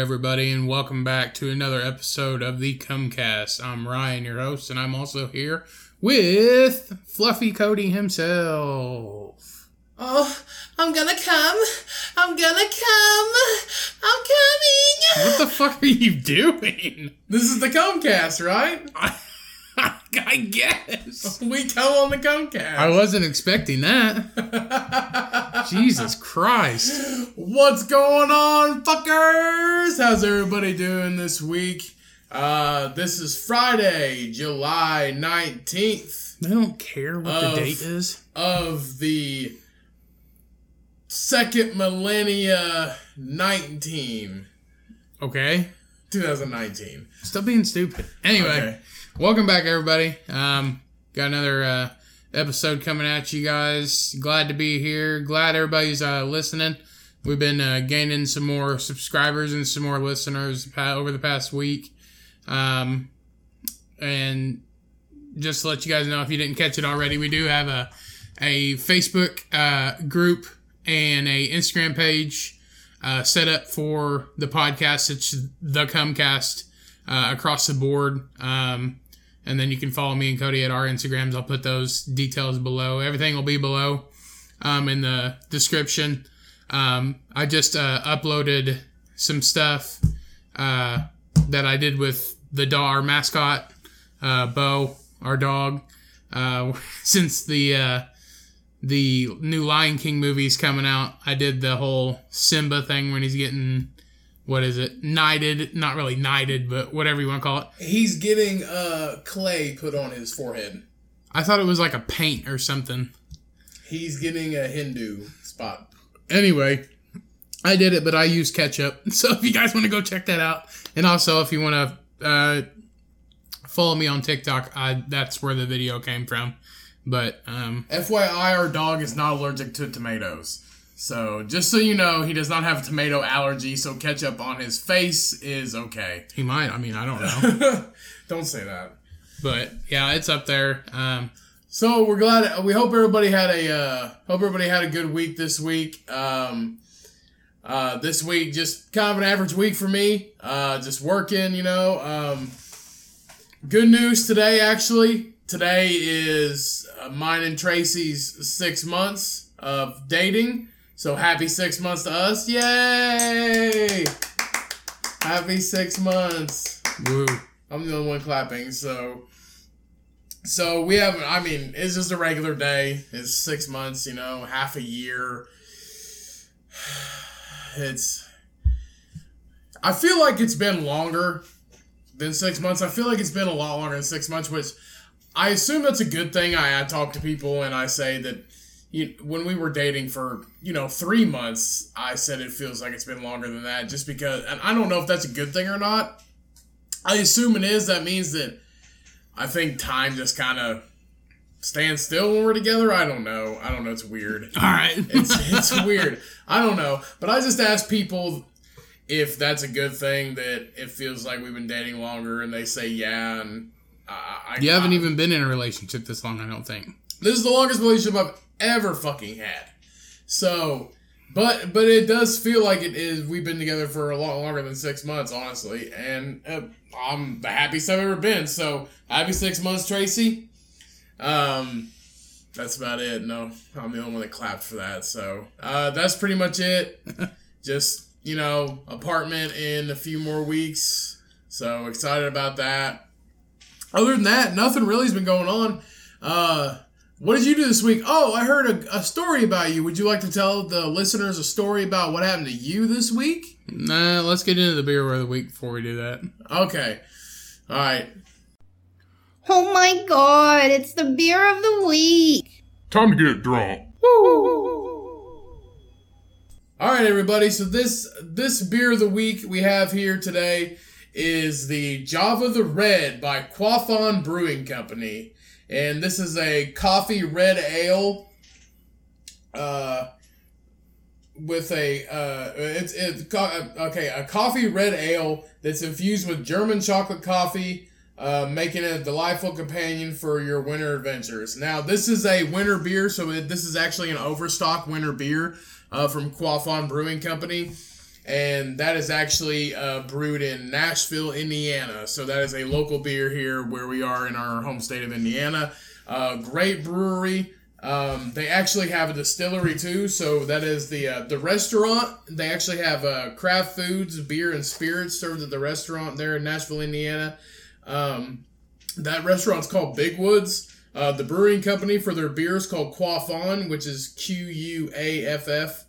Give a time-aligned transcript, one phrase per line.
[0.00, 3.62] everybody, and welcome back to another episode of the Cummcast.
[3.62, 5.66] I'm Ryan, your host, and I'm also here
[6.00, 9.68] with Fluffy Cody himself.
[9.98, 10.42] Oh,
[10.78, 11.58] I'm gonna come.
[12.16, 13.32] I'm gonna come.
[14.02, 15.26] I'm coming.
[15.26, 17.10] What the fuck are you doing?
[17.28, 18.90] This is the Cummcast, right?
[20.26, 21.40] I guess.
[21.40, 22.76] We come on the Cummcast.
[22.76, 25.66] I wasn't expecting that.
[25.70, 27.30] Jesus Christ.
[27.36, 30.02] What's going on, fuckers?
[30.02, 31.96] How's everybody doing this week?
[32.30, 38.22] Uh, this is Friday, July 19th I don't care what the date is.
[38.34, 39.56] of the
[41.08, 44.46] second millennia 19.
[45.20, 45.68] Okay.
[46.10, 47.08] 2019.
[47.22, 48.06] Stop being stupid.
[48.24, 48.48] Anyway.
[48.48, 48.78] Okay.
[49.18, 50.16] Welcome back, everybody.
[50.28, 50.80] Um,
[51.12, 51.90] got another uh,
[52.32, 54.14] episode coming at you guys.
[54.18, 55.20] Glad to be here.
[55.20, 56.76] Glad everybody's uh, listening.
[57.24, 61.94] We've been uh, gaining some more subscribers and some more listeners over the past week.
[62.46, 63.10] Um,
[64.00, 64.62] and
[65.38, 67.68] just to let you guys know, if you didn't catch it already, we do have
[67.68, 67.90] a
[68.40, 70.46] a Facebook uh, group
[70.86, 72.58] and a Instagram page
[73.04, 75.10] uh, set up for the podcast.
[75.10, 76.64] It's the Cummcast
[77.06, 78.28] uh, across the board.
[78.40, 79.00] Um,
[79.46, 81.34] and then you can follow me and Cody at our Instagrams.
[81.34, 83.00] I'll put those details below.
[83.00, 84.04] Everything will be below
[84.62, 86.26] um, in the description.
[86.68, 88.78] Um, I just uh, uploaded
[89.16, 89.98] some stuff
[90.56, 91.06] uh,
[91.48, 93.72] that I did with the dog, our mascot,
[94.22, 95.82] uh, Bo, our dog.
[96.32, 98.00] Uh, since the uh,
[98.82, 103.36] the new Lion King movie's coming out, I did the whole Simba thing when he's
[103.36, 103.88] getting
[104.50, 105.76] what is it knighted?
[105.76, 107.68] Not really knighted, but whatever you want to call it.
[107.78, 110.82] He's getting uh clay put on his forehead.
[111.30, 113.10] I thought it was like a paint or something.
[113.86, 115.92] He's getting a Hindu spot.
[116.28, 116.84] Anyway,
[117.64, 119.00] I did it, but I used ketchup.
[119.12, 120.64] So if you guys want to go check that out,
[120.96, 122.62] and also if you want to uh,
[123.68, 126.56] follow me on TikTok, I, that's where the video came from.
[127.06, 130.66] But um, FYI, our dog is not allergic to tomatoes.
[131.00, 133.74] So just so you know, he does not have a tomato allergy.
[133.74, 136.26] So ketchup on his face is okay.
[136.34, 136.70] he might.
[136.70, 137.86] I mean, I don't know.
[138.28, 138.92] Don't say that.
[139.42, 140.84] but yeah, it's up there.
[140.92, 141.30] Um,
[141.70, 142.62] So we're glad.
[142.66, 146.04] We hope everybody had a uh, hope everybody had a good week this week.
[146.10, 146.80] Um,
[147.64, 150.32] uh, this week just kind of an average week for me.
[150.38, 151.98] Uh, just working, you know.
[152.00, 152.50] Um,
[153.66, 155.32] good news today, actually.
[155.46, 160.68] Today is uh, mine and Tracy's six months of dating.
[161.00, 162.46] So happy six months to us!
[162.46, 164.04] Yay!
[165.22, 166.82] Happy six months.
[167.06, 167.24] woo.
[167.70, 169.22] I'm the only one clapping, so
[170.44, 173.02] so we have I mean, it's just a regular day.
[173.12, 175.46] It's six months, you know, half a year.
[177.78, 178.28] It's
[179.82, 181.44] I feel like it's been longer
[182.14, 182.82] than six months.
[182.82, 184.66] I feel like it's been a lot longer than six months, which
[185.34, 186.54] I assume that's a good thing.
[186.54, 188.49] I, I talk to people and I say that
[188.92, 192.92] you, when we were dating for you know three months, I said it feels like
[192.92, 194.44] it's been longer than that, just because.
[194.44, 196.22] And I don't know if that's a good thing or not.
[197.04, 197.86] I assume it is.
[197.86, 198.58] That means that
[199.36, 200.82] I think time just kind of
[201.60, 202.92] stands still when we're together.
[202.92, 203.58] I don't know.
[203.62, 203.90] I don't know.
[203.92, 204.50] It's weird.
[204.56, 204.96] All right.
[205.10, 206.20] It's it's weird.
[206.48, 207.00] I don't know.
[207.20, 208.44] But I just ask people
[209.08, 212.64] if that's a good thing that it feels like we've been dating longer, and they
[212.64, 213.40] say yeah.
[213.40, 213.70] And
[214.08, 216.88] I, I, you haven't I- even been in a relationship this long, I don't think.
[217.20, 219.70] this is the longest relationship I've ever fucking had.
[220.26, 220.92] So,
[221.34, 223.24] but but it does feel like it is.
[223.26, 226.62] We've been together for a lot longer than six months, honestly, and uh,
[226.96, 228.46] I'm the happiest I've ever been.
[228.46, 230.48] So happy six months, Tracy.
[231.18, 231.88] Um,
[232.54, 233.22] that's about it.
[233.22, 235.04] No, I'm the only one that clapped for that.
[235.04, 237.00] So uh, that's pretty much it.
[237.62, 241.22] Just you know, apartment in a few more weeks.
[241.48, 243.06] So excited about that.
[243.92, 245.82] Other than that, nothing really has been going on.
[246.22, 246.78] Uh,
[247.20, 248.02] what did you do this week?
[248.06, 249.84] Oh, I heard a, a story about you.
[249.84, 253.12] Would you like to tell the listeners a story about what happened to you this
[253.12, 253.60] week?
[253.68, 256.22] Nah, let's get into the beer of the week before we do that.
[256.50, 257.00] Okay.
[257.68, 258.08] All right.
[259.50, 262.64] Oh my god, it's the beer of the week.
[262.88, 263.82] Time to get drunk.
[266.80, 267.50] All right, everybody.
[267.50, 270.78] So this this beer of the week we have here today
[271.12, 275.34] is the Java the Red by Quaffon Brewing Company,
[275.70, 278.30] and this is a coffee red ale.
[279.54, 280.08] Uh,
[281.46, 286.80] with a uh, it's it's co- okay a coffee red ale that's infused with German
[286.80, 287.88] chocolate coffee,
[288.18, 291.56] uh, making it a delightful companion for your winter adventures.
[291.56, 295.54] Now this is a winter beer, so it, this is actually an overstock winter beer
[295.90, 297.72] uh, from Quaffon Brewing Company,
[298.26, 302.06] and that is actually uh, brewed in Nashville, Indiana.
[302.06, 305.12] So that is a local beer here where we are in our home state of
[305.12, 305.72] Indiana.
[306.06, 307.54] Uh, great brewery.
[307.82, 312.18] Um, they actually have a distillery too, so that is the uh, the restaurant.
[312.28, 316.44] They actually have uh, craft foods, beer and spirits served at the restaurant there in
[316.44, 317.38] Nashville, Indiana.
[317.86, 318.44] Um,
[318.98, 320.76] that restaurant's called Big Woods.
[320.94, 325.24] Uh, the brewing company for their beer is called Quaffon, which is Q U A
[325.24, 325.86] F F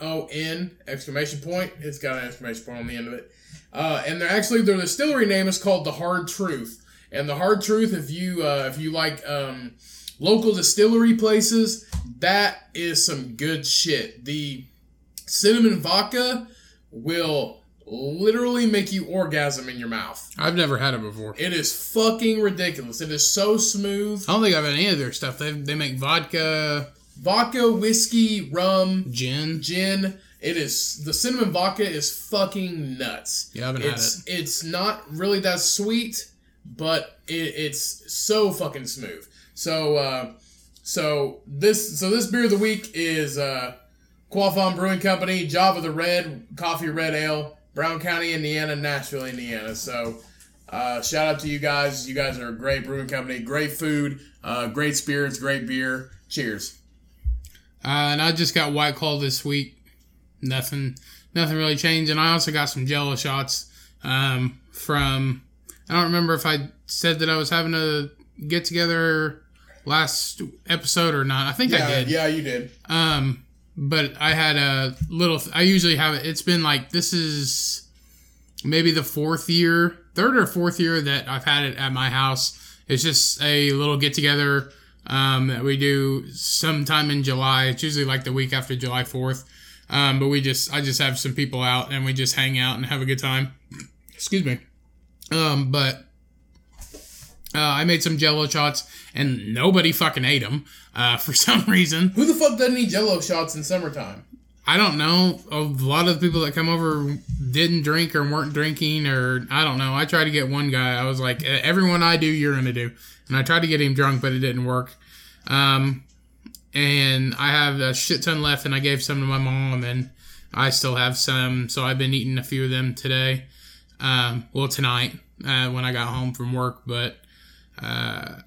[0.00, 1.72] O N exclamation point.
[1.80, 3.30] It's got an exclamation point on the end of it.
[3.72, 6.84] Uh, and they're actually their distillery name is called the Hard Truth.
[7.10, 9.74] And the Hard Truth, if you uh, if you like um,
[10.18, 11.88] local distillery places,
[12.18, 14.24] that is some good shit.
[14.24, 14.66] The
[15.26, 16.48] cinnamon vodka
[16.90, 20.30] will literally make you orgasm in your mouth.
[20.38, 21.34] I've never had it before.
[21.36, 23.00] It is fucking ridiculous.
[23.00, 24.24] It is so smooth.
[24.26, 25.38] I don't think I've had any of their stuff.
[25.38, 29.62] They they make vodka, Vodka, whiskey, rum, gin.
[29.62, 30.18] gin.
[30.40, 33.50] It is the cinnamon vodka is fucking nuts.
[33.54, 36.30] Yeah, I haven't had It's it's not really that sweet,
[36.64, 39.26] but it, it's so fucking smooth.
[39.54, 40.32] So uh,
[40.82, 43.76] so this so this beer of the week is uh,
[44.30, 49.74] Quaffon Brewing Company, Java the Red Coffee Red Ale, Brown County, Indiana, Nashville, Indiana.
[49.74, 50.16] So
[50.68, 52.06] uh, shout out to you guys.
[52.06, 56.10] You guys are a great brewing company, great food, uh, great spirits, great beer.
[56.28, 56.78] Cheers.
[57.84, 59.76] Uh, and I just got White Claw this week.
[60.40, 60.96] Nothing,
[61.34, 62.10] nothing really changed.
[62.10, 63.70] And I also got some Jello shots
[64.02, 65.42] um, from.
[65.88, 68.08] I don't remember if I said that I was having a
[68.48, 69.42] get together
[69.84, 71.46] last episode or not.
[71.46, 72.08] I think I did.
[72.08, 72.70] yeah, you did.
[72.88, 73.44] Um,
[73.76, 75.40] but I had a little.
[75.52, 76.26] I usually have it.
[76.26, 77.86] It's been like this is
[78.64, 82.58] maybe the fourth year, third or fourth year that I've had it at my house.
[82.88, 84.70] It's just a little get together
[85.06, 87.66] um, that we do sometime in July.
[87.66, 89.44] It's usually like the week after July Fourth.
[89.90, 92.76] Um, but we just, I just have some people out and we just hang out
[92.76, 93.54] and have a good time.
[94.14, 94.58] Excuse me.
[95.30, 96.04] Um, but
[97.54, 100.64] uh, I made some Jello shots and nobody fucking ate them
[100.94, 102.08] uh, for some reason.
[102.08, 104.24] Who the fuck doesn't eat Jello shots in summertime?
[104.66, 105.40] I don't know.
[105.50, 107.18] A lot of the people that come over
[107.50, 109.94] didn't drink or weren't drinking, or I don't know.
[109.94, 110.94] I tried to get one guy.
[110.98, 112.90] I was like, "Eh, everyone I do, you're gonna do,
[113.28, 114.94] and I tried to get him drunk, but it didn't work.
[115.46, 116.04] Um,
[116.72, 120.10] and I have a shit ton left, and I gave some to my mom, and
[120.52, 121.68] I still have some.
[121.68, 123.44] So I've been eating a few of them today.
[124.00, 127.16] Um, well, tonight uh, when I got home from work, but
[127.80, 128.40] uh,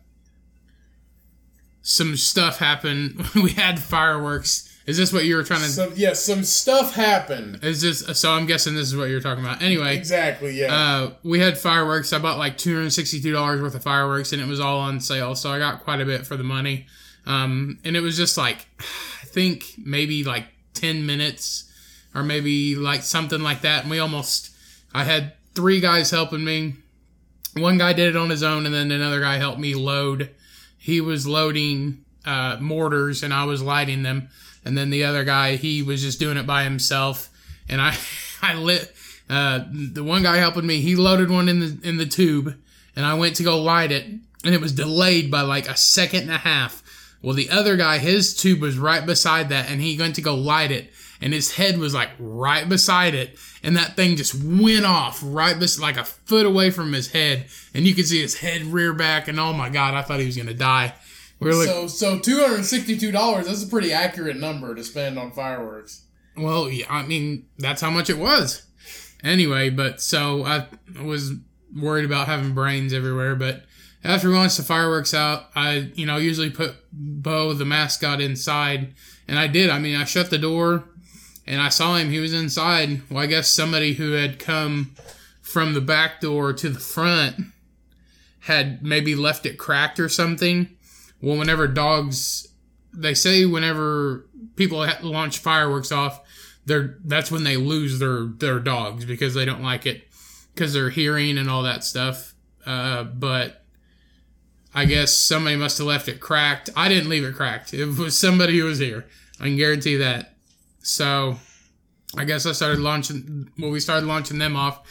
[1.81, 3.25] some stuff happened.
[3.35, 4.76] we had fireworks.
[4.87, 5.67] Is this what you were trying to?
[5.67, 7.59] Some yeah, some stuff happened.
[7.61, 8.31] Is this so?
[8.31, 9.61] I'm guessing this is what you're talking about.
[9.61, 10.73] Anyway, Exactly, yeah.
[10.73, 12.13] uh, we had fireworks.
[12.13, 15.01] I bought like two hundred sixty-two dollars worth of fireworks, and it was all on
[15.01, 15.35] sale.
[15.35, 16.87] So I got quite a bit for the money.
[17.25, 21.69] Um, and it was just like, I think maybe like ten minutes,
[22.15, 23.81] or maybe like something like that.
[23.81, 24.51] And we almost,
[24.93, 26.75] I had three guys helping me.
[27.57, 30.29] One guy did it on his own, and then another guy helped me load.
[30.77, 34.29] He was loading uh, mortars, and I was lighting them.
[34.67, 37.29] And then the other guy, he was just doing it by himself.
[37.69, 37.95] And I,
[38.41, 38.93] I lit.
[39.29, 42.55] Uh, the one guy helping me, he loaded one in the in the tube,
[42.95, 46.23] and I went to go light it, and it was delayed by like a second
[46.23, 46.81] and a half.
[47.21, 50.33] Well, the other guy, his tube was right beside that, and he went to go
[50.33, 54.85] light it, and his head was like right beside it, and that thing just went
[54.85, 58.37] off right bes- like a foot away from his head, and you could see his
[58.37, 60.93] head rear back, and oh my god, I thought he was gonna die.
[61.39, 64.83] We like, so so two hundred sixty two dollars, that's a pretty accurate number to
[64.83, 66.03] spend on fireworks.
[66.35, 68.63] Well, yeah, I mean, that's how much it was.
[69.23, 70.67] Anyway, but so I
[71.03, 71.33] was
[71.75, 73.35] worried about having brains everywhere.
[73.35, 73.63] But
[74.03, 78.93] after we launched the fireworks out, I, you know, usually put Bo, the mascot, inside.
[79.27, 79.69] And I did.
[79.69, 80.85] I mean, I shut the door
[81.45, 82.09] and I saw him.
[82.09, 83.01] He was inside.
[83.09, 84.95] Well, I guess somebody who had come
[85.41, 87.35] from the back door to the front
[88.41, 90.69] had maybe left it cracked or something.
[91.21, 92.47] Well, whenever dogs,
[92.93, 96.21] they say whenever people launch fireworks off,
[96.65, 100.07] they're that's when they lose their their dogs because they don't like it
[100.53, 102.33] because they're hearing and all that stuff.
[102.65, 103.63] Uh, but
[104.75, 106.69] I guess somebody must have left it cracked.
[106.75, 107.73] I didn't leave it cracked.
[107.73, 109.05] It was somebody who was here.
[109.39, 110.35] I can guarantee that.
[110.79, 111.37] So
[112.17, 113.49] I guess I started launching.
[113.57, 114.81] Well, we started launching them off,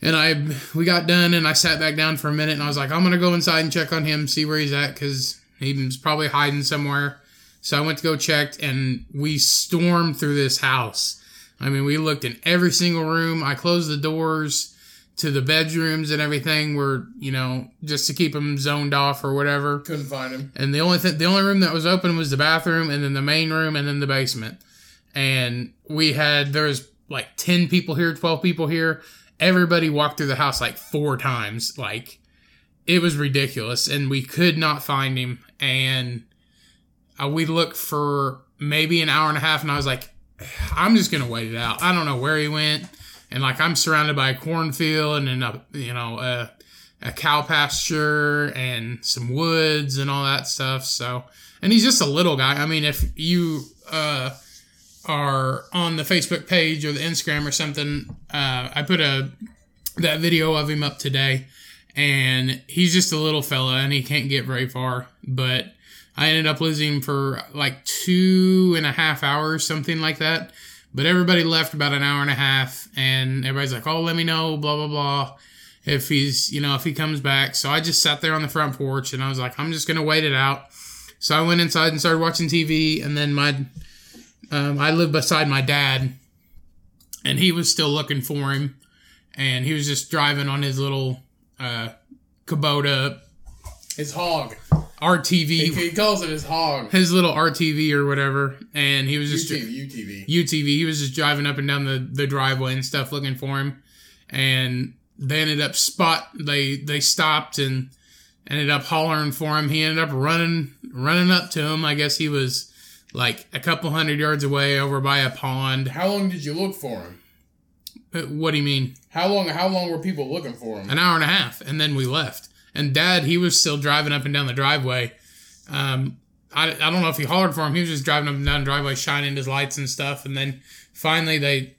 [0.00, 0.34] and I
[0.74, 2.90] we got done, and I sat back down for a minute, and I was like,
[2.90, 6.28] I'm gonna go inside and check on him, see where he's at, because he's probably
[6.28, 7.20] hiding somewhere.
[7.60, 11.22] So I went to go check, and we stormed through this house.
[11.60, 13.42] I mean, we looked in every single room.
[13.42, 14.76] I closed the doors
[15.16, 19.34] to the bedrooms and everything, were you know just to keep them zoned off or
[19.34, 19.78] whatever.
[19.80, 20.52] Couldn't find him.
[20.56, 23.14] And the only thing, the only room that was open was the bathroom, and then
[23.14, 24.58] the main room, and then the basement.
[25.14, 29.02] And we had there was like 10 people here, 12 people here.
[29.38, 31.78] Everybody walked through the house like four times.
[31.78, 32.18] Like,
[32.86, 33.88] it was ridiculous.
[33.88, 35.44] And we could not find him.
[35.60, 36.24] And
[37.22, 40.10] uh, we looked for maybe an hour and a half, and I was like,
[40.76, 41.82] I'm just to wait it out.
[41.82, 42.84] I don't know where he went.
[43.30, 46.52] And like, I'm surrounded by a cornfield and, a, you know, a,
[47.02, 50.84] a cow pasture and some woods and all that stuff.
[50.84, 51.24] So,
[51.62, 52.54] and he's just a little guy.
[52.54, 54.30] I mean, if you, uh,
[55.06, 59.30] are on the Facebook page or the Instagram or something, uh, I put a
[59.96, 61.46] that video of him up today,
[61.96, 65.06] and he's just a little fella and he can't get very far.
[65.26, 65.74] But
[66.16, 70.52] I ended up losing for like two and a half hours, something like that.
[70.94, 74.22] But everybody left about an hour and a half, and everybody's like, "Oh, let me
[74.22, 75.36] know," blah blah blah.
[75.84, 77.56] If he's, you know, if he comes back.
[77.56, 79.88] So I just sat there on the front porch, and I was like, "I'm just
[79.88, 80.66] gonna wait it out."
[81.18, 83.64] So I went inside and started watching TV, and then my
[84.52, 86.12] um, I lived beside my dad,
[87.24, 88.76] and he was still looking for him,
[89.34, 91.23] and he was just driving on his little
[91.60, 91.88] uh,
[92.46, 93.20] Kubota
[93.96, 94.56] His hog.
[95.02, 96.90] RTV, He, he calls it his hog.
[96.90, 99.90] his little RTV or whatever, and he was just UTV.
[99.90, 100.26] UTV.
[100.26, 100.64] UTV.
[100.64, 103.82] He was just driving up and down the, the driveway and stuff looking for him,
[104.30, 106.28] and they ended up spot.
[106.38, 107.90] They they stopped and
[108.48, 109.68] ended up hollering for him.
[109.68, 111.84] He ended up running running up to him.
[111.84, 112.72] I guess he was
[113.12, 115.88] like a couple hundred yards away over by a pond.
[115.88, 117.20] How long did you look for him?
[118.14, 118.94] What do you mean?
[119.10, 119.48] How long?
[119.48, 120.88] How long were people looking for him?
[120.88, 122.48] An hour and a half, and then we left.
[122.74, 125.12] And Dad, he was still driving up and down the driveway.
[125.70, 126.18] Um,
[126.52, 127.74] I, I don't know if he hollered for him.
[127.74, 130.24] He was just driving up and down the driveway, shining his lights and stuff.
[130.24, 130.60] And then
[130.92, 131.74] finally, they,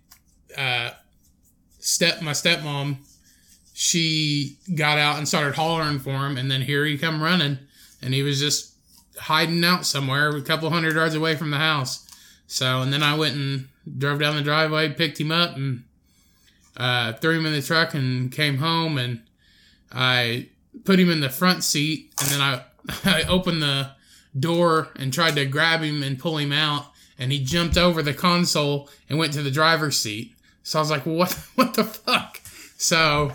[0.58, 0.92] uh,
[1.80, 2.98] step my stepmom,
[3.74, 6.38] she got out and started hollering for him.
[6.38, 7.60] And then here he come running,
[8.02, 8.74] and he was just
[9.18, 12.10] hiding out somewhere, a couple hundred yards away from the house.
[12.48, 15.84] So, and then I went and drove down the driveway, picked him up, and
[16.78, 19.22] uh, threw him in the truck and came home and
[19.92, 20.50] I
[20.84, 22.64] put him in the front seat and then I
[23.06, 23.92] I opened the
[24.38, 28.14] door and tried to grab him and pull him out and he jumped over the
[28.14, 30.36] console and went to the driver's seat.
[30.64, 32.42] So I was like, "What what the fuck?"
[32.78, 33.32] So,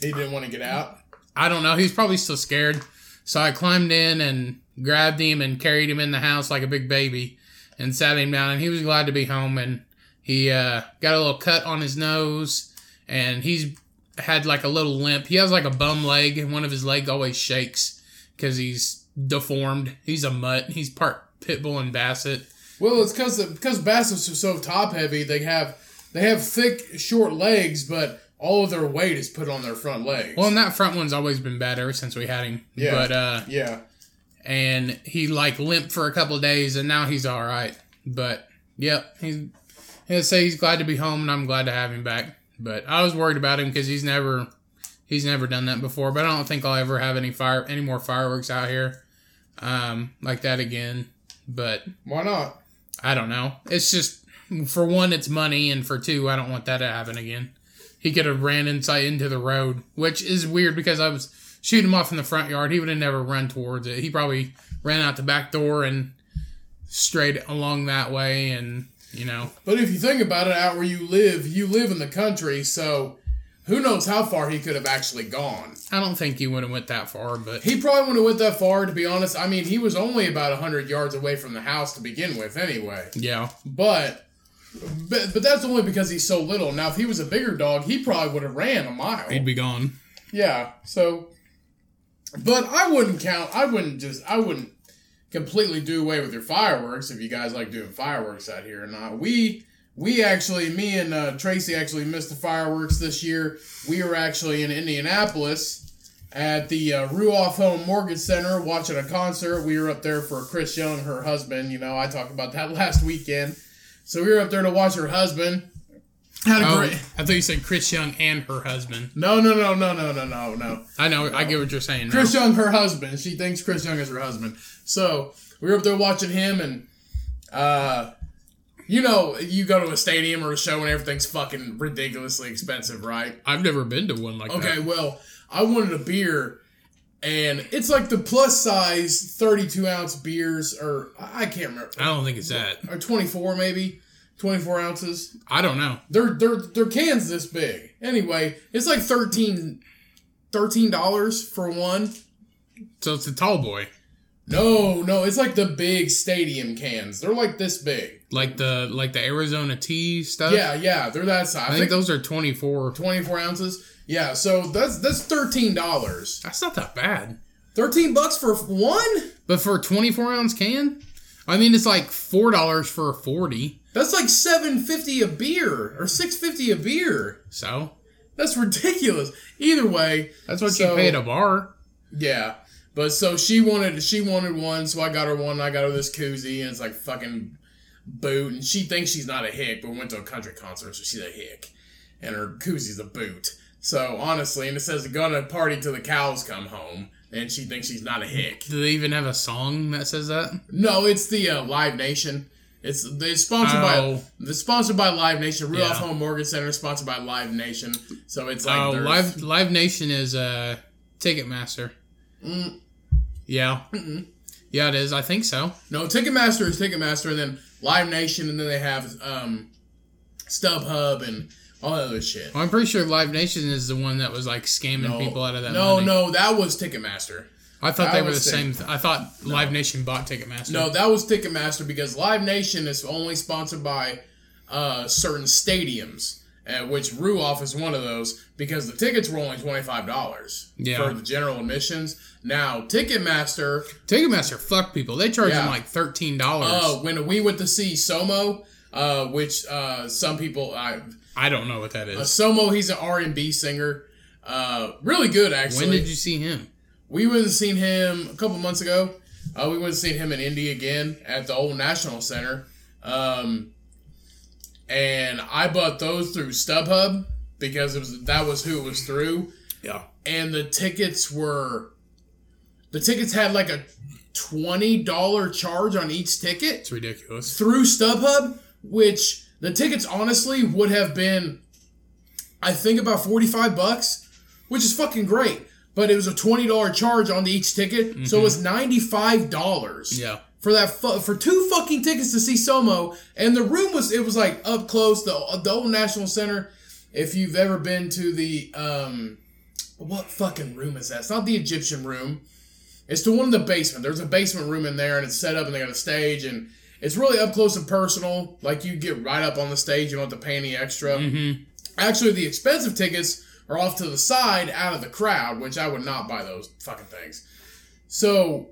[0.00, 0.98] He didn't want to get out.
[1.36, 1.76] I don't know.
[1.76, 2.80] He's probably still scared.
[3.24, 6.66] So I climbed in and grabbed him and carried him in the house like a
[6.66, 7.38] big baby
[7.78, 9.82] and sat him down and he was glad to be home and
[10.24, 12.74] he uh, got a little cut on his nose
[13.06, 13.78] and he's
[14.18, 15.26] had like a little limp.
[15.26, 18.02] He has like a bum leg and one of his legs always shakes
[18.36, 19.96] because he's deformed.
[20.04, 20.70] He's a mutt.
[20.70, 22.40] He's part pit bull and basset.
[22.80, 25.22] Well, it's because because bassets are so top heavy.
[25.22, 25.78] They have
[26.12, 30.04] they have thick, short legs, but all of their weight is put on their front
[30.04, 30.36] legs.
[30.36, 32.64] Well, and that front one's always been bad ever since we had him.
[32.74, 32.90] Yeah.
[32.90, 33.80] But uh, yeah,
[34.44, 38.48] and he like limped for a couple of days and now he's all right but
[38.76, 39.46] yep he's
[40.08, 42.36] he'll say he's glad to be home and i'm glad to have him back.
[42.58, 44.46] But i was worried about him because he's never
[45.06, 46.12] he's never done that before.
[46.12, 49.02] But i don't think i'll ever have any fire any more fireworks out here
[49.60, 51.08] um like that again.
[51.48, 52.60] But why not?
[53.02, 53.52] i don't know.
[53.70, 54.24] It's just
[54.66, 57.50] for one it's money and for two i don't want that to happen again.
[57.98, 61.86] He could have ran inside into the road which is weird because i was shooting
[61.88, 62.70] him off in the front yard.
[62.70, 64.00] He would have never run towards it.
[64.00, 66.12] He probably ran out the back door and
[66.86, 70.84] straight along that way and you know But if you think about it, out where
[70.84, 73.18] you live, you live in the country, so
[73.66, 75.74] who knows how far he could have actually gone.
[75.90, 78.38] i don't think he would have went that far but He probably wouldn't have went
[78.40, 79.38] that far, to be honest.
[79.38, 82.56] I mean, he was only about hundred yards away from the house to begin with,
[82.56, 83.08] anyway.
[83.14, 84.26] yeah But,
[85.08, 86.72] but but that's only because he's so little.
[86.72, 89.30] Now, if he was a bigger dog, he probably would have ran a mile.
[89.30, 89.92] he'd be gone
[90.32, 90.72] Yeah.
[90.84, 91.28] So,
[92.36, 93.54] but I wouldn't count.
[93.54, 94.22] I wouldn't just.
[94.28, 94.70] I wouldn't
[95.34, 98.86] completely do away with your fireworks if you guys like doing fireworks out here or
[98.86, 99.18] not.
[99.18, 103.58] We we actually, me and uh, Tracy actually missed the fireworks this year.
[103.88, 105.92] We were actually in Indianapolis
[106.32, 109.64] at the uh, Ruoff Home Mortgage Center watching a concert.
[109.64, 111.72] We were up there for Chris Young, her husband.
[111.72, 113.56] You know, I talked about that last weekend.
[114.04, 115.68] So we were up there to watch her husband.
[116.44, 116.92] Had a oh, great.
[116.92, 120.24] i thought you said chris young and her husband No, no, no, no, no, no,
[120.24, 120.84] no, no.
[120.98, 122.10] i know i get what you're saying.
[122.10, 123.18] Chris Young, her husband.
[123.18, 124.56] She thinks Chris Young is her husband.
[124.84, 126.86] So we were up there watching him, and
[127.52, 128.10] uh,
[128.86, 133.04] you know, you go to a stadium or a show and everything's fucking ridiculously expensive,
[133.04, 133.40] right?
[133.46, 135.20] i've never been to one like Okay, that well,
[135.50, 136.60] I wanted a beer,
[137.22, 142.24] and it's like the plus size thirty-two ounce beers, or I can't remember, i don't
[142.24, 144.00] think it's that or twenty-four maybe,
[144.44, 145.36] twenty-four ounces.
[145.48, 147.94] i don't know They're they're they're cans this big.
[148.02, 149.80] Anyway, it's like 13
[150.90, 152.12] dollars for one.
[153.00, 153.88] so it's a tall boy
[154.46, 157.20] No, no, it's like the big stadium cans.
[157.20, 158.20] They're like this big.
[158.30, 160.52] Like the like the Arizona tea stuff.
[160.52, 161.70] Yeah, yeah, they're that size.
[161.70, 162.92] I think those are twenty four.
[162.92, 163.90] 24 ounces.
[164.06, 166.40] Yeah, so that's that's thirteen dollars.
[166.42, 167.38] That's not that bad.
[167.74, 169.32] Thirteen bucks for one?
[169.46, 171.00] But for a twenty four ounce can,
[171.48, 173.80] I mean it's like four dollars for a forty.
[173.94, 177.40] That's like seven fifty a beer or six fifty a beer.
[177.48, 177.92] So
[178.36, 179.30] That's ridiculous.
[179.58, 181.70] Either way, that's what So- you pay at a bar.
[182.16, 182.56] yeah.
[182.96, 185.60] But so she wanted she wanted one, so I got her one.
[185.60, 187.56] I got her this koozie, and it's like fucking
[188.06, 190.94] boot, and she thinks she's not a hick, but we went to a country concert,
[190.94, 191.70] so she's a hick,
[192.22, 193.48] and her koozie's a boot.
[193.80, 197.88] So honestly, and it says gonna party till the cows come home, and she thinks
[197.88, 198.64] she's not a hick.
[198.64, 200.60] Do they even have a song that says that?
[200.70, 202.48] No, it's the uh, Live Nation.
[202.86, 204.16] It's it's sponsored Oh.
[204.40, 205.70] by it's sponsored by Live Nation.
[205.70, 205.94] Real Yeah.
[205.94, 207.94] Home Mortgage Center is sponsored by Live Nation.
[208.26, 210.76] So it's like Oh, Live Live Nation is uh,
[211.18, 211.90] Ticketmaster.
[212.44, 212.80] Mm.
[213.46, 213.80] Yeah,
[214.70, 215.12] yeah, it is.
[215.14, 215.72] I think so.
[215.90, 219.70] No, Ticketmaster is Ticketmaster, and then Live Nation, and then they have um,
[220.48, 221.48] StubHub and
[221.82, 222.52] all that other shit.
[222.54, 225.42] Well, I'm pretty sure Live Nation is the one that was like scamming No, people
[225.42, 225.72] out of that.
[225.72, 226.06] no, money.
[226.06, 227.46] no, that was Ticketmaster.
[227.84, 228.72] I thought they were the same.
[228.74, 230.72] Th- I thought Live Nation bought Ticketmaster.
[230.72, 234.20] No, that was Ticketmaster because Live Nation is only sponsored by
[234.70, 239.58] uh, certain stadiums, uh, which Ruoff is one of those because the tickets were only
[239.58, 240.96] twenty five dollars Yeah.
[241.06, 242.16] for the general admissions.
[242.42, 245.16] Now Ticketmaster, Ticketmaster fuck people.
[245.16, 246.70] They charge them like thirteen dollars.
[246.72, 251.00] uh, when we went to see Somo, uh, which uh, some people, I,
[251.36, 252.18] I don't know what that is.
[252.18, 252.22] uh.
[252.22, 254.04] Somo, he's an R and B singer,
[254.44, 255.86] uh, really good actually.
[255.88, 256.68] when did you see him?
[257.14, 259.10] We went and seen him a couple months ago.
[259.54, 262.66] Uh, we went and seen him in Indy again at the old National Center.
[263.04, 263.70] Um,
[264.88, 267.24] and I bought those through StubHub
[267.60, 269.52] because it was that was who it was through.
[269.80, 270.02] Yeah.
[270.26, 271.92] And the tickets were
[272.90, 273.84] the tickets had like a
[274.32, 277.56] twenty dollar charge on each ticket It's ridiculous.
[277.56, 281.60] through StubHub, which the tickets honestly would have been,
[282.60, 284.28] I think about forty five bucks,
[284.66, 285.68] which is fucking great.
[285.94, 289.48] But it was a twenty dollar charge on each ticket, so it was ninety five
[289.50, 290.38] dollars Yeah.
[290.60, 294.24] for that fu- for two fucking tickets to see Somo, and the room was it
[294.24, 296.70] was like up close the the old National Center.
[297.12, 299.38] If you've ever been to the um,
[299.98, 301.20] what fucking room is that?
[301.20, 302.40] It's not the Egyptian room.
[303.06, 304.02] It's the one in the basement.
[304.02, 306.44] There's a basement room in there, and it's set up, and they got a stage,
[306.44, 308.58] and it's really up close and personal.
[308.62, 311.18] Like you get right up on the stage, you don't have to pay any extra.
[311.18, 311.62] Mm-hmm.
[311.98, 315.88] Actually, the expensive tickets are off to the side, out of the crowd, which I
[315.88, 317.46] would not buy those fucking things.
[318.08, 318.68] So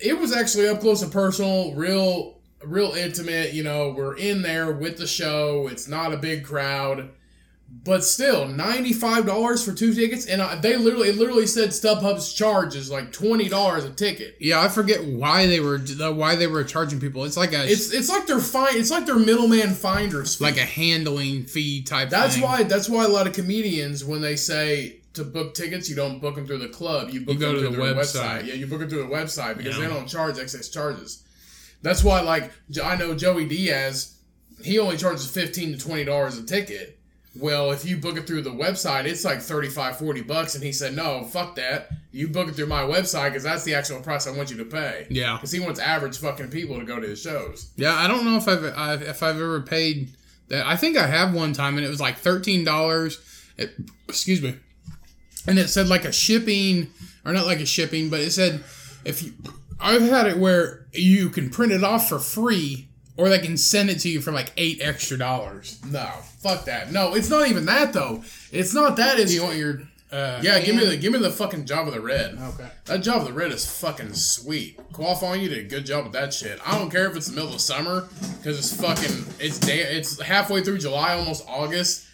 [0.00, 3.52] it was actually up close and personal, real, real intimate.
[3.52, 5.68] You know, we're in there with the show.
[5.68, 7.10] It's not a big crowd,
[7.84, 11.70] but still, ninety five dollars for two tickets, and I, they literally, it literally said
[11.70, 14.36] StubHub's charge is like twenty dollars a ticket.
[14.38, 17.24] Yeah, I forget why they were why they were charging people.
[17.24, 18.76] It's like a It's it's like their fine.
[18.76, 20.36] It's like their middleman finders.
[20.36, 20.44] fee.
[20.44, 22.10] like a handling fee type.
[22.10, 22.42] That's thing.
[22.44, 22.62] why.
[22.64, 26.34] That's why a lot of comedians, when they say to book tickets, you don't book
[26.36, 27.10] them through the club.
[27.10, 28.46] You book You go them to through the their website.
[28.46, 29.88] Yeah, you book them through the website because Yeah.
[29.88, 31.22] they don't charge excess charges.
[31.82, 34.16] That's why, like, I know Joey Diaz,
[34.62, 36.98] he only charges fifteen to twenty dollars a ticket.
[37.34, 40.54] Well, if you book it through the website, it's like 35, 40 bucks.
[40.54, 41.88] And he said, no, fuck that.
[42.10, 44.66] You book it through my website because that's the actual price I want you to
[44.66, 45.06] pay.
[45.08, 45.36] Yeah.
[45.36, 47.70] Because he wants average fucking people to go to his shows.
[47.76, 50.10] Yeah, I don't know if I've, I've if I've ever paid
[50.48, 50.66] that.
[50.66, 53.18] I think I have one time, and it was like thirteen dollars.
[54.08, 54.56] Excuse me,
[55.46, 56.88] and it said like a shipping
[57.24, 58.62] or not like a shipping, but it said
[59.04, 59.32] if you.
[59.80, 63.90] I've had it where you can print it off for free, or they can send
[63.90, 65.80] it to you for like eight extra dollars.
[65.84, 66.06] No,
[66.38, 66.92] fuck that.
[66.92, 68.22] No, it's not even that though.
[68.50, 69.18] It's not that.
[69.18, 69.82] It's Do you want your?
[70.10, 72.38] Uh, Yeah, give me the give me the fucking Java the Red.
[72.38, 72.68] Okay.
[72.84, 74.78] That Java the Red is fucking sweet.
[74.92, 76.60] Qualifying you did a good job with that shit.
[76.66, 80.20] I don't care if it's the middle of summer because it's fucking it's day it's
[80.20, 82.06] halfway through July, almost August,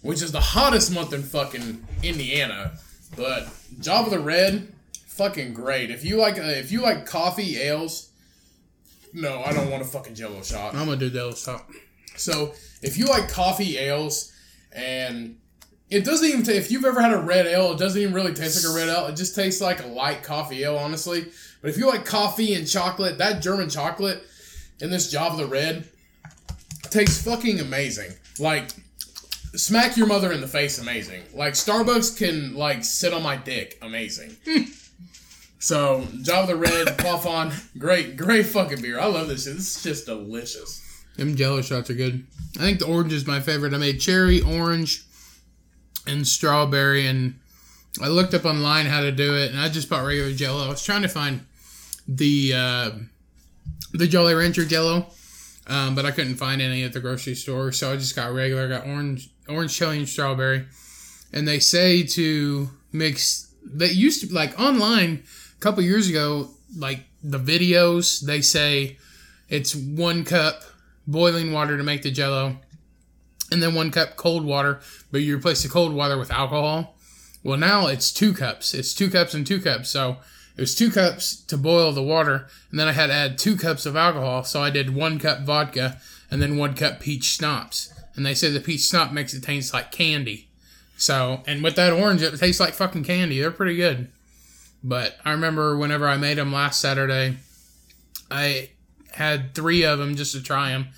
[0.00, 2.72] which is the hottest month in fucking Indiana.
[3.14, 4.72] But Java the Red,
[5.06, 5.90] fucking great.
[5.90, 8.08] If you like uh, if you like coffee ales,
[9.14, 10.74] no, I don't want a fucking Jello shot.
[10.74, 11.36] I'm gonna do that.
[11.38, 11.70] Stop.
[12.16, 14.32] So if you like coffee ales
[14.72, 15.38] and
[15.88, 18.34] it doesn't even ta if you've ever had a red ale, it doesn't even really
[18.34, 19.06] taste like a red ale.
[19.06, 21.26] It just tastes like a light coffee ale, honestly.
[21.62, 24.22] But if you like coffee and chocolate, that German chocolate
[24.80, 25.88] in this Java the Red
[26.90, 28.10] tastes fucking amazing.
[28.38, 28.70] Like
[29.54, 31.22] smack your mother in the face amazing.
[31.32, 34.36] Like Starbucks can like sit on my dick amazing.
[35.64, 39.00] so Java the Red, Quaffon, great, great fucking beer.
[39.00, 39.54] I love this shit.
[39.54, 41.02] This is just delicious.
[41.16, 42.26] Them Jello shots are good.
[42.56, 43.72] I think the orange is my favorite.
[43.72, 45.06] I made cherry, orange,
[46.06, 47.40] and strawberry, and
[48.02, 50.66] I looked up online how to do it, and I just bought regular Jello.
[50.66, 51.46] I was trying to find
[52.06, 52.90] the uh,
[53.94, 55.06] the Jolly Rancher Jello,
[55.66, 58.66] um, but I couldn't find any at the grocery store, so I just got regular.
[58.66, 60.66] I got orange orange chili and strawberry,
[61.32, 63.50] and they say to mix.
[63.64, 65.22] They used to like online
[65.56, 68.20] a couple years ago, like the videos.
[68.20, 68.98] They say
[69.48, 70.62] it's one cup
[71.06, 72.56] boiling water to make the Jello,
[73.50, 76.96] and then one cup cold water, but you replace the cold water with alcohol.
[77.42, 78.72] Well, now it's two cups.
[78.72, 79.90] It's two cups and two cups.
[79.90, 80.16] So
[80.56, 83.56] it was two cups to boil the water, and then I had to add two
[83.56, 84.44] cups of alcohol.
[84.44, 87.92] So I did one cup vodka and then one cup peach schnapps.
[88.16, 90.48] And they say the peach schnapps makes it taste like candy.
[90.96, 93.40] So, and with that orange, it tastes like fucking candy.
[93.40, 94.10] They're pretty good.
[94.86, 97.38] But I remember whenever I made them last Saturday,
[98.30, 98.68] I
[99.12, 100.88] had three of them just to try them,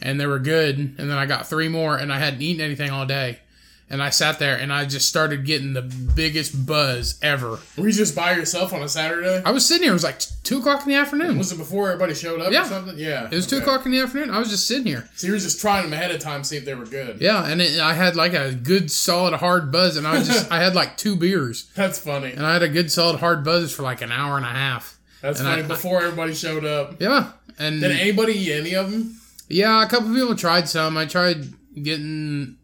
[0.00, 0.78] and they were good.
[0.78, 3.40] And then I got three more, and I hadn't eaten anything all day.
[3.88, 7.60] And I sat there and I just started getting the biggest buzz ever.
[7.78, 9.40] Were you just by yourself on a Saturday?
[9.44, 11.38] I was sitting here, it was like two o'clock in the afternoon.
[11.38, 12.62] Was it before everybody showed up Yeah.
[12.64, 12.98] or something?
[12.98, 13.26] Yeah.
[13.30, 13.64] It was two Okay.
[13.64, 14.30] o'clock in the afternoon.
[14.30, 15.08] I was just sitting here.
[15.14, 17.20] So you were just trying them ahead of time, see if they were good.
[17.20, 20.50] Yeah, and it, I had like a good solid hard buzz, and I was just
[20.50, 22.32] I had like two beers, That's funny.
[22.32, 24.98] and I had a good solid hard buzz for like an hour and a half.
[25.22, 25.62] That's And funny.
[25.62, 27.00] I- before everybody showed up.
[27.00, 29.20] Yeah, and Did anybody eat any of them?
[29.48, 30.96] yeah, a couple people tried some.
[30.96, 31.44] I tried
[31.80, 32.56] getting.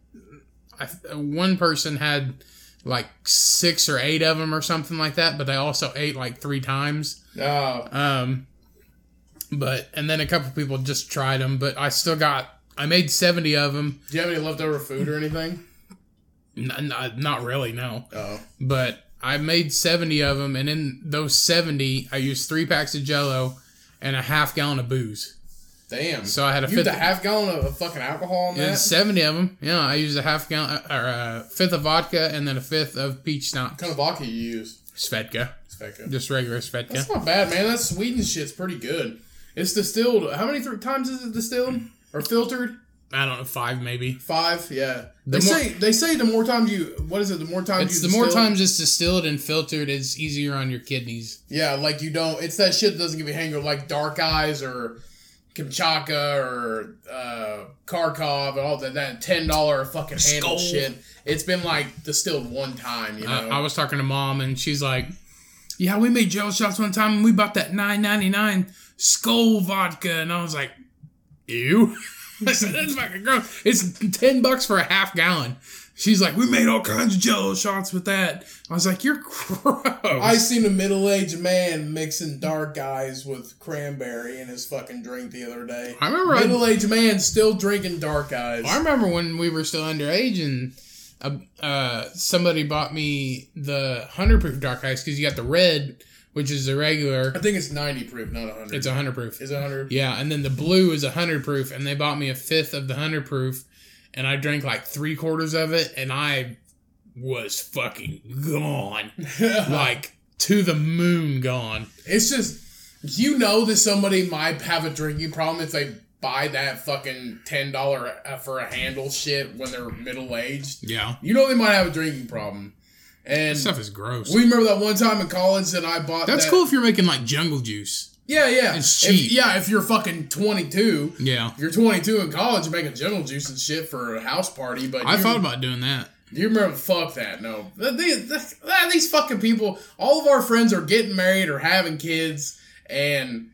[1.11, 2.35] I, one person had
[2.85, 6.39] like six or eight of them or something like that, but they also ate like
[6.39, 7.23] three times.
[7.39, 8.47] Oh, Um,
[9.51, 12.49] but and then a couple people just tried them, but I still got.
[12.77, 14.01] I made seventy of them.
[14.09, 15.63] do you have any leftover food or anything?
[16.57, 18.05] N- n- not really, no.
[18.13, 22.93] Oh, but I made 70 of them, and in those 70, I used three packs
[22.93, 23.55] of Jello
[24.01, 25.37] and a half gallon of booze.
[25.89, 26.25] Damn.
[26.25, 28.77] So I had a you used a half gallon of fucking alcohol in yeah, that?
[28.77, 29.57] 70 of them.
[29.61, 32.61] Yeah, I used a half gallon uh, or a fifth of vodka and then a
[32.61, 33.71] fifth of peach schnapps.
[33.71, 34.79] What kind of vodka you use?
[34.95, 36.11] Svedka, good.
[36.11, 36.89] just regular Svedka.
[36.89, 37.67] That's not bad, man.
[37.67, 39.19] That Sweden shit's pretty good.
[39.55, 40.31] It's distilled.
[40.33, 41.81] How many th- times is it distilled
[42.13, 42.77] or filtered?
[43.11, 44.13] I don't know, five maybe.
[44.13, 44.71] Five.
[44.71, 45.05] Yeah.
[45.27, 47.37] The they more- say they say the more times you what is it?
[47.37, 50.71] The more times It's you the more times it's distilled and filtered, it's easier on
[50.71, 51.43] your kidneys.
[51.47, 52.41] Yeah, like you don't.
[52.41, 54.97] It's that shit that doesn't give you hangover, like Dark Eyes or
[55.53, 58.93] Kamchatka or uh, Kharkov and all that.
[58.95, 60.71] That ten dollar fucking handle Skol.
[60.71, 60.93] shit.
[61.25, 63.49] It's been like distilled one time, you know.
[63.49, 65.07] I, I was talking to mom, and she's like,
[65.77, 69.61] "Yeah, we made gel shots one time, and we bought that nine ninety nine Skol
[69.61, 70.71] vodka." And I was like,
[71.47, 71.95] "Ew."
[72.47, 75.57] I said, "That's fucking gross." It's ten bucks for a half gallon.
[75.95, 79.21] She's like, "We made all kinds of Jello shots with that." I was like, "You're
[79.23, 85.03] gross." I seen a middle aged man mixing Dark Eyes with cranberry in his fucking
[85.03, 85.95] drink the other day.
[86.01, 86.35] I remember.
[86.35, 88.65] Middle aged man still drinking Dark Eyes.
[88.65, 90.73] I remember when we were still underage, and
[91.21, 96.03] uh, uh, somebody bought me the hundred proof dark eyes because you got the red,
[96.33, 97.33] which is the regular.
[97.35, 98.73] I think it's ninety proof, not hundred.
[98.73, 99.41] It's a hundred proof.
[99.41, 99.91] Is it hundred?
[99.91, 102.73] Yeah, and then the blue is a hundred proof, and they bought me a fifth
[102.73, 103.63] of the hundred proof,
[104.13, 106.57] and I drank like three quarters of it, and I
[107.15, 109.11] was fucking gone,
[109.69, 111.87] like to the moon gone.
[112.05, 112.59] It's just
[113.19, 117.71] you know that somebody might have a drinking problem if they buy that fucking ten
[117.71, 120.89] dollar uh, for a handle shit when they're middle aged.
[120.89, 122.73] Yeah, You know they might have a drinking problem.
[123.25, 124.33] And that stuff is gross.
[124.35, 126.27] we remember that one time in college that I bought.
[126.27, 128.12] That's that- cool if you're making like jungle juice.
[128.33, 128.75] Yeah, yeah.
[128.75, 129.31] It's If- cheap.
[129.31, 131.13] yeah, if you're fucking twenty two.
[131.19, 134.49] Yeah, If you're 22 in college, you're making jungle juice and shit for a house
[134.49, 134.87] party.
[134.87, 136.09] But I you, thought about doing that.
[136.31, 136.75] You remember?
[136.75, 137.41] Fuck that.
[137.43, 139.77] No, Th- these, th- th- these fucking people.
[139.99, 143.49] All of our friends are getting married or having kids, and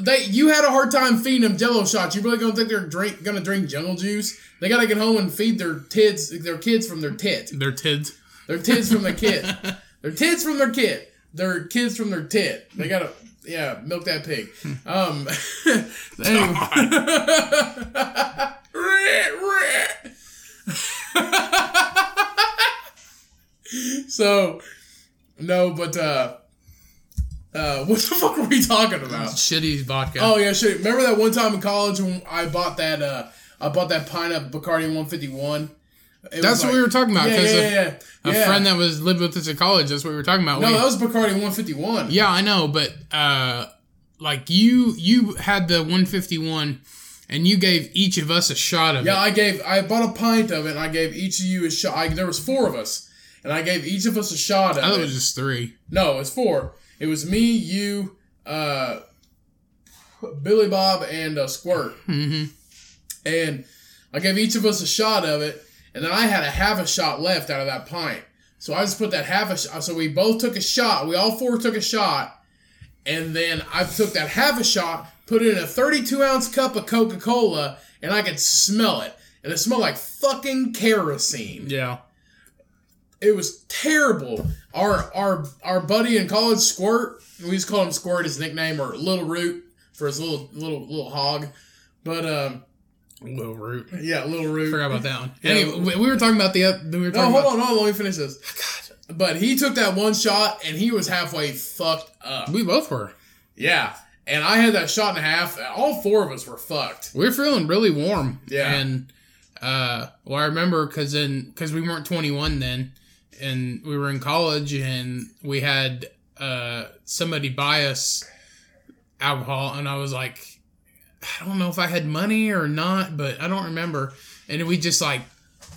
[0.00, 0.24] they.
[0.24, 2.16] You had a hard time feeding them Jello shots.
[2.16, 4.38] You really gonna think they're drink gonna drink jungle juice?
[4.60, 8.12] They gotta get home and feed their tits, their kids from their tit, They're tids.
[8.46, 9.44] their tits from their kid,
[10.02, 12.70] their tits from their kid, their kids from their tit.
[12.74, 13.10] They gotta.
[13.48, 14.50] Yeah, milk that pig.
[14.86, 15.26] Um,
[24.08, 24.60] so,
[25.38, 26.36] no, but uh,
[27.54, 29.30] uh, what the fuck were we talking about?
[29.30, 30.20] Shitty vodka.
[30.22, 30.78] Oh yeah, shit.
[30.78, 33.26] Remember that one time in college when I bought that uh,
[33.60, 35.70] I bought that pint of Bacardi 151.
[36.32, 38.46] It that's what like- we were talking about Yeah, because yeah, a, yeah, a yeah.
[38.46, 39.88] friend that was lived with us at college.
[39.88, 40.60] That's what we were talking about.
[40.60, 42.10] No, We- that was Bacardi 151.
[42.10, 43.66] Yeah, I know, but uh
[44.20, 46.80] like you you had the 151
[47.30, 49.06] and you gave each of us a shot of it.
[49.10, 49.18] Yeah.
[49.18, 51.70] I gave I bought a pint of it and I gave each of you a
[51.70, 51.96] shot.
[51.96, 53.08] I, there was four of us,
[53.44, 55.02] and I gave each of us a shot of I thought it.
[55.02, 55.74] was just 3.
[55.90, 56.72] no, it was four.
[56.98, 59.00] It was me, you, uh,
[60.42, 61.94] Billy Bob, and uh, Squirt.
[62.06, 62.50] Mhm.
[63.24, 63.64] And
[64.12, 66.78] I gave each of us a shot of it, and then I had a half
[66.78, 68.22] a shot left out of that pint.
[68.58, 69.84] So I just put that half a shot.
[69.84, 71.06] So we both took a shot.
[71.06, 72.42] We all four took a shot,
[73.06, 76.76] and then I took that half a shot, put it in a 32 ounce cup
[76.76, 81.66] of Coca Cola, and I could smell it, and it smelled like fucking kerosene.
[81.68, 81.98] Yeah.
[83.20, 84.46] It was terrible.
[84.74, 88.80] Our our our buddy in college, Squirt, we just to call him Squirt, his nickname,
[88.80, 91.48] or Little Root for his little little little hog.
[92.04, 92.64] But um,
[93.20, 93.88] Little root.
[94.00, 94.70] yeah, Little Root.
[94.70, 95.32] Forgot about that one.
[95.42, 95.50] Yeah.
[95.50, 96.64] Anyway, we- we were talking about the.
[96.66, 97.84] oth- We were No, hold on, hold on.
[97.84, 98.38] Let me finish this.
[99.10, 102.50] But he took that one shot and he was halfway fucked up.
[102.50, 103.12] We both were.
[103.56, 103.94] Yeah.
[104.26, 105.58] And I had that shot and a half.
[105.74, 107.12] All four of us were fucked.
[107.14, 108.40] We were feeling really warm.
[108.46, 108.72] Yeah.
[108.74, 109.10] And
[109.62, 112.92] uh, well, I remember because then because we weren't 21 then,
[113.40, 116.06] and we were in college, and we had
[116.38, 118.22] uh somebody buy us
[119.20, 120.57] alcohol, and I was like,
[121.40, 124.12] I don't know if I had money or not, but I don't remember.
[124.48, 125.22] And we just like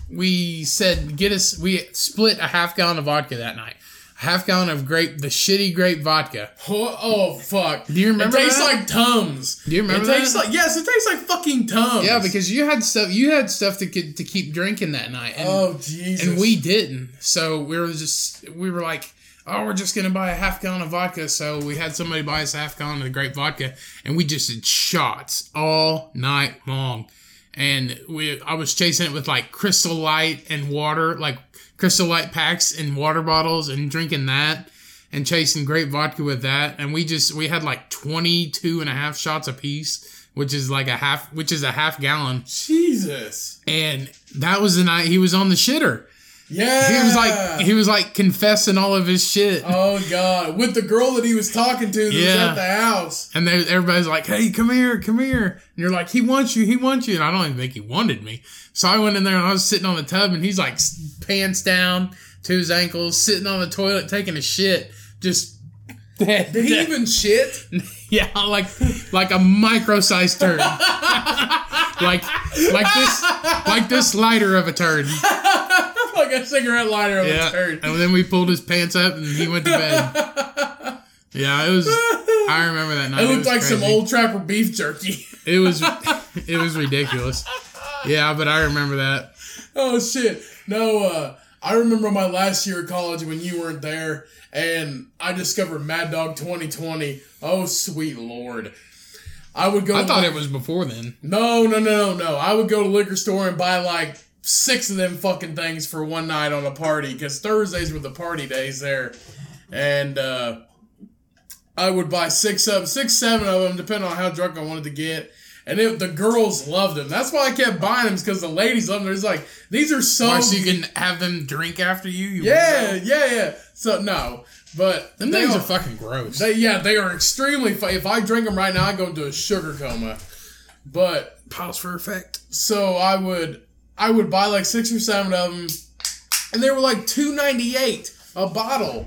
[0.09, 1.57] we said, get us.
[1.57, 3.75] We split a half gallon of vodka that night.
[4.17, 6.51] A half gallon of grape, the shitty grape vodka.
[6.69, 7.87] Oh, oh, fuck.
[7.87, 8.75] Do you remember It tastes that?
[8.75, 9.63] like Tums.
[9.65, 10.45] Do you remember It tastes that?
[10.45, 12.05] like yes, it tastes like fucking Tums.
[12.05, 13.11] Yeah, because you had stuff.
[13.11, 16.27] You had stuff to get, to keep drinking that night, and, oh Jesus.
[16.27, 17.09] and we didn't.
[17.19, 19.11] So we were just we were like,
[19.47, 21.29] oh, we're just gonna buy a half gallon of vodka.
[21.29, 23.73] So we had somebody buy us a half gallon of the grape vodka,
[24.05, 27.07] and we just did shots all night long.
[27.53, 31.37] And we, I was chasing it with like Crystal Light and water, like
[31.77, 34.69] Crystal Light packs and water bottles, and drinking that.
[35.13, 38.93] And chasing grape vodka with that, and we just we had like 22 and a
[38.93, 42.43] half shots apiece, which is like a half, which is a half gallon.
[42.45, 43.59] Jesus.
[43.67, 46.05] And that was the night he was on the shitter.
[46.51, 46.87] Yeah.
[46.99, 49.63] He was like he was like confessing all of his shit.
[49.65, 52.49] Oh God, with the girl that he was talking to that was Yeah.
[52.49, 53.31] at the house.
[53.33, 56.65] And they, everybody's like, "Hey, come here, come here!" And you're like, "He wants you,
[56.65, 58.41] he wants you." And I don't even think he wanted me.
[58.73, 60.77] So I went in there and I was sitting on the tub, and he's like
[61.25, 62.11] pants down
[62.43, 65.57] to his ankles, sitting on the toilet taking a shit, just
[66.17, 67.65] Did he even shit?
[68.09, 68.65] yeah, like
[69.11, 70.59] like a micro-sized turd,
[72.01, 72.23] like
[72.71, 73.23] like this
[73.67, 75.07] like this lighter of a turd.
[76.15, 77.79] like a cigarette lighter on Yeah, a turd.
[77.83, 80.97] and then we pulled his pants up and he went to bed.
[81.33, 81.87] Yeah, it was.
[81.87, 83.21] I remember that night.
[83.23, 85.25] It looked was like some old trapper beef jerky.
[85.45, 85.81] It was.
[86.45, 87.45] It was ridiculous.
[88.05, 89.35] Yeah, but I remember that.
[89.73, 90.43] oh shit.
[90.67, 95.31] No, uh I remember my last year of college when you weren't there and I
[95.31, 97.21] discovered Mad Dog 2020.
[97.41, 98.73] Oh sweet lord.
[99.55, 101.15] I would go I thought li- it was before then.
[101.21, 102.35] No, no, no, no, no.
[102.35, 106.03] I would go to liquor store and buy like six of them fucking things for
[106.03, 109.13] one night on a party because Thursdays were the party days there,
[109.71, 110.61] and uh,
[111.77, 114.83] I would buy six of six, seven of them, depending on how drunk I wanted
[114.85, 115.31] to get.
[115.67, 117.07] And it, the girls loved them.
[117.07, 119.13] That's why I kept buying them because the ladies loved them.
[119.13, 120.39] It's like these are so.
[120.41, 122.27] So you can have them drink after you?
[122.27, 123.53] you yeah, yeah, yeah.
[123.75, 126.39] So no, but them things are- are fucking gross.
[126.39, 127.75] They, yeah, they are extremely.
[127.75, 130.17] Fu- if I drink them right now, I go into a sugar coma.
[130.83, 132.39] But Pause for effect.
[132.49, 133.61] so I would
[134.01, 135.67] I would buy like six or seven of them,
[136.53, 139.05] and they were like two ninety eight a bottle,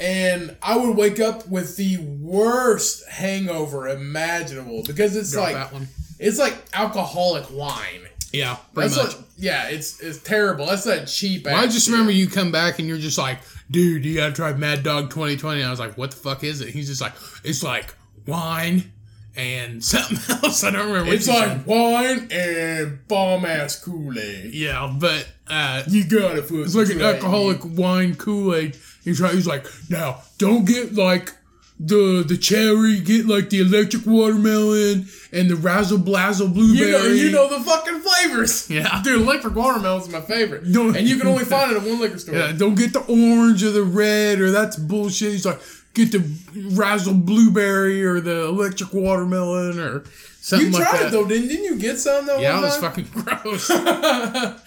[0.00, 5.70] and I would wake up with the worst hangover imaginable because it's like
[6.18, 8.08] it's like alcoholic wine.
[8.32, 9.16] Yeah, pretty That's much.
[9.16, 10.66] like yeah, it's it's terrible.
[10.66, 11.46] That's that cheap.
[11.46, 13.38] Well, I just remember you come back and you're just like,
[13.70, 15.62] dude, you gotta try Mad Dog 2020.
[15.62, 16.70] I was like, what the fuck is it?
[16.70, 17.12] He's just like,
[17.44, 17.94] it's like
[18.26, 18.90] wine
[19.38, 20.62] and something else.
[20.64, 21.06] I don't remember.
[21.06, 21.66] What it's like said.
[21.66, 24.52] wine and bomb ass Kool Aid.
[24.52, 28.76] yeah, but uh, You gotta put it's like an alcoholic wine Kool Aid.
[29.04, 29.32] He's right.
[29.32, 31.32] He's like, now don't get like
[31.80, 33.00] the the cherry.
[33.00, 36.86] Get like the electric watermelon and the razzle blazzle blueberry.
[36.90, 38.68] You know, you know the fucking flavors.
[38.68, 39.00] Yeah.
[39.04, 40.88] dude, electric watermelon's my favorite, No.
[40.88, 42.34] and you can only find it at one liquor store.
[42.34, 45.30] Yeah, don't get the orange or the red or that's bullshit.
[45.32, 45.60] He's like,
[46.04, 50.04] get the razzle blueberry or the electric watermelon or
[50.40, 51.06] something you like tried that.
[51.08, 52.38] it though, didn't, didn't you get some though?
[52.38, 53.68] Yeah, it was fucking gross.
[53.70, 53.84] it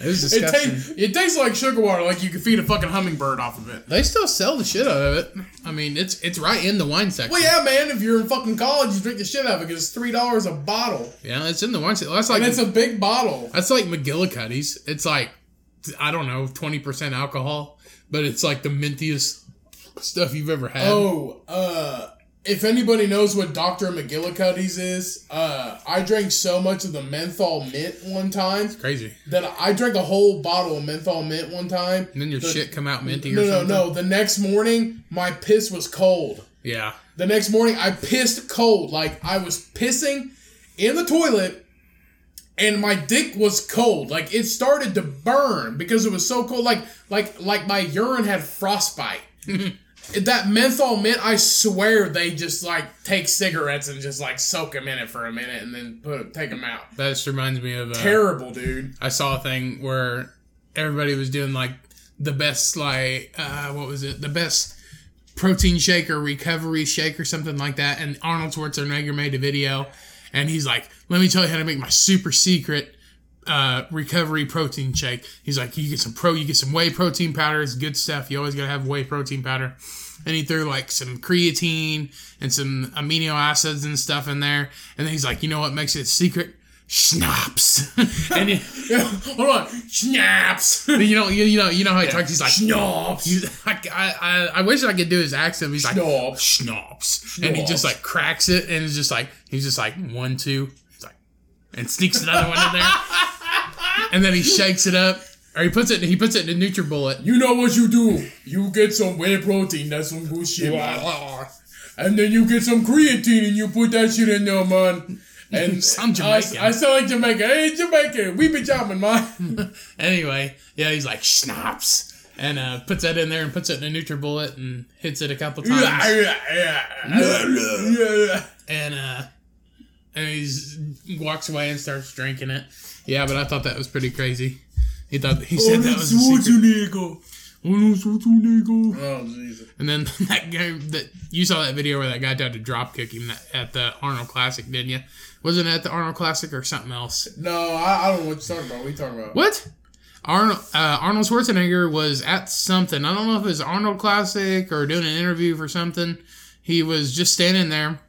[0.06, 0.72] was It, disgusting.
[0.72, 3.70] tastes it tastes like sugar water, like you could feed a fucking hummingbird off of
[3.70, 3.88] it.
[3.88, 5.34] they still sell the shit out of it.
[5.66, 7.32] I mean, it's it's right in the wine section.
[7.32, 7.90] Well, yeah, man.
[7.96, 10.12] If you're in fucking college, you drink the shit out of it because it's three
[10.12, 12.14] dollars a bottle, Yeah, it's in the wine section.
[12.14, 13.50] That's like and it's a big bottle.
[13.54, 14.78] that's like McGillicuddy's.
[14.88, 15.30] It's like
[16.00, 19.44] I don't know, twenty percent alcohol, but it's like the mintiest
[20.04, 20.88] stuff you've ever had.
[20.88, 22.10] Oh, uh,
[22.44, 23.88] if anybody knows what Dr.
[23.92, 29.14] McGillicuddy's is, uh, I drank so much of the menthol mint one time crazy.
[29.28, 32.08] that I drank a whole bottle of menthol mint one time.
[32.14, 33.68] And then your The- shit come out minty No, or something?
[33.68, 33.94] no, no.
[33.94, 36.44] The next morning, my piss was cold.
[36.64, 36.94] Yeah.
[37.18, 38.92] The next morning, I pissed cold.
[38.92, 40.30] Like, I was pissing
[40.78, 41.64] in the toilet,
[42.58, 44.10] and my dick was cold.
[44.10, 46.64] Like, it started to burn because it was so cold.
[46.64, 49.22] Like, like, like my urine had frostbite.
[50.14, 54.88] that menthol mint, I swear they just like take cigarettes and just like soak them
[54.88, 56.96] in it for a minute and then put take them out.
[56.98, 58.96] That just reminds me of uh, Terrible, dude.
[59.02, 60.34] I saw a thing where
[60.76, 61.72] everybody was doing like
[62.20, 64.22] the best like uh, what was it?
[64.22, 64.76] The best
[65.36, 68.00] protein shake or recovery shake or something like that.
[68.00, 69.88] And Arnold Schwarzenegger made a video,
[70.34, 72.96] and he's like, "Let me tell you how to make my super secret."
[73.48, 75.26] Uh, recovery protein shake.
[75.42, 77.62] He's like, you get some pro, you get some whey protein powder.
[77.62, 78.30] It's good stuff.
[78.30, 79.76] You always gotta have whey protein powder.
[80.26, 84.70] And he threw like some creatine and some amino acids and stuff in there.
[84.98, 86.54] And then he's like, you know what makes it secret?
[86.86, 87.98] Schnapps.
[88.32, 88.56] and he,
[89.36, 90.88] Hold on, snaps.
[90.90, 92.30] you know, you, you know, you know how he talks.
[92.30, 93.26] He's like, Schnapps.
[93.26, 95.72] he's- I, I, I wish I could do his accent.
[95.74, 96.42] He's like, Schnapps.
[96.44, 100.38] schnapps, and he just like cracks it, and it's just like he's just like one,
[100.38, 101.16] two, he's like,
[101.74, 102.88] and sneaks another one in there,
[104.12, 105.22] and then he shakes it up,
[105.56, 107.24] or he puts it, he puts it in a NutriBullet.
[107.26, 108.28] You know what you do?
[108.46, 109.90] You get some whey protein.
[109.90, 111.46] That's some good shit, man.
[111.98, 115.20] And then you get some creatine and you put that shit in there, man.
[115.52, 116.58] And Sound I, Jamaican.
[116.66, 117.40] I sound like Jamaican.
[117.42, 119.74] Hey, Jamaican, we be jamming, man.
[120.00, 123.94] Anyway, yeah, he's like schnapps, and uh, puts that in there and puts it in
[123.96, 125.82] a NutriBullet and hits it a couple times.
[125.82, 127.48] yeah, yeah, yeah,
[128.28, 128.44] yeah.
[128.70, 129.22] and uh
[130.16, 132.64] and he walks away and starts drinking it.
[133.06, 134.60] Yeah, but I thought that was pretty crazy.
[135.10, 137.18] He thought he said that was a secret.
[137.64, 138.98] Arnold Schwarzenegger.
[138.98, 139.70] Oh, Jesus.
[139.78, 142.96] And then that guy that you saw that video where that guy tried to drop
[142.96, 145.00] kick him at the Arnold Classic, didn't you?
[145.44, 147.38] Wasn't it at the Arnold Classic or something else?
[147.38, 148.86] No, I, I don't know what you're talking about.
[148.86, 149.36] We talking about?
[149.36, 149.68] What?
[150.24, 153.06] Arnold uh, Arnold Schwarzenegger was at something.
[153.06, 156.18] I don't know if it was Arnold Classic or doing an interview for something.
[156.62, 158.00] He was just standing there,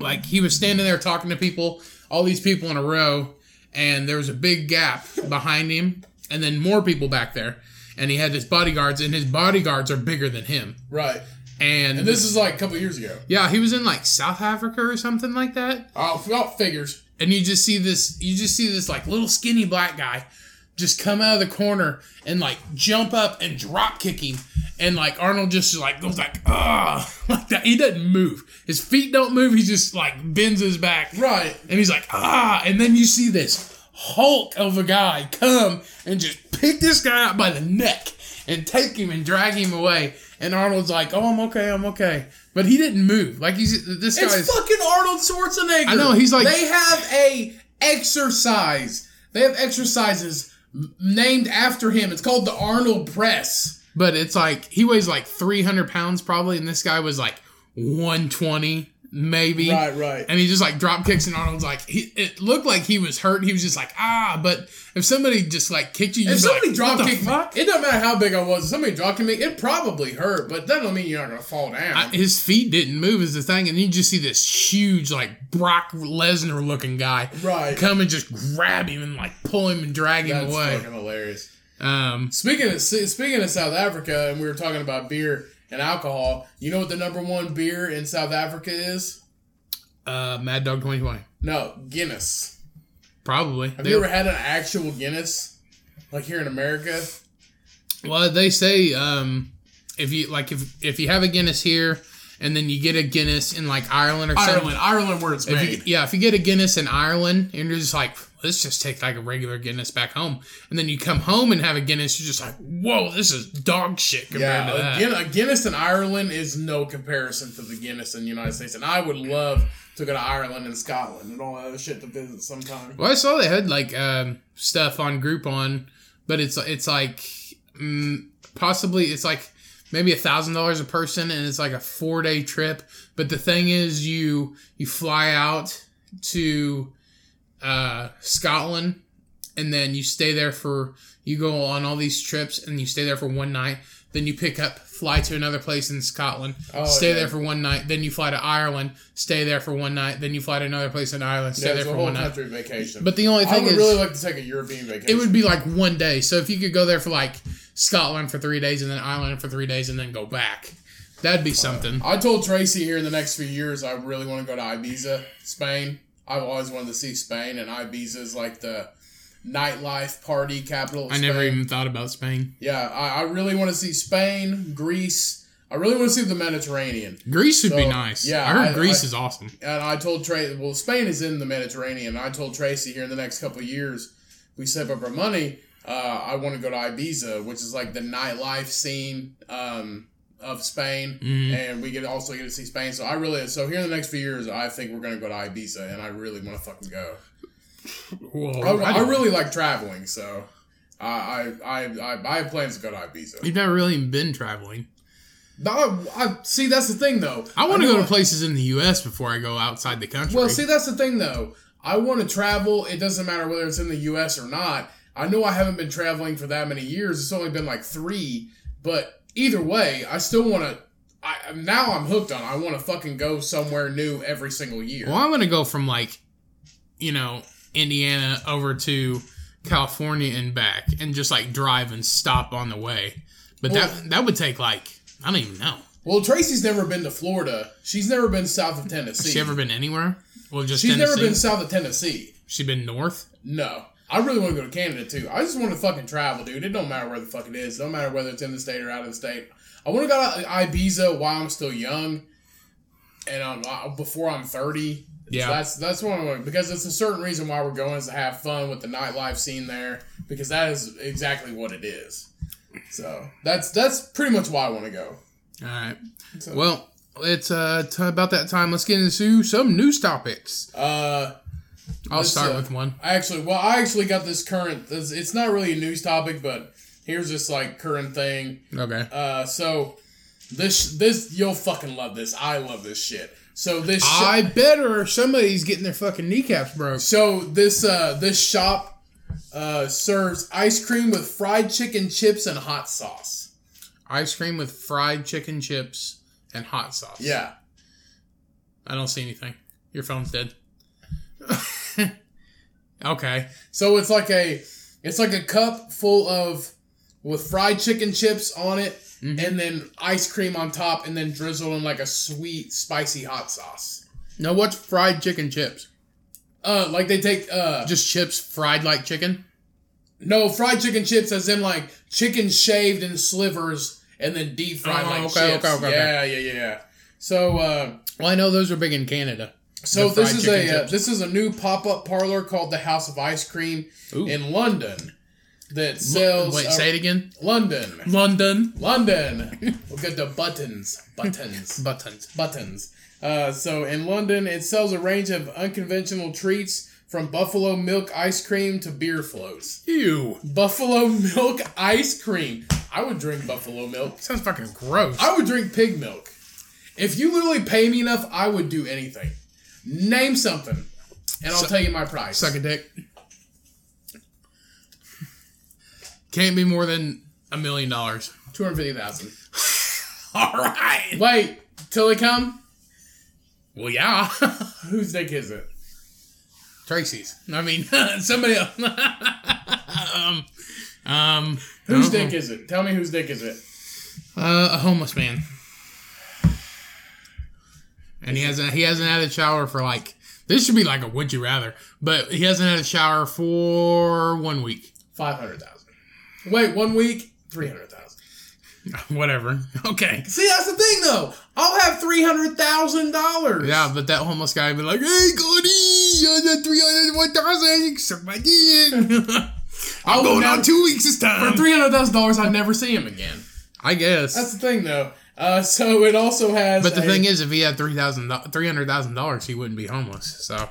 [0.00, 3.34] like he was standing there talking to people, all these people in a row,
[3.76, 7.56] and there was a big gap behind him, and then more people back there,
[7.96, 11.20] and he had his bodyguards, and his bodyguards are bigger than him, Right.
[11.60, 13.16] and, And this is like a couple years ago.
[13.28, 16.18] yeah, he was in like South Africa or something like that, Oh,
[16.58, 17.02] figures.
[17.20, 20.24] and you just see this you just see this like little skinny black guy
[20.76, 24.36] just come out of the corner and like jump up and drop kick him.
[24.78, 27.10] And like arnold just like goes like ah.
[27.28, 27.64] Like that.
[27.64, 28.62] He doesn't move.
[28.66, 29.54] His feet don't move.
[29.54, 31.12] He just like bends his back.
[31.16, 31.56] Right.
[31.68, 32.62] and he's like ah.
[32.64, 37.28] And then you see this hulk of a guy come and just pick this guy
[37.28, 38.12] out by the neck
[38.46, 40.14] and take him and drag him away.
[40.40, 41.70] And arnold's like oh i'm okay.
[41.70, 42.26] I'm okay.
[42.52, 43.40] But he didn't move.
[43.40, 45.86] Like he's this guy's It's fucking Arnold Schwarzenegger.
[45.88, 49.10] I know, he's like- they have a exercise.
[49.32, 50.52] They have exercises
[51.00, 52.12] named after him.
[52.12, 53.82] It's called the Arnold Press.
[53.94, 57.40] But it's like he weighs like 300 pounds probably, and this guy was like
[57.74, 59.70] 120 maybe.
[59.70, 59.96] right.
[59.96, 60.26] Right.
[60.28, 63.18] And he just like drop kicks, and Arnold's like, he, it looked like he was
[63.18, 63.42] hurt.
[63.44, 64.38] He was just like, ah.
[64.42, 67.64] But if somebody just like kicked you, you If somebody like, drop kicked me, it
[67.66, 68.64] doesn't matter how big I was.
[68.64, 71.42] If somebody drop kicked me, it probably hurt, but that don't mean you're not gonna
[71.42, 71.96] fall down.
[71.96, 75.50] I- his feet didn't move is the thing, and you just see this huge like
[75.50, 77.76] Brock Lesnar looking guy Right.
[77.76, 80.44] come and just grab him and like pull him and drag him away.
[80.44, 80.76] That's away.
[80.78, 81.50] fucking hilarious.
[81.80, 86.48] Um, Speaking of speaking of South Africa, and we were talking about beer and alcohol.
[86.58, 89.22] You know what the number one beer in South Africa is?
[90.06, 92.58] uh, Mad Dog 2020 No, Guinness.
[93.24, 93.70] probably.
[93.70, 95.56] Have They- you ever had an actual Guinness?
[96.12, 97.02] Like here in America?
[98.04, 99.50] Well, they say um,
[99.98, 102.00] if you like if if you have a Guinness here
[102.40, 104.54] and then you get a Guinness in like Ireland or something.
[104.56, 105.78] Ireland, Ireland, where it's If made.
[105.78, 108.82] you, yeah, if you get a Guinness in Ireland and you're just like, let's just
[108.82, 111.80] take like a regular Guinness back home, and then you come home and have a
[111.80, 114.98] Guinness, you're just like, whoa, this is dog shit compared yeah, to a, that.
[114.98, 118.74] Guinness, a Guinness in Ireland is no comparison to the Guinness in the United States,
[118.74, 119.64] and I would love
[119.96, 122.96] to go to Ireland and Scotland and all that other shit to visit sometime.
[122.96, 125.86] Well, I saw they had like um, stuff on Groupon,
[126.26, 127.18] but it's it's like
[127.80, 129.50] mm, possibly it's like
[129.92, 132.82] maybe a thousand dollars a person, and it's like a four day trip.
[133.16, 135.82] But the thing is, you you fly out
[136.22, 136.92] to
[137.66, 139.00] uh, Scotland,
[139.56, 140.94] and then you stay there for
[141.24, 143.78] you go on all these trips, and you stay there for one night.
[144.12, 147.14] Then you pick up, fly to another place in Scotland, Oh, stay yeah.
[147.16, 147.86] there for one night.
[147.88, 150.20] Then you fly to Ireland, stay there for one night.
[150.20, 152.14] Then you fly to another place in Ireland, stay Yeah, there it's a for one
[152.14, 152.32] night.
[152.34, 153.04] vacation.
[153.04, 155.10] But the only thing I would is, really like to take a European vacation.
[155.10, 156.22] it would be like one day.
[156.22, 157.34] So if you could go there for like
[157.74, 160.72] Scotland for three days and then Ireland for three days and then go back,
[161.20, 162.00] that'd be something.
[162.02, 164.62] I told Tracy here in the next few years I really want to go to
[164.62, 165.98] Ibiza, Spain.
[166.28, 168.88] I've always wanted to see Spain, and Ibiza is like the
[169.46, 171.08] nightlife party capital.
[171.10, 172.54] I never even thought about Spain.
[172.60, 175.46] Yeah, I, I really want to see Spain, Greece.
[175.70, 177.18] I really want to see the Mediterranean.
[177.30, 178.24] Greece would be nice.
[178.26, 179.50] yeah, I heard I- Greece I- is awesome.
[179.62, 182.16] And I told Tracy, well, Spain is in the Mediterranean.
[182.16, 184.12] I told Tracy here in the next couple of years,
[184.56, 185.58] we save up our money.
[185.84, 190.08] Uh, I want to go to Ibiza, which is like the nightlife scene um,
[190.46, 191.52] of Spain, Mhm.
[191.54, 192.92] and we get also get to see Spain.
[192.92, 195.28] So I really so here in the next few years, I think we're gonna go
[195.28, 197.16] to Ibiza, and I really want to fucking go.
[198.32, 200.44] Whoa, I, I really like traveling, so
[201.00, 203.44] I I, I I I have plans to go to Ibiza.
[203.44, 204.86] You've never really been traveling.
[205.58, 207.46] No, I, see that's the thing though.
[207.56, 209.00] I want to go to places in the U.S.
[209.02, 210.36] before I go outside the country.
[210.36, 211.54] Well, see, that's the thing, though.
[211.82, 212.84] I want to travel.
[212.84, 214.38] It doesn't matter whether it's in the U.S.
[214.38, 214.90] or not.
[215.14, 217.20] I know I haven't been traveling for that many years.
[217.22, 218.50] It's only been like three.
[218.82, 220.78] But either way, I still want to.
[221.22, 222.40] I now I'm hooked on.
[222.42, 222.44] it.
[222.44, 225.06] I want to fucking go somewhere new every single year.
[225.06, 226.18] Well, I'm gonna go from like,
[226.98, 227.42] you know,
[227.74, 229.20] Indiana over to
[229.64, 233.22] California and back, and just like drive and stop on the way.
[233.60, 234.88] But Well- that that would take like
[235.24, 235.76] I don't even know.
[236.04, 237.72] Well, Tracy's never been to Florida.
[237.82, 239.24] She's never been south of Tennessee.
[239.24, 240.16] Has she ever been anywhere?
[240.52, 241.10] Well, just She's Tennessee.
[241.10, 242.34] never been south of Tennessee.
[242.46, 243.26] She been north.
[243.42, 243.86] No.
[244.08, 245.28] I really want to go to Canada too.
[245.30, 246.64] I just want to fucking travel, dude.
[246.64, 247.78] It don't matter where the fuck it is.
[247.78, 249.48] It don't matter whether it's in the state or out of the state.
[249.84, 252.22] I want to go to Ibiza while I'm still young,
[253.28, 255.04] and um, uh, before I'm thirty.
[255.28, 255.46] Yeah.
[255.46, 258.06] So that's that's what I want because it's a certain reason why we're going is
[258.06, 262.28] to have fun with the nightlife scene there because that is exactly what it is.
[262.90, 265.16] So that's that's pretty much why I want to go.
[265.62, 265.96] All right.
[266.38, 266.88] So- Well,
[267.22, 268.70] it's uh t- about that time.
[268.70, 270.72] Let's get into some news topics.
[270.74, 271.34] Uh,
[272.10, 272.94] I'll start uh, with one.
[273.02, 274.88] I actually, well, I actually got this current.
[274.88, 278.60] This, it's not really a news topic, but here's this like current thing.
[278.74, 279.08] Okay.
[279.10, 279.96] Uh, so
[280.52, 282.34] this this you'll fucking love this.
[282.34, 283.34] I love this shit.
[283.54, 287.00] So this sh- I better somebody's getting their fucking kneecaps broke.
[287.00, 289.02] so this uh this shop
[289.52, 293.54] uh serves ice cream with fried chicken chips and hot sauce.
[294.08, 296.20] Ice cream with fried chicken chips
[296.54, 297.20] and hot sauce.
[297.20, 297.52] Yeah.
[298.86, 299.54] I don't see anything.
[299.92, 300.54] Your phone's dead.
[303.04, 303.48] okay.
[303.70, 304.62] So it's like a
[305.02, 306.70] it's like a cup full of
[307.22, 311.72] with fried chicken chips on it and then ice cream on top and then drizzled
[311.74, 314.06] in like a sweet spicy hot sauce.
[314.38, 315.88] Now what's fried chicken chips?
[316.64, 319.44] Uh like they take uh Just chips fried like chicken?
[320.18, 325.04] no fried chicken chips as in like chicken shaved in slivers and then deep fried
[325.04, 325.64] Oh, like okay, chips.
[325.64, 325.96] okay, okay, okay.
[325.96, 326.80] yeah, yeah, yeah, yeah.
[327.18, 329.52] So uh Well, I know those are big in Canada.
[329.84, 333.08] So this is a uh, this is a new pop up parlor called the House
[333.08, 334.26] of Ice Cream Ooh.
[334.26, 335.12] in London
[335.70, 337.32] that sells Wait, uh, say it again.
[337.42, 338.72] London, London.
[338.78, 339.78] London.
[339.88, 342.26] We'll get the buttons, buttons, Buttons.
[342.36, 342.92] buttons.
[343.22, 348.46] Uh, so in London, it sells a range of unconventional treats from buffalo milk ice
[348.46, 349.82] cream to beer floats.
[349.86, 350.38] Ew.
[350.44, 352.66] Buffalo milk ice cream.
[352.92, 354.18] I would drink buffalo milk.
[354.18, 355.16] Sounds fucking gross.
[355.20, 356.32] I would drink pig milk.
[356.96, 359.30] If you literally pay me enough, I would do anything.
[359.86, 360.76] Name something,
[361.44, 362.38] and I'll Su- tell you my price.
[362.38, 362.90] Suck a dick.
[366.32, 367.22] Can't be more than
[367.52, 368.32] a million dollars.
[368.52, 369.32] Two hundred fifty thousand.
[370.34, 371.16] All right.
[371.18, 371.58] Wait
[371.90, 372.60] till they come.
[373.74, 374.24] Well, yeah.
[374.90, 375.66] Whose dick is it?
[376.86, 377.34] Tracy's.
[377.52, 377.84] I mean,
[378.20, 378.70] somebody else.
[380.14, 380.44] um,
[381.06, 382.68] um, Whose uh, dick is it?
[382.68, 383.56] Tell me whose dick is it?
[384.36, 385.38] Uh, a homeless man.
[388.22, 390.14] And he hasn't he hasn't had a shower for like
[390.46, 394.36] this should be like a would you rather, but he hasn't had a shower for
[394.36, 394.92] one week.
[395.14, 395.88] Five hundred thousand.
[396.50, 397.96] Wait, one week, three hundred thousand.
[399.16, 399.58] Whatever.
[399.84, 400.22] Okay.
[400.24, 401.32] See, that's the thing, though.
[401.56, 403.68] I'll have three hundred thousand dollars.
[403.68, 407.32] Yeah, but that homeless guy would be like, "Hey, Cody, you got three hundred one
[407.32, 407.98] thousand.
[407.98, 408.92] Suck my dick."
[410.04, 411.52] I'm going on two weeks this time.
[411.52, 413.42] For three hundred thousand dollars, I'd never see him again.
[413.80, 414.34] I guess.
[414.34, 415.12] That's the thing, though.
[415.38, 416.82] Uh, so it also has.
[416.82, 419.54] but the a- thing is, if he had three thousand, three hundred thousand dollars, he
[419.54, 420.44] wouldn't be homeless.
[420.46, 420.68] So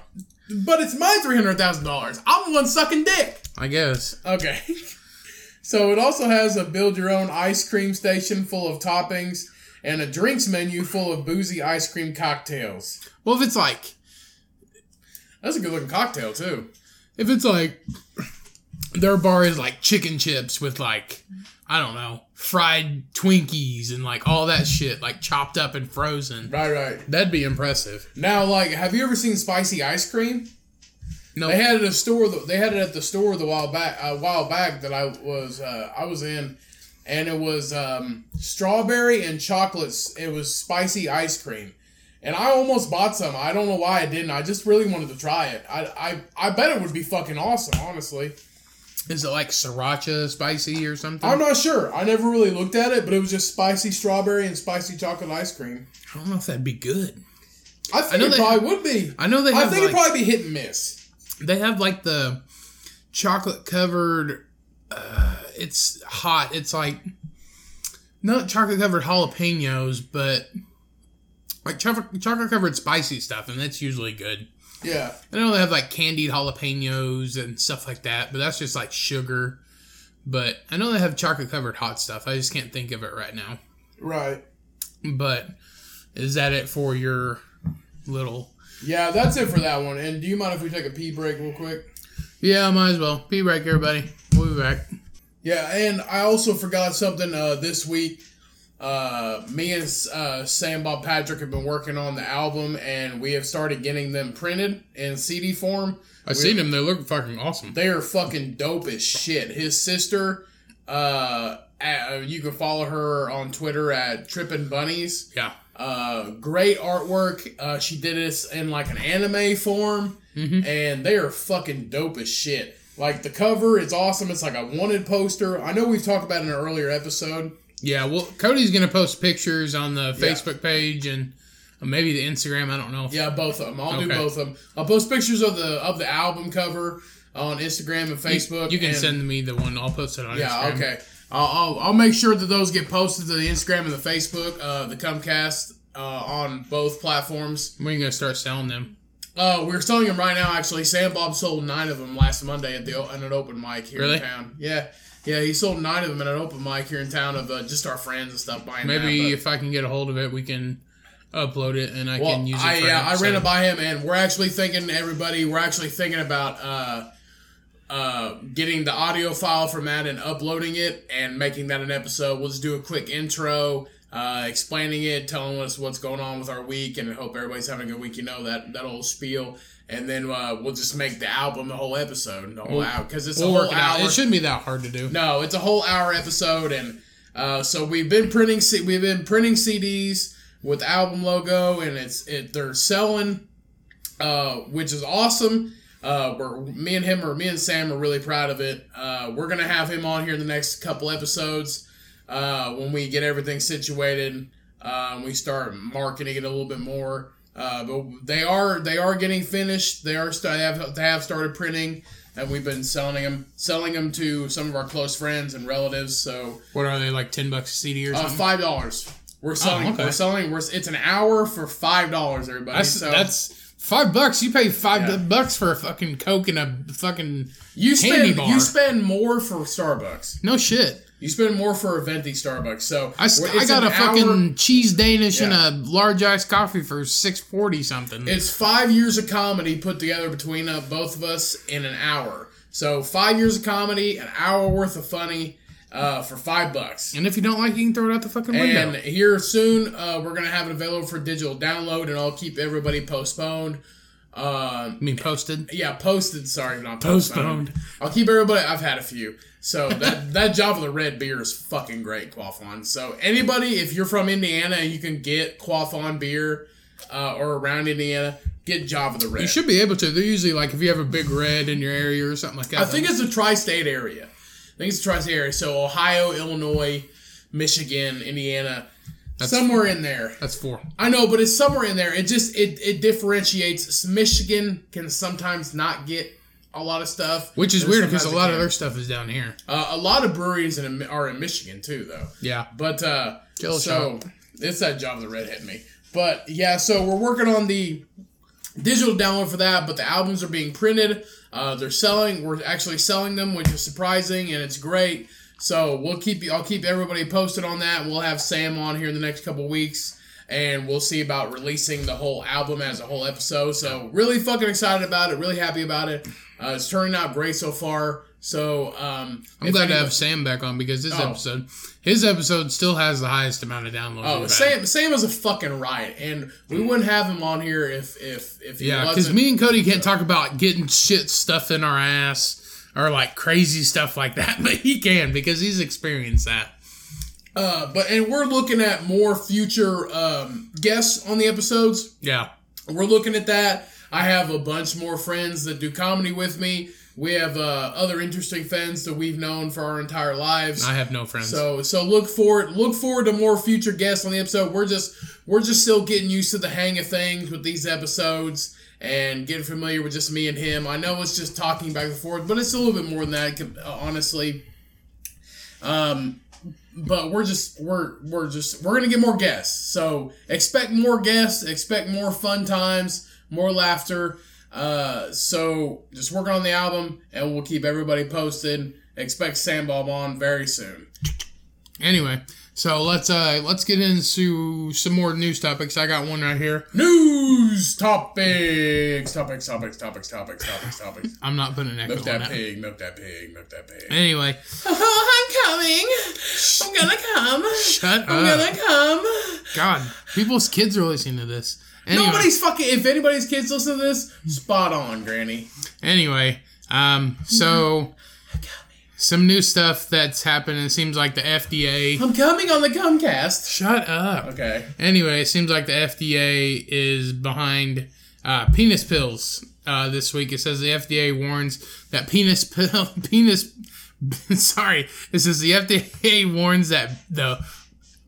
[0.64, 2.20] but it's my three hundred thousand dollars.
[2.26, 3.42] I'm one sucking dick.
[3.58, 4.20] I guess.
[4.26, 4.60] Okay.
[5.62, 9.46] So it also has a build your own ice cream station full of toppings
[9.84, 13.10] and a drinks menu full of boozy ice cream cocktails.
[13.24, 13.96] Well, if it's like
[15.42, 16.70] That's a good looking cocktail too.
[17.18, 17.84] If it's like
[18.94, 21.24] their bar is like chicken chips with like
[21.68, 26.50] I don't know fried Twinkies and like all that shit like chopped up and frozen,
[26.52, 27.12] Right, right.
[27.12, 28.08] that'd be impressive.
[28.16, 30.48] Now, like, have you ever seen spicy ice cream?
[31.38, 32.28] No, They had it at a store.
[32.30, 33.98] They had it at the store the while back.
[34.02, 36.58] A while back that I was uh, I was in,
[37.06, 40.16] and it was um, strawberry and chocolates.
[40.18, 41.74] It was spicy ice cream,
[42.24, 43.36] and I almost bought some.
[43.36, 44.32] I don't know why I didn't.
[44.32, 45.66] I just really wanted to try it.
[45.70, 45.82] I
[46.38, 47.82] I, I bet it would be fucking awesome.
[47.82, 48.32] Honestly,
[49.10, 51.30] is it like sriracha spicy or something?
[51.30, 51.94] I'm not sure.
[51.94, 55.30] I never really looked at it, but it was just spicy strawberry and spicy chocolate
[55.30, 55.88] ice cream.
[56.14, 57.24] I don't know if that'd be good.
[57.94, 59.14] I think I know it they- probably would be.
[59.20, 61.08] I know they I think like, it'd probably be hit and miss.
[61.40, 62.42] they have like the
[63.12, 64.46] chocolate covered.
[64.90, 66.56] Uh, it's hot.
[66.56, 66.98] It's like
[68.24, 70.50] not chocolate covered jalapenos, but
[71.64, 74.48] like chocolate chocolate covered spicy stuff, and that's usually good.
[74.84, 75.14] Yeah.
[75.34, 78.92] I know they have like candied jalapenos and stuff like that, but that's just like
[78.92, 79.60] sugar.
[80.26, 82.28] But I know they have chocolate covered hot stuff.
[82.28, 83.60] I just can't think of it right now.
[84.00, 84.44] Right.
[85.04, 85.50] But
[86.16, 87.40] is that it for your
[88.08, 88.52] little?
[88.84, 89.98] Yeah, that's it for that one.
[89.98, 91.86] And do you mind if we take a pee break real quick?
[92.42, 93.26] Yeah, might as well.
[93.30, 94.10] Be right, everybody.
[94.36, 94.80] We'll be back.
[95.44, 98.24] Yeah, and I also forgot something uh, this week.
[98.80, 103.32] Uh, me and uh, Sam Bob Patrick have been working on the album, and we
[103.34, 105.98] have started getting them printed in CD form.
[106.28, 106.72] I've seen them.
[106.72, 107.74] They look fucking awesome.
[107.74, 109.52] They are fucking dope as shit.
[109.52, 110.48] His sister,
[110.88, 115.32] uh, uh, you can follow her on Twitter at Trippin' Bunnies.
[115.36, 115.52] Yeah.
[115.76, 117.54] Uh, great artwork.
[117.60, 120.18] Uh, she did this in like an anime form,
[120.66, 122.78] and they are fucking dope as shit.
[122.98, 124.32] Like the cover, it's awesome.
[124.32, 125.62] It's like a wanted poster.
[125.62, 127.52] I know we've talked about it in an earlier episode.
[127.82, 128.06] Yeah.
[128.06, 131.34] Well, Cody's gonna post pictures on the Facebook page and
[131.82, 132.70] uh, maybe the Instagram.
[132.70, 133.08] I don't know.
[133.12, 133.80] Yeah, both of them.
[133.82, 134.58] I'll do both of them.
[134.78, 137.02] I'll post pictures of the of the album cover
[137.36, 138.72] on Instagram and Facebook.
[138.72, 139.78] You can and- send me the one.
[139.78, 140.74] I'll post it on Yeah, Instagram.
[140.76, 140.98] okay.
[141.32, 144.58] I'll, I'll I'll make sure that those get posted to the Instagram and the Facebook,
[144.62, 147.76] uh, the Cummcast, uh, on both platforms.
[147.78, 148.96] When are you gonna start selling them?
[149.36, 150.54] Uh, we're selling them right now.
[150.56, 153.86] Actually, Sam Bob sold nine of them last Monday at the at an open mic
[153.88, 154.16] here Really?
[154.16, 154.56] in town.
[154.60, 154.88] Yeah,
[155.26, 157.64] yeah, he sold nine of them at an open mic here in town of uh,
[157.64, 158.88] just our friends and stuff buying.
[158.88, 160.80] Maybe that, if I can get a hold of it, we can
[161.34, 162.66] upload it and I well, can use it.
[162.66, 165.46] I yeah, I ran it by him, and we're actually thinking everybody.
[165.46, 167.10] We're actually thinking about uh,
[167.90, 172.40] uh, getting the audio file from that and uploading it and making that an episode.
[172.40, 173.88] We'll just do a quick intro.
[174.14, 177.90] Uh, explaining it, telling us what's going on with our week, and hope everybody's having
[177.90, 178.16] a good week.
[178.16, 179.58] You know that that old spiel,
[179.90, 183.28] and then uh, we'll just make the album the whole episode, the whole hour, because
[183.28, 184.06] it's We'll a whole hour.
[184.06, 185.10] It shouldn't be that hard to do.
[185.10, 187.02] No, it's a whole hour episode, and
[187.36, 192.28] uh, so we've been printing C- we've been printing CDs with album logo, and it's
[192.28, 193.48] it they're selling,
[194.20, 195.74] uh, which is awesome.
[196.04, 198.88] Uh, we're me and him or me and Sam are really proud of it.
[198.96, 201.88] Uh, we're gonna have him on here in the next couple episodes
[202.28, 204.50] uh, when we get everything situated.
[204.82, 207.32] Uh, we start marketing it a little bit more.
[207.56, 210.04] Uh, but they are they are getting finished.
[210.04, 212.04] They are they have they have started printing,
[212.36, 216.18] and we've been selling them selling them to some of our close friends and relatives.
[216.18, 217.32] So What are they like?
[217.32, 219.10] Ten bucks a CD or uh, five dollars.
[219.42, 219.88] We're selling.
[219.88, 220.06] Oh, okay.
[220.06, 220.52] We're selling.
[220.52, 222.50] We're, it's an hour for five dollars.
[222.50, 222.78] Everybody.
[222.78, 224.42] That's so that's five bucks.
[224.44, 225.18] You pay five Yeah.
[225.18, 228.50] bucks for a fucking coke and a fucking you candy spend bar.
[228.50, 230.44] you spend more for Starbucks.
[230.44, 231.05] no shit.
[231.26, 232.84] You spend more for a venti Starbucks.
[232.84, 233.26] So I,
[233.60, 235.48] I got a fucking cheese Danish Yeah.
[235.72, 238.28] and a large iced coffee for six forty something.
[238.28, 242.50] It's five years of comedy put together between uh, both of us in an hour.
[242.70, 245.58] So five years of comedy, an hour worth of funny,
[245.92, 247.16] uh, for five bucks.
[247.16, 248.90] and if you don't like, it, you can throw it out the fucking window.
[248.90, 252.60] And here soon, uh, we're gonna have it available for digital download, and I'll keep
[252.60, 253.80] everybody postponed.
[254.36, 255.70] Uh, I mean, posted.
[255.72, 256.48] yeah, posted.
[256.48, 257.68] Sorry, not Postponed.
[257.68, 257.74] postponed.
[258.02, 258.60] I'll keep everybody.
[258.66, 259.36] I've had a few.
[259.62, 262.86] So that that Java the Red beer is fucking great, Quaffon.
[262.86, 266.68] So anybody, if you're from Indiana and you can get Quaffon beer
[267.12, 269.42] uh, or around Indiana, get Java the Red.
[269.42, 270.12] You should be able to.
[270.12, 272.68] They're usually like if you have a big red in your area or something like
[272.70, 272.82] that.
[272.82, 274.26] I think it's a tri-state area.
[274.26, 275.54] I think it's a tri-state area.
[275.54, 277.06] So Ohio, Illinois,
[277.54, 278.88] Michigan, Indiana,
[279.42, 280.36] somewhere in there.
[280.40, 280.82] that's four.
[280.98, 282.14] I know, but it's somewhere in there.
[282.14, 284.06] It just it it differentiates.
[284.06, 286.32] Michigan can sometimes not get
[286.74, 289.30] a lot of stuff, Which is weird because a lot of their stuff is down
[289.30, 289.56] here.
[289.68, 292.28] Uh, a lot of breweries in, are in Michigan too, though.
[292.42, 292.68] Yeah.
[292.76, 294.20] But uh, Jello so
[294.60, 295.82] it's that Java the Red hit me.
[296.14, 298.04] But yeah, so we're working on the
[298.82, 299.88] digital download for that.
[299.88, 301.26] But the albums are being printed.
[301.54, 302.44] Uh, they're selling.
[302.44, 305.30] We're actually selling them, which is surprising and it's great.
[305.60, 306.52] So we'll keep you.
[306.52, 308.06] I'll keep everybody posted on that.
[308.06, 310.20] We'll have Sam on here in the next couple weeks.
[310.48, 313.72] And we'll see about releasing the whole album as a whole episode.
[313.72, 315.40] So really fucking excited about it.
[315.40, 316.28] Really happy about it.
[316.62, 318.26] Uh, it's turning out great so far.
[318.42, 321.30] So um, I'm glad to have Sam back on because this Oh.
[321.32, 321.68] episode,
[322.02, 324.24] his episode still has the highest amount of downloads.
[324.26, 324.46] Oh.
[324.46, 328.62] Sam, Sam is a fucking riot, and we wouldn't have him on here if if
[328.62, 331.98] if he Yeah, because me and Cody can't talk about getting shit stuff in our
[331.98, 332.62] ass
[332.96, 336.70] or like crazy stuff like that, but he can because he's experienced that.
[337.56, 342.16] uh, but and we're looking at more future um, guests on the episodes.
[342.22, 342.50] Yeah.
[342.88, 343.90] We're looking at that.
[344.12, 346.90] I have a bunch more friends that do comedy with me.
[347.18, 350.86] We have uh, other interesting friends that we've known for our entire lives.
[350.86, 351.50] I have no friends.
[351.50, 354.74] So so look forward look forward to more future guests on the episode.
[354.74, 355.16] We're just
[355.48, 359.64] we're just still getting used to the hang of things with these episodes and getting
[359.64, 360.88] familiar with just me and him.
[360.88, 363.32] I know it's just talking back and forth, but it's a little bit more than
[363.32, 363.78] that.
[363.86, 364.64] Honestly,
[365.82, 366.42] um,
[366.96, 369.92] but we're just we're we're just we're gonna get more guests.
[369.92, 374.40] So expect more guests, expect more fun times, more laughter.
[374.72, 378.96] Uh, so just working on the album, and we'll keep everybody posted.
[379.16, 381.08] Expect Sam Bob on very soon.
[382.02, 382.42] Anyway,
[382.76, 385.98] so let's uh let's get into some more news topics.
[385.98, 386.86] I got one right here.
[386.94, 391.30] News topics, topics, topics, topics, topics, topics, topics.
[391.42, 392.50] I'm not putting an echo Milk on that that.
[392.52, 394.04] pig, milk that pig, milk that pig.
[394.12, 396.08] Anyway, Oh, I'm coming.
[396.84, 397.76] I'm gonna come.
[397.82, 398.30] shut up.
[398.30, 399.26] I'm gonna come.
[399.76, 401.82] God, people's kids are listening to this.
[402.08, 402.86] Anyway, Nobody's fucking.
[402.88, 405.70] If anybody's kids listen to this, spot on, Granny.
[406.04, 406.60] Anyway,
[406.92, 408.14] um, so
[409.18, 410.80] some new stuff that's happened.
[410.80, 412.20] It seems like the FDA.
[412.22, 413.70] I'm coming on the Cummcast.
[413.70, 414.46] Shut up.
[414.48, 414.86] Okay.
[415.00, 418.08] Anyway, it seems like the FDA is behind
[418.44, 419.66] uh, penis pills.
[419.88, 423.72] Uh, this week, it says the FDA warns that penis pill penis.
[424.56, 427.60] sorry, it says the FDA warns that the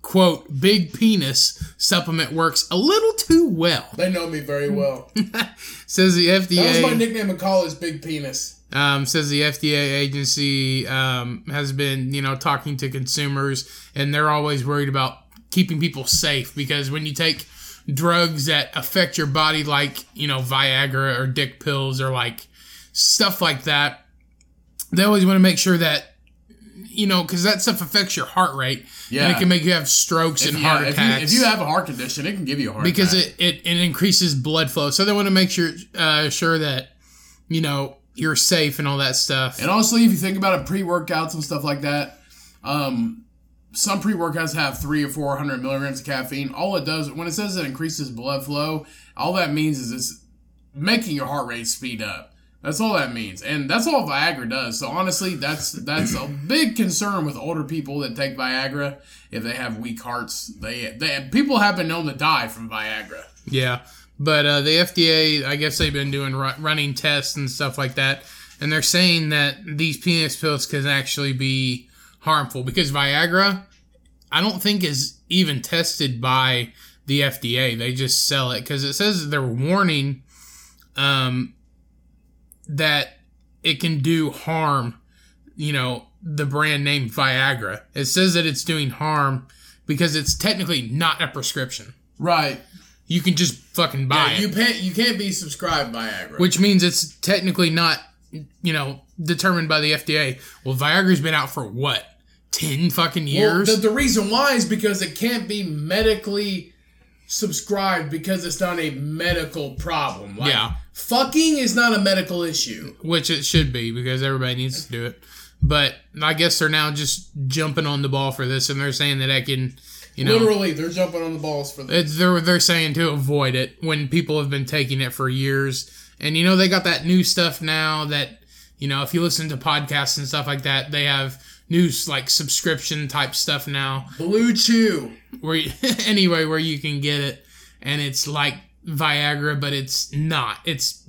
[0.07, 3.85] quote big penis supplement works a little too well.
[3.97, 5.11] They know me very well.
[5.85, 6.63] Says the FDA.
[6.63, 8.61] That was my nickname in college, Big Penis.
[8.71, 14.29] um, says the FDA agency um, has been, you know, talking to consumers, and they're
[14.29, 15.17] always worried about
[15.51, 17.45] keeping people safe because when you take
[17.93, 22.47] drugs that affect your body, like you know Viagra or dick pills or like
[22.93, 24.05] stuff like that,
[24.91, 26.13] they always want to make sure that
[26.97, 29.87] you know because that stuff affects your heart rate, and it can make you have
[29.87, 31.19] strokes and heart if, attacks.
[31.19, 33.35] you, if you have a heart condition, it can give you a heart because attack.
[33.39, 36.89] it, it, it increases blood flow, so they want to make sure uh, sure that
[37.47, 39.61] you know you're safe and all that stuff.
[39.61, 42.17] And honestly, if you think about it, pre-workouts and stuff like that,
[42.63, 43.25] um,
[43.73, 46.51] some pre-workouts have three or four hundred milligrams of caffeine.
[46.51, 50.25] All it does, when it says it increases blood flow, all that means is it's
[50.73, 52.33] making your heart rate speed up.
[52.67, 54.77] That's all that means, and that's all Viagra does.
[54.79, 58.97] So honestly, that's that's a big concern with older people that take Viagra.
[59.31, 63.23] If they have weak hearts, they they people have been known to die from Viagra.
[63.45, 63.83] Yeah,
[64.19, 67.95] but uh, the FDA, I guess they've been doing ru- running tests and stuff like
[67.95, 68.23] that,
[68.59, 71.87] and they're saying that these penis pills can actually be
[72.19, 73.63] harmful because Viagra,
[74.29, 76.73] I don't think is even tested by
[77.05, 77.77] the FDA.
[77.77, 80.23] They just sell it because it says they're warning
[80.97, 81.53] um,
[82.69, 83.17] that
[83.63, 84.95] it can do harm.
[85.55, 87.81] You know, the brand name Viagra.
[87.95, 89.47] It says that it's doing harm
[89.85, 91.93] because it's technically not a prescription.
[92.19, 92.59] Right.
[93.07, 96.39] You can just fucking buy Yeah, you can't you can't be subscribed Viagra.
[96.39, 97.99] which means it's technically not,
[98.61, 100.39] you know, determined by the FDA.
[100.63, 102.03] Well, Viagra's been out for what?
[102.51, 103.67] 10 fucking Well, years?
[103.67, 106.73] the, the reason why is because it can't be medically
[107.27, 110.37] subscribed because it's not a medical problem.
[110.37, 110.71] Like, Yeah.
[110.93, 112.95] Fucking is not a medical issue.
[113.01, 115.21] which it should be because everybody needs to do it.
[115.61, 119.19] But I guess they're now just jumping on the ball for this and they're saying
[119.19, 119.75] that I can,
[120.15, 122.05] you know, Literally, they're jumping on the balls for this.
[122.05, 125.91] it's, they're, they're saying to avoid it when people have been taking it for years.
[126.19, 128.39] And, you know, they got that new stuff now that,
[128.79, 132.29] you know, if you listen to podcasts and stuff like that, they have new like
[132.29, 134.07] subscription type stuff now.
[134.17, 135.11] Blue Chew.
[135.41, 135.71] where you,
[136.05, 137.45] anyway where you can get it
[137.81, 138.55] and it's like
[138.85, 141.03] Viagra but it's not it's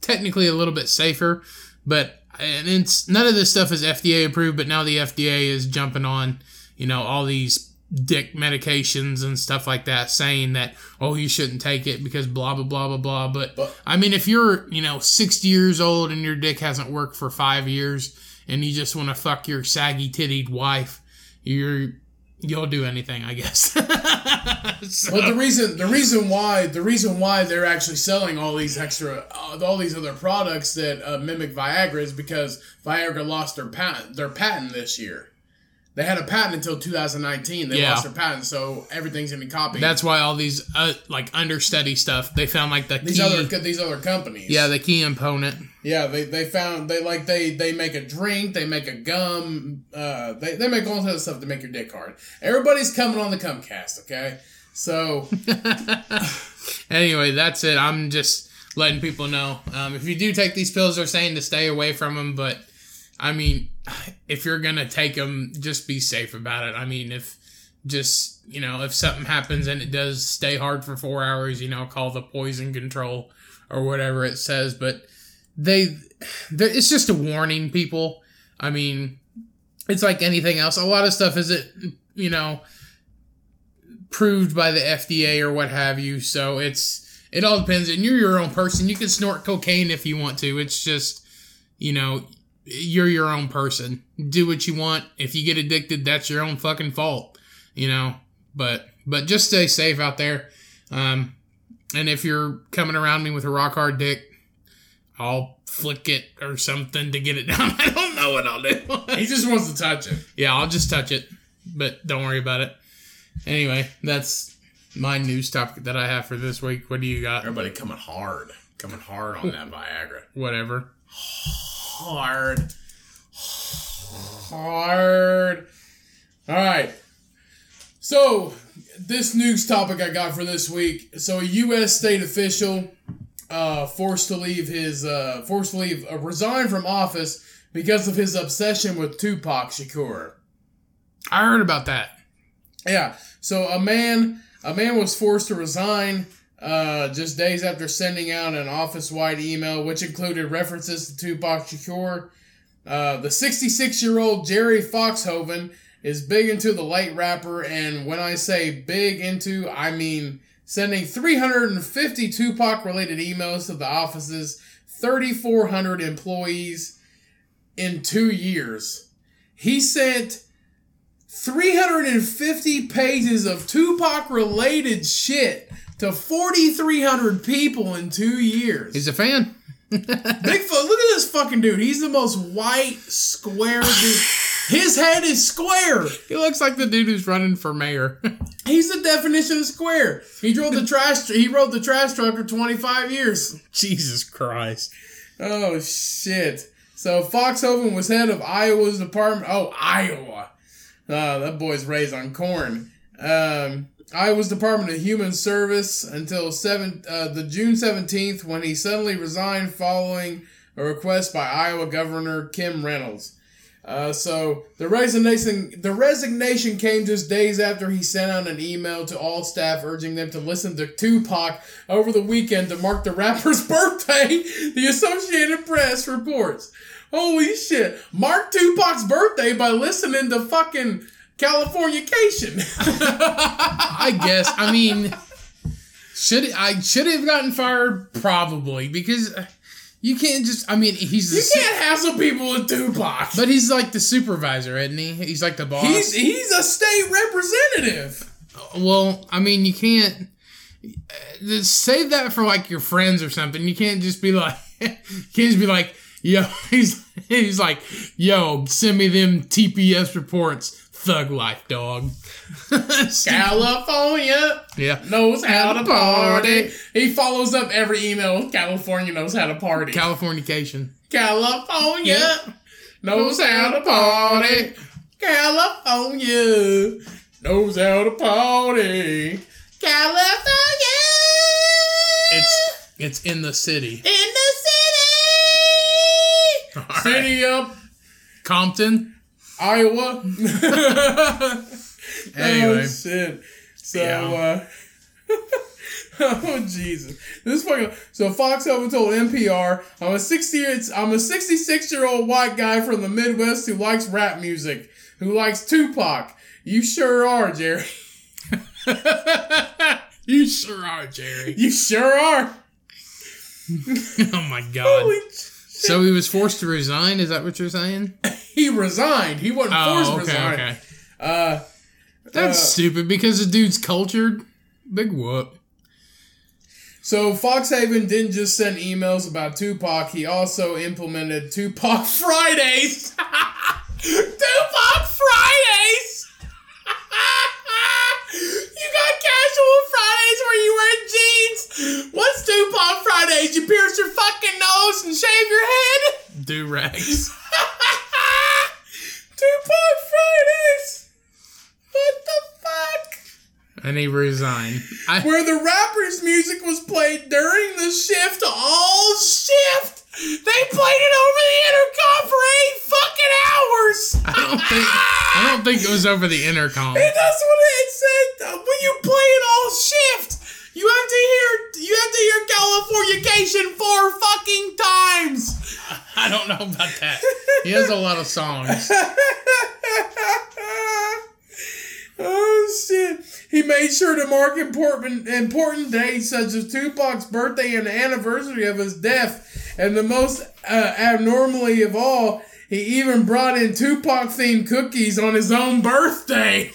[0.00, 1.42] technically a little bit safer
[1.86, 5.66] but and it's none of this stuff is FDA approved but now the FDA is
[5.66, 6.40] jumping on
[6.76, 11.60] you know all these dick medications and stuff like that saying that oh you shouldn't
[11.62, 14.82] take it because blah blah blah blah blah but, But- I mean if you're you
[14.82, 18.18] know 60 years old and your dick hasn't worked for 5 years
[18.48, 21.00] and you just want to fuck your saggy tittied wife
[21.42, 21.90] you're
[22.40, 23.76] you'll do anything, I guess.
[24.88, 28.76] So- But the reason the reason why the reason why they're actually selling all these
[28.76, 33.66] extra uh, all these other products that uh, mimic Viagra is because Viagra lost their
[33.68, 35.30] patent their patent this year.
[35.96, 37.68] They had a patent until 2019.
[37.68, 37.90] They Yeah.
[37.90, 39.80] lost their patent, so everything's gonna be copied.
[39.80, 43.44] that's why all these uh, like understudy stuff they found like the these key, other
[43.60, 44.50] these other companies.
[44.50, 45.56] yeah the key component.
[45.84, 49.84] Yeah, they, they found they like they they make a drink, they make a gum,
[49.94, 52.14] uh, they they make all kinds of stuff to make your dick hard.
[52.42, 54.38] Everybody's coming on the Cummcast, okay?
[54.72, 55.28] So
[56.90, 57.76] Anyway, that's it.
[57.76, 59.60] I'm just letting people know.
[59.72, 62.34] Um, if you do take these pills, they're saying to stay away from them.
[62.34, 62.58] But
[63.18, 63.68] I mean,
[64.28, 66.74] if you're gonna take them, just be safe about it.
[66.74, 67.36] I mean, if
[67.86, 71.68] just you know, if something happens and it does stay hard for four hours, you
[71.68, 73.30] know, call the poison control
[73.70, 74.74] or whatever it says.
[74.74, 75.02] But
[75.56, 75.96] they,
[76.50, 78.22] it's just a warning, people.
[78.60, 79.18] I mean,
[79.88, 80.76] it's like anything else.
[80.76, 82.60] A lot of stuff isn't, you know,
[84.10, 86.20] proved by the FDA or what have you.
[86.20, 87.00] So it's
[87.32, 87.88] it all depends.
[87.88, 88.88] And you're your own person.
[88.88, 90.58] You can snort cocaine if you want to.
[90.58, 91.26] It's just
[91.78, 92.24] you know
[92.64, 94.02] you're your own person.
[94.28, 95.04] Do what you want.
[95.18, 97.38] If you get addicted, that's your own fucking fault.
[97.74, 98.14] You know.
[98.54, 100.48] But but just stay safe out there.
[100.90, 101.34] Um,
[101.94, 104.22] and if you're coming around me with a rock hard dick,
[105.18, 107.72] I'll flick it or something to get it down.
[107.78, 109.14] I don't know what I'll do.
[109.16, 110.18] He just wants to touch it.
[110.36, 111.28] yeah, I'll just touch it,
[111.66, 112.76] but don't worry about it.
[113.46, 114.56] Anyway, that's
[114.94, 116.88] my news topic that I have for this week.
[116.88, 117.42] What do you got?
[117.44, 118.52] Everybody coming hard.
[118.78, 120.22] Coming hard on that Viagra.
[120.34, 120.88] Whatever.
[121.96, 122.74] Hard.
[124.50, 125.66] Hard.
[126.48, 126.90] All right.
[128.00, 128.52] So,
[128.98, 131.18] this news topic I got for this week.
[131.18, 131.96] So, a U.S.
[131.96, 132.90] state official
[133.48, 138.16] uh, forced to leave his uh, forced to leave uh, resign from office because of
[138.16, 140.32] his obsession with Tupac Shakur.
[141.30, 142.18] I heard about that.
[142.86, 143.14] Yeah.
[143.40, 146.26] So a man a man was forced to resign
[146.64, 152.30] uh, just days after sending out an office-wide email, which included references to Tupac Shakur.
[152.86, 158.80] Uh, the 66-year-old Jerry Foxhoven is big into the late rapper, and when I say
[158.80, 166.98] big into, I mean sending 350 Tupac-related emails to the office's 3,400 employees
[167.76, 169.10] in two years.
[169.54, 170.44] He sent
[171.28, 178.94] 350 pages of Tupac related shit to 4,300 people in two years.
[178.94, 179.54] He's a fan.
[179.90, 181.78] Bigfoot, look at this fucking dude.
[181.78, 184.20] He's the most white, square dude.
[184.68, 186.06] His head is square.
[186.28, 188.20] He looks like the dude who's running for mayor.
[188.66, 190.22] He's the definition of square.
[190.40, 191.28] He drove the trash.
[191.28, 193.60] He rode the trash truck for 25 years.
[193.72, 194.92] Jesus Christ.
[195.38, 196.72] Oh shit!
[196.94, 199.46] So Foxhoven was head of Iowa's department.
[199.48, 200.50] Oh, Iowa.
[201.08, 202.90] Uh, that boy's raised on corn.
[203.18, 209.16] Um, Iowa's Department of Human Service until seven uh, the June seventeenth when he suddenly
[209.16, 210.42] resigned following
[210.76, 213.36] a request by Iowa Governor Kim Reynolds.
[213.84, 219.04] Uh, so the resignation the resignation came just days after he sent out an email
[219.04, 223.12] to all staff urging them to listen to Tupac over the weekend to mark the
[223.12, 224.42] rapper's birthday.
[224.74, 226.72] The Associated Press reports.
[227.12, 228.00] Holy shit!
[228.10, 231.06] Mark Tupac's birthday by listening to fucking
[231.38, 232.62] Californication.
[233.98, 234.52] I guess.
[234.56, 235.14] I mean,
[236.14, 238.12] should I should have gotten fired?
[238.14, 239.34] Probably because
[240.00, 240.70] you can't just.
[240.70, 243.30] I mean, he's the you can't hassle people with Tupac.
[243.36, 245.12] but he's like the supervisor, isn't he?
[245.12, 245.84] He's like the boss.
[245.84, 248.30] He's he's a state representative.
[248.78, 250.28] well, I mean, you can't
[250.84, 253.62] uh, save that for like your friends or something.
[253.66, 257.80] You can't just be like, you can't just be like, yo, he's he's like,
[258.16, 260.83] yo, send me them TPS reports.
[261.04, 262.10] Thug life, dog.
[263.26, 265.02] California yeah.
[265.10, 266.70] knows how to party.
[266.94, 269.92] He follows up every email with California knows how to party.
[269.92, 270.88] Californication.
[271.10, 272.52] California Yeah.
[273.02, 274.72] knows how to party.
[275.20, 276.98] California
[277.42, 279.40] knows how to party.
[279.80, 281.00] California
[282.32, 283.96] It's it's in the city.
[283.96, 285.10] in the city.
[286.76, 287.02] All right.
[287.02, 287.76] City of
[288.44, 289.13] Compton.
[289.60, 290.22] Iowa.
[292.36, 292.82] Anyway.
[292.82, 293.42] Oh shit.
[293.76, 294.22] So Yeah.
[294.22, 294.64] uh
[296.20, 297.18] Oh Jesus!
[297.44, 302.56] This fucking so Foxhoven told NPR, "I'm a sixty, I'm a 66 year old white
[302.56, 306.36] guy from the Midwest who likes rap music, who likes Tupac.
[306.62, 307.84] You sure are, Jerry.
[310.26, 311.54] you sure are, Jerry.
[311.56, 312.56] You sure are.
[314.32, 315.02] oh my god.
[315.02, 315.18] Holy
[315.86, 317.20] So he was forced to resign.
[317.20, 318.14] Is that what you're saying?
[318.54, 319.40] he resigned.
[319.40, 320.52] He wasn't forced Oh, to okay, resign.
[320.54, 320.76] okay.
[321.20, 321.60] Uh,
[322.32, 324.42] That's Uh, stupid because the dude's cultured.
[324.92, 325.56] Big whoop.
[327.02, 333.10] So Foxhoven didn't just send emails about Tupac, he also implemented Tupac Fridays.
[334.00, 336.13] Tupac Fridays!
[338.84, 341.60] You got casual Fridays where you wear jeans.
[342.12, 343.56] What's Tupac Fridays?
[343.56, 346.00] You pierce your fucking nose and shave your head?
[346.44, 347.30] Do rags.
[349.36, 351.08] Tupac Fridays!
[351.92, 353.84] What the fuck?
[353.84, 354.82] and he resigned.
[355.08, 360.03] I, where the rapper's music was played during the shift all shift.
[360.16, 364.00] They played it over the intercom for eight fucking hours.
[364.24, 366.94] I don't think I don't think it was over the intercom.
[366.96, 368.46] And that's what it said.
[368.46, 370.38] uh, When you play it all shift,
[370.74, 371.48] you have to hear
[371.82, 375.78] you have to hear Californication four fucking times.
[376.16, 377.20] I don't know about that.
[377.64, 378.90] He has a lot of songs.
[382.18, 383.20] oh shit!
[383.50, 388.64] He made sure to mark important important dates such as Tupac's birthday and the anniversary
[388.66, 389.50] of his death.
[389.76, 395.34] And the most uh, abnormally of all, He even brought in Tupac themed cookies on
[395.34, 396.70] his own birthday.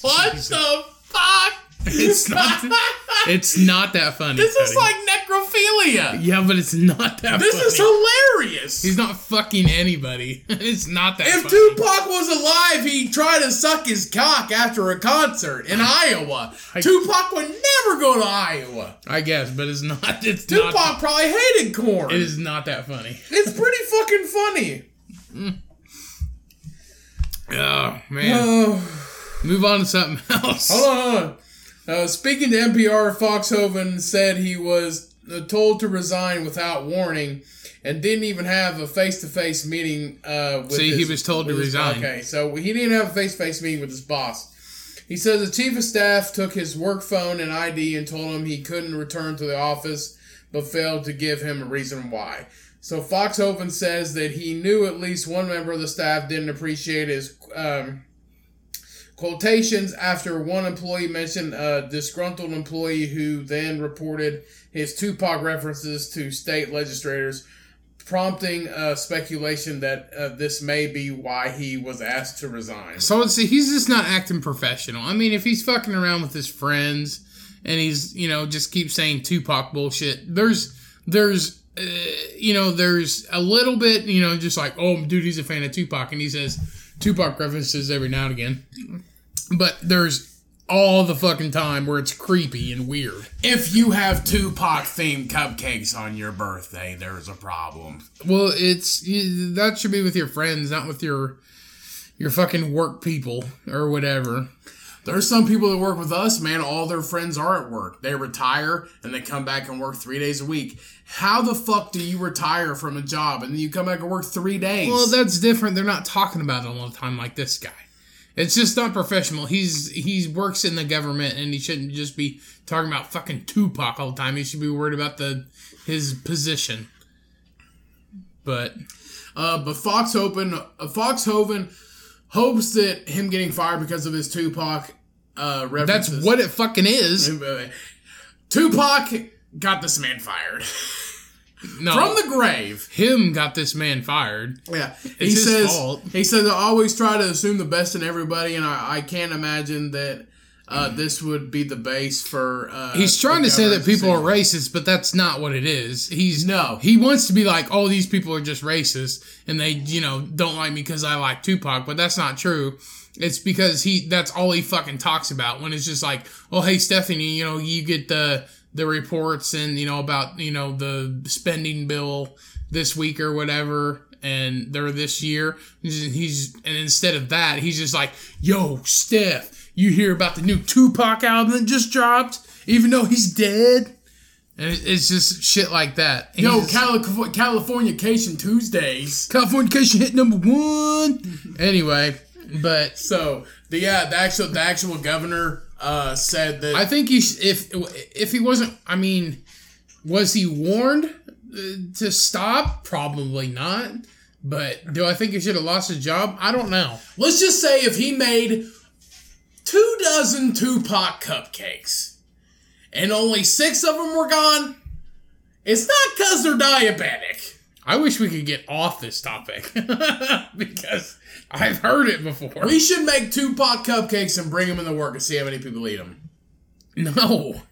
[0.00, 0.48] What Jesus.
[0.48, 1.61] the fuck?
[1.86, 2.64] It's not.
[3.24, 4.34] It's not that funny.
[4.34, 4.80] this is Cody.
[4.84, 6.18] like necrophilia.
[6.20, 7.38] Yeah, but it's not that.
[7.38, 7.66] This funny.
[7.66, 8.82] is hilarious.
[8.82, 10.42] He's not fucking anybody.
[10.48, 11.28] it's not that.
[11.28, 11.50] If funny.
[11.50, 16.52] Tupac was alive, he'd try to suck his cock after a concert in Iowa.
[16.74, 18.96] I- Tupac would never go to Iowa.
[19.06, 20.00] I guess, but it's not.
[20.26, 20.98] It's Tupac not.
[20.98, 22.10] probably hated corn.
[22.10, 23.20] It is not that funny.
[23.30, 25.58] It's pretty fucking funny.
[27.54, 28.36] Oh man.
[28.42, 29.38] Oh.
[29.44, 30.70] Move on to something else.
[30.70, 31.36] Hold on, hold on.
[31.88, 35.12] Uh, speaking to NPR, Foxhoven said he was
[35.48, 37.42] told to resign without warning
[37.84, 41.46] and didn't even have a face to face meeting uh, with See, he was told
[41.48, 41.98] to his- resign.
[41.98, 44.50] Okay, so he didn't have a face to face meeting with his boss.
[45.08, 48.44] He says the chief of staff took his work phone and ID and told him
[48.46, 50.16] he couldn't return to the office,
[50.52, 52.46] but failed to give him a reason why.
[52.80, 57.08] So Foxhoven says that he knew at least one member of the staff didn't appreciate
[57.08, 58.04] his um,
[59.22, 64.42] quotations after one employee mentioned a disgruntled employee who then reported
[64.72, 67.46] his Tupac references to state legislators,
[68.04, 72.98] prompting uh, speculation that uh, this may be why he was asked to resign.
[72.98, 75.02] So see, he's just not acting professional.
[75.02, 77.20] I mean, if he's fucking around with his friends
[77.64, 81.82] and he's you know just keeps saying Tupac bullshit, there's there's uh,
[82.36, 85.62] you know there's a little bit you know just like oh dude he's a fan
[85.62, 86.58] of Tupac and he says
[86.98, 88.64] Tupac references every now and again,
[89.56, 93.28] but there's all the fucking time where it's creepy and weird.
[93.42, 98.08] If you have Tupac themed cupcakes on your birthday, there's a problem.
[98.26, 101.36] Well, it's that should be with your friends, not with your
[102.16, 104.48] your fucking work people or whatever.
[105.04, 106.60] There's some people that work with us, man.
[106.60, 108.02] All their friends are at work.
[108.02, 110.78] They retire and they come back and work three days a week.
[111.04, 114.08] How the fuck do you retire from a job and then you come back and
[114.08, 114.88] work three days?
[114.88, 115.74] Well, that's different.
[115.74, 117.70] They're not talking about it all the time like this guy.
[118.34, 119.46] It's just not professional.
[119.46, 124.00] He's he works in the government and he shouldn't just be talking about fucking Tupac
[124.00, 124.36] all the time.
[124.36, 125.46] He should be worried about the
[125.86, 126.88] his position.
[128.44, 128.74] But
[129.36, 131.72] Uh, but Foxhoven, uh, Foxhoven
[132.28, 134.94] hopes that him getting fired because of his Tupac
[135.36, 137.28] uh, that's what it fucking is.
[138.50, 139.10] Tupac
[139.58, 140.62] got this man fired
[141.80, 142.88] No, from the grave.
[142.90, 144.60] him got this man fired.
[144.70, 146.02] Yeah, he his says fault.
[146.12, 149.32] he says I always try to assume the best in everybody, and I, I can't
[149.32, 150.26] imagine that
[150.68, 152.70] uh, this would be the base for.
[152.72, 156.08] Uh, He's trying to say that people are racist, but that's not what it is.
[156.08, 156.78] He's No.
[156.80, 160.22] He wants to be like, oh, these people are just racist, and they, you know,
[160.22, 162.78] don't like me because I like Tupac, but that's not true.
[163.18, 166.78] It's because he that's all he fucking talks about when it's just like, oh, hey,
[166.78, 171.22] Stephanie, you know, you get the the reports and you know about you know the
[171.26, 172.36] spending bill
[172.70, 174.02] this week or whatever.
[174.24, 175.56] And they're this year.
[175.82, 180.58] He's, and instead of that, he's just like, "Yo, Steph, you hear about the new
[180.58, 183.96] Tupac album that just dropped, even though he's dead?"
[184.56, 186.38] And it's just shit like that.
[186.38, 187.00] Yo, He's- Cali-
[187.30, 189.28] Californication Tuesdays.
[189.28, 191.56] Californication hit number one.
[191.58, 192.14] anyway,
[192.60, 197.20] but So the yeah, the actual the actual governor uh, said that I think he
[197.20, 197.70] sh- if
[198.16, 199.42] if he wasn't, I mean,
[200.04, 201.58] was he warned uh,
[201.96, 202.84] to stop?
[202.84, 203.90] Probably not.
[204.44, 206.36] But do I think he should have lost his job?
[206.40, 206.98] I don't know.
[207.16, 208.66] let's just say if he made
[209.64, 212.16] two dozen Tupac cupcakes
[212.92, 214.76] and only six of them were gone,
[215.64, 217.56] it's not because they're diabetic.
[217.84, 219.72] I wish we could get off this topic
[220.56, 221.18] because
[221.50, 222.64] I've heard it before.
[222.64, 225.58] We should make Tupac cupcakes and bring them in the work and see how many
[225.58, 226.28] people eat them.
[226.96, 227.62] No,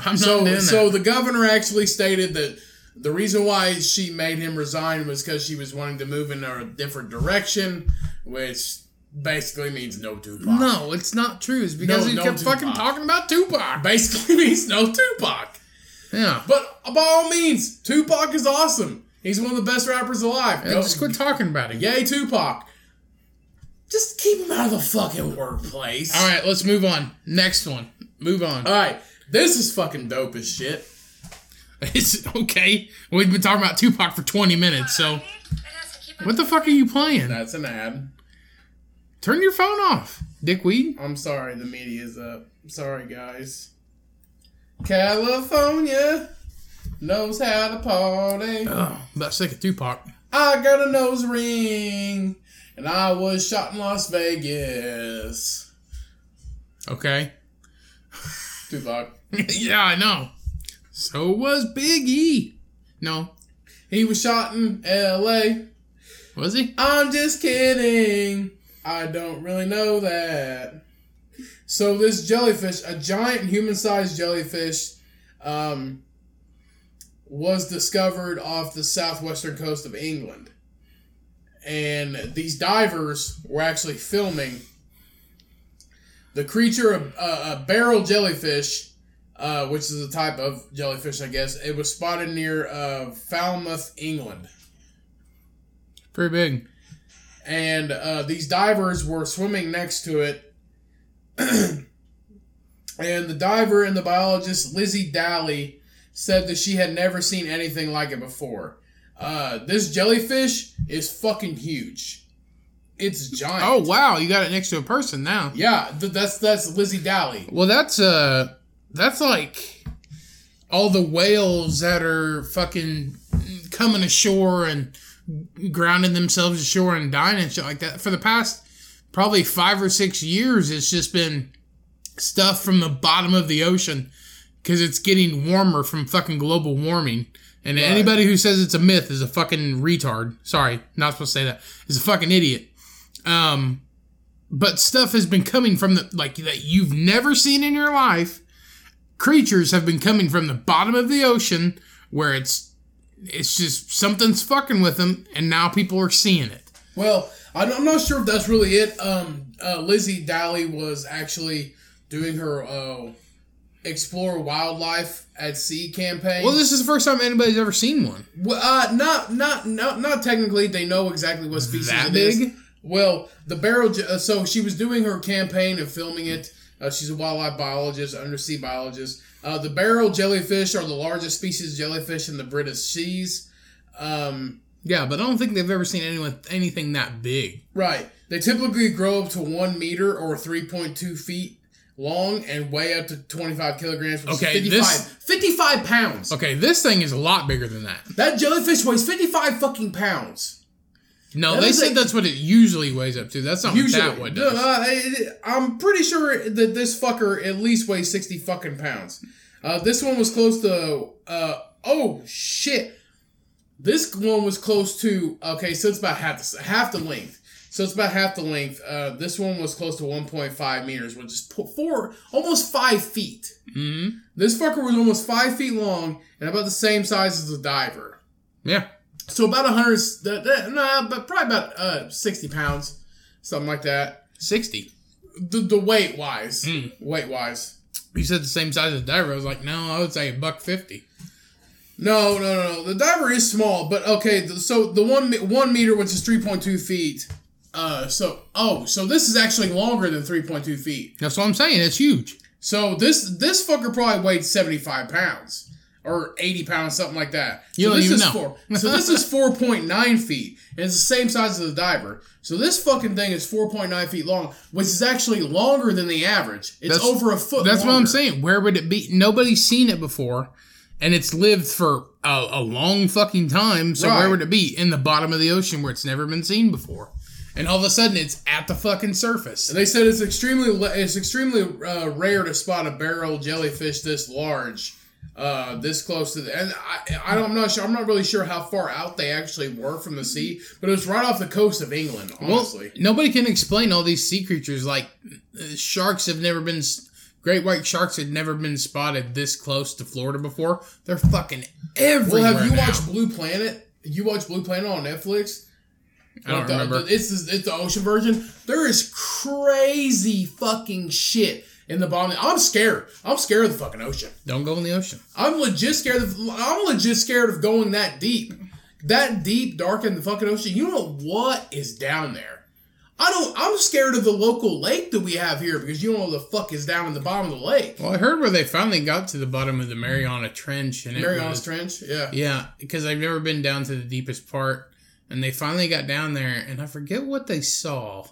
[0.00, 0.60] I'm not So, doing that.
[0.62, 2.58] so the governor actually stated that
[2.96, 6.42] the reason why she made him resign was because she was wanting to move in
[6.42, 7.92] a different direction,
[8.24, 8.78] which
[9.22, 10.46] basically means no Tupac.
[10.46, 11.62] no, it's not true.
[11.62, 12.54] It's because No, he no kept Tupac.
[12.60, 13.82] fucking talking about Tupac.
[13.82, 15.60] basically means no Tupac.
[16.12, 16.42] Yeah.
[16.48, 19.04] But by all means, Tupac is awesome.
[19.22, 20.64] He's one of the best rappers alive.
[20.64, 21.78] Yeah, just quit talking about it.
[21.78, 22.66] Yay, Tupac.
[23.90, 26.14] Just keep him out of the fucking workplace.
[26.14, 27.12] All right, let's move on.
[27.26, 27.90] Next one.
[28.18, 28.66] Move on.
[28.66, 29.00] All right.
[29.30, 30.86] This is fucking dope as shit.
[31.80, 32.88] It's okay.
[33.12, 35.20] We've been talking about Tupac for 20 minutes, so
[36.24, 37.28] what the fuck are you playing?
[37.28, 38.10] That's an ad.
[39.20, 40.98] Turn your phone off, dickweed.
[40.98, 42.46] I'm sorry, the media's up.
[42.66, 43.70] Sorry, guys.
[44.84, 46.30] California
[47.00, 48.66] knows how to party.
[48.68, 50.06] Oh, about sick of Tupac.
[50.32, 52.36] I got a nose ring,
[52.76, 55.72] and I was shot in Las Vegas.
[56.88, 57.32] Okay.
[58.68, 59.18] Tupac.
[59.48, 60.30] yeah, I know.
[60.90, 62.58] So was Big E.
[63.00, 63.30] No.
[63.90, 65.68] He was shot in L.A.
[66.36, 66.74] Was he?
[66.76, 68.50] I'm just kidding.
[68.84, 70.84] I don't really know that.
[71.66, 74.94] So this jellyfish, a giant human-sized jellyfish,
[75.42, 76.02] um,
[77.30, 80.50] was discovered off the southwestern coast of England,
[81.66, 84.60] and these divers were actually filming
[86.34, 88.90] the creature, a, a, a barrel jellyfish,
[89.36, 91.56] uh, which is a type of jellyfish, I guess.
[91.56, 94.48] It was spotted near uh, Falmouth, England
[96.12, 96.68] Pretty big.
[97.46, 100.54] and uh, these divers were swimming next to it.
[101.38, 101.86] and
[102.98, 105.77] the diver and the biologist Lizzie Daly
[106.18, 108.76] said that she had never seen anything like it before.
[109.16, 112.24] Uh, this jellyfish is fucking huge.
[112.98, 113.64] It's giant.
[113.64, 115.52] Oh wow, you got it next to a person now.
[115.54, 117.48] yeah, th- that's that's Lizzie Daly.
[117.52, 118.54] Well, that's uh,
[118.92, 119.84] that's like
[120.68, 123.14] all the whales that are fucking
[123.70, 124.98] coming ashore and
[125.70, 128.00] grounding themselves ashore and dying and shit like that.
[128.00, 128.66] For the past
[129.12, 131.52] probably five or six years, it's just been
[132.16, 134.10] stuff from the bottom of the ocean
[134.68, 137.24] because it's getting warmer from fucking global warming.
[137.64, 137.84] And Right.
[137.86, 140.36] anybody who says it's a myth is a fucking retard.
[140.42, 141.62] Sorry, not supposed to say that.
[141.86, 142.68] Is a fucking idiot.
[143.24, 143.80] Um,
[144.50, 148.40] but stuff has been coming from the like that you've never seen in your life.
[149.16, 151.78] Creatures have been coming from the bottom of the ocean
[152.10, 152.72] where it's
[153.24, 156.70] it's just something's fucking with them, and now people are seeing it.
[156.94, 159.00] Well, I'm not sure if that's really it.
[159.00, 161.74] Um, uh, Lizzie Daly was actually
[162.10, 163.12] doing her uh,
[163.84, 166.44] explore wildlife at sea campaign.
[166.44, 168.26] Well, this is the first time anybody's ever seen one.
[168.36, 170.66] Well, uh, not, not, not, not technically.
[170.66, 172.38] They know exactly what species That it is.
[172.38, 172.54] big?
[172.82, 173.90] Well, the barrel.
[173.90, 176.52] Uh, so she was doing her campaign and filming it.
[176.80, 179.22] Uh, she's a wildlife biologist, undersea biologist.
[179.42, 183.50] Uh, the barrel jellyfish are the largest species of jellyfish in the British seas.
[183.98, 187.62] Um, Yeah, but I don't think they've ever seen anyone anything that big.
[187.74, 188.08] right.
[188.30, 191.57] They typically grow up to one meter or three point two feet
[191.98, 194.24] long and weigh up to twenty five kilograms.
[194.24, 196.32] Which Okay, is 55, this- 55 pounds.
[196.32, 198.00] Okay, this thing is a lot bigger than that.
[198.16, 200.54] That jellyfish weighs fifty five fucking pounds.
[201.34, 203.42] No, That they said like- that's what it usually weighs up to.
[203.42, 204.58] That's not Usually, what that one No, does.
[204.58, 209.20] uh, it- I'm pretty sure that this fucker at least weighs sixty fucking pounds.
[209.62, 211.08] Uh, this one was close to.
[211.26, 212.94] Uh, oh shit!
[213.78, 215.36] This one was close to.
[215.42, 217.37] Okay, so it's about half the half the length.
[217.78, 218.80] So it's about half the length.
[218.84, 223.56] Uh, this one was close to 1.5 meters, which is four, almost five feet.
[223.72, 227.58] hmm This fucker was almost five feet long and about the same size as the
[227.58, 228.18] diver.
[228.64, 228.88] Yeah.
[229.28, 232.98] So about a hundred, uh, nah, but probably about uh, 60 pounds,
[233.42, 234.24] something like that.
[234.40, 234.90] 60.
[235.40, 236.90] The, the weight wise, Mm.
[236.98, 237.78] weight wise.
[238.12, 239.30] You said the same size as the diver.
[239.30, 241.04] I was like, no, I would say a buck 50.
[241.96, 242.82] No, no, no, no.
[242.82, 244.48] The diver is small, but okay.
[244.48, 247.28] So the one one meter, which is three point two feet.
[247.78, 251.16] Uh, so oh, so this is actually longer than three point two feet.
[251.20, 251.80] That's what I'm saying.
[251.80, 252.38] It's huge.
[252.58, 255.70] So this this fucker probably weighed seventy five pounds
[256.02, 257.62] or eighty pounds, something like that.
[257.76, 258.32] You so don't this even is know.
[258.32, 258.56] four.
[258.78, 262.22] So this is four point nine feet, and it's the same size as the diver.
[262.42, 266.08] So this fucking thing is four point nine feet long, which is actually longer than
[266.08, 266.72] the average.
[266.80, 267.64] It's That's- over a foot.
[267.64, 268.42] That's what I'm saying.
[268.42, 269.06] Where would it be?
[269.12, 270.48] Nobody's seen it before,
[271.00, 273.94] and it's lived for a, a long fucking time.
[273.94, 274.18] So Right.
[274.18, 274.74] where would it be?
[274.76, 277.10] In the bottom of the ocean where it's never been seen before,
[277.58, 279.68] and all of a sudden it's at the fucking surface.
[279.68, 284.28] And they said it's extremely it's extremely uh, rare to spot a barrel jellyfish this
[284.28, 284.94] large,
[285.36, 286.56] uh, this close to the.
[286.56, 287.84] And I, I don't, I'm not sure.
[287.84, 290.92] I'm not really sure how far out they actually were from the sea, but it
[290.92, 292.32] was right off the coast of England.
[292.40, 294.86] Honestly, Well, nobody can explain all these sea creatures.
[294.86, 296.80] Like uh, sharks have never been,
[297.42, 300.84] great white sharks had never been spotted this close to Florida before.
[301.06, 301.64] They're fucking
[301.96, 302.42] everywhere.
[302.42, 302.86] well, have you now.
[302.86, 303.88] watched Blue Planet?
[304.04, 305.64] You watched Blue Planet on Netflix?
[306.46, 307.02] I don't Like the- remember.
[307.02, 308.48] the- it's the, it's the ocean version.
[308.66, 312.36] There is crazy fucking shit in the bottom.
[312.40, 313.06] I'm scared.
[313.24, 314.30] I'm scared of the fucking ocean.
[314.46, 315.20] don't go in the ocean.
[315.36, 316.36] I'm legit scared of.
[316.50, 318.52] I'm legit scared of going that deep,
[319.04, 320.74] that deep, dark in the fucking ocean.
[320.76, 322.54] You know what is down there?
[323.20, 323.52] I don't.
[323.58, 326.38] I'm scared of the local lake that we have here because you know what the
[326.40, 327.96] fuck is down in the bottom of the lake.
[327.98, 331.20] Well, I heard where they finally got to the bottom of the Mariana Trench, and
[331.20, 332.02] Marianas was- Trench.
[332.02, 332.30] Yeah.
[332.32, 334.87] Yeah, because I've never been down to the deepest part,
[335.30, 338.26] and they finally got down there, and I forget what they saw.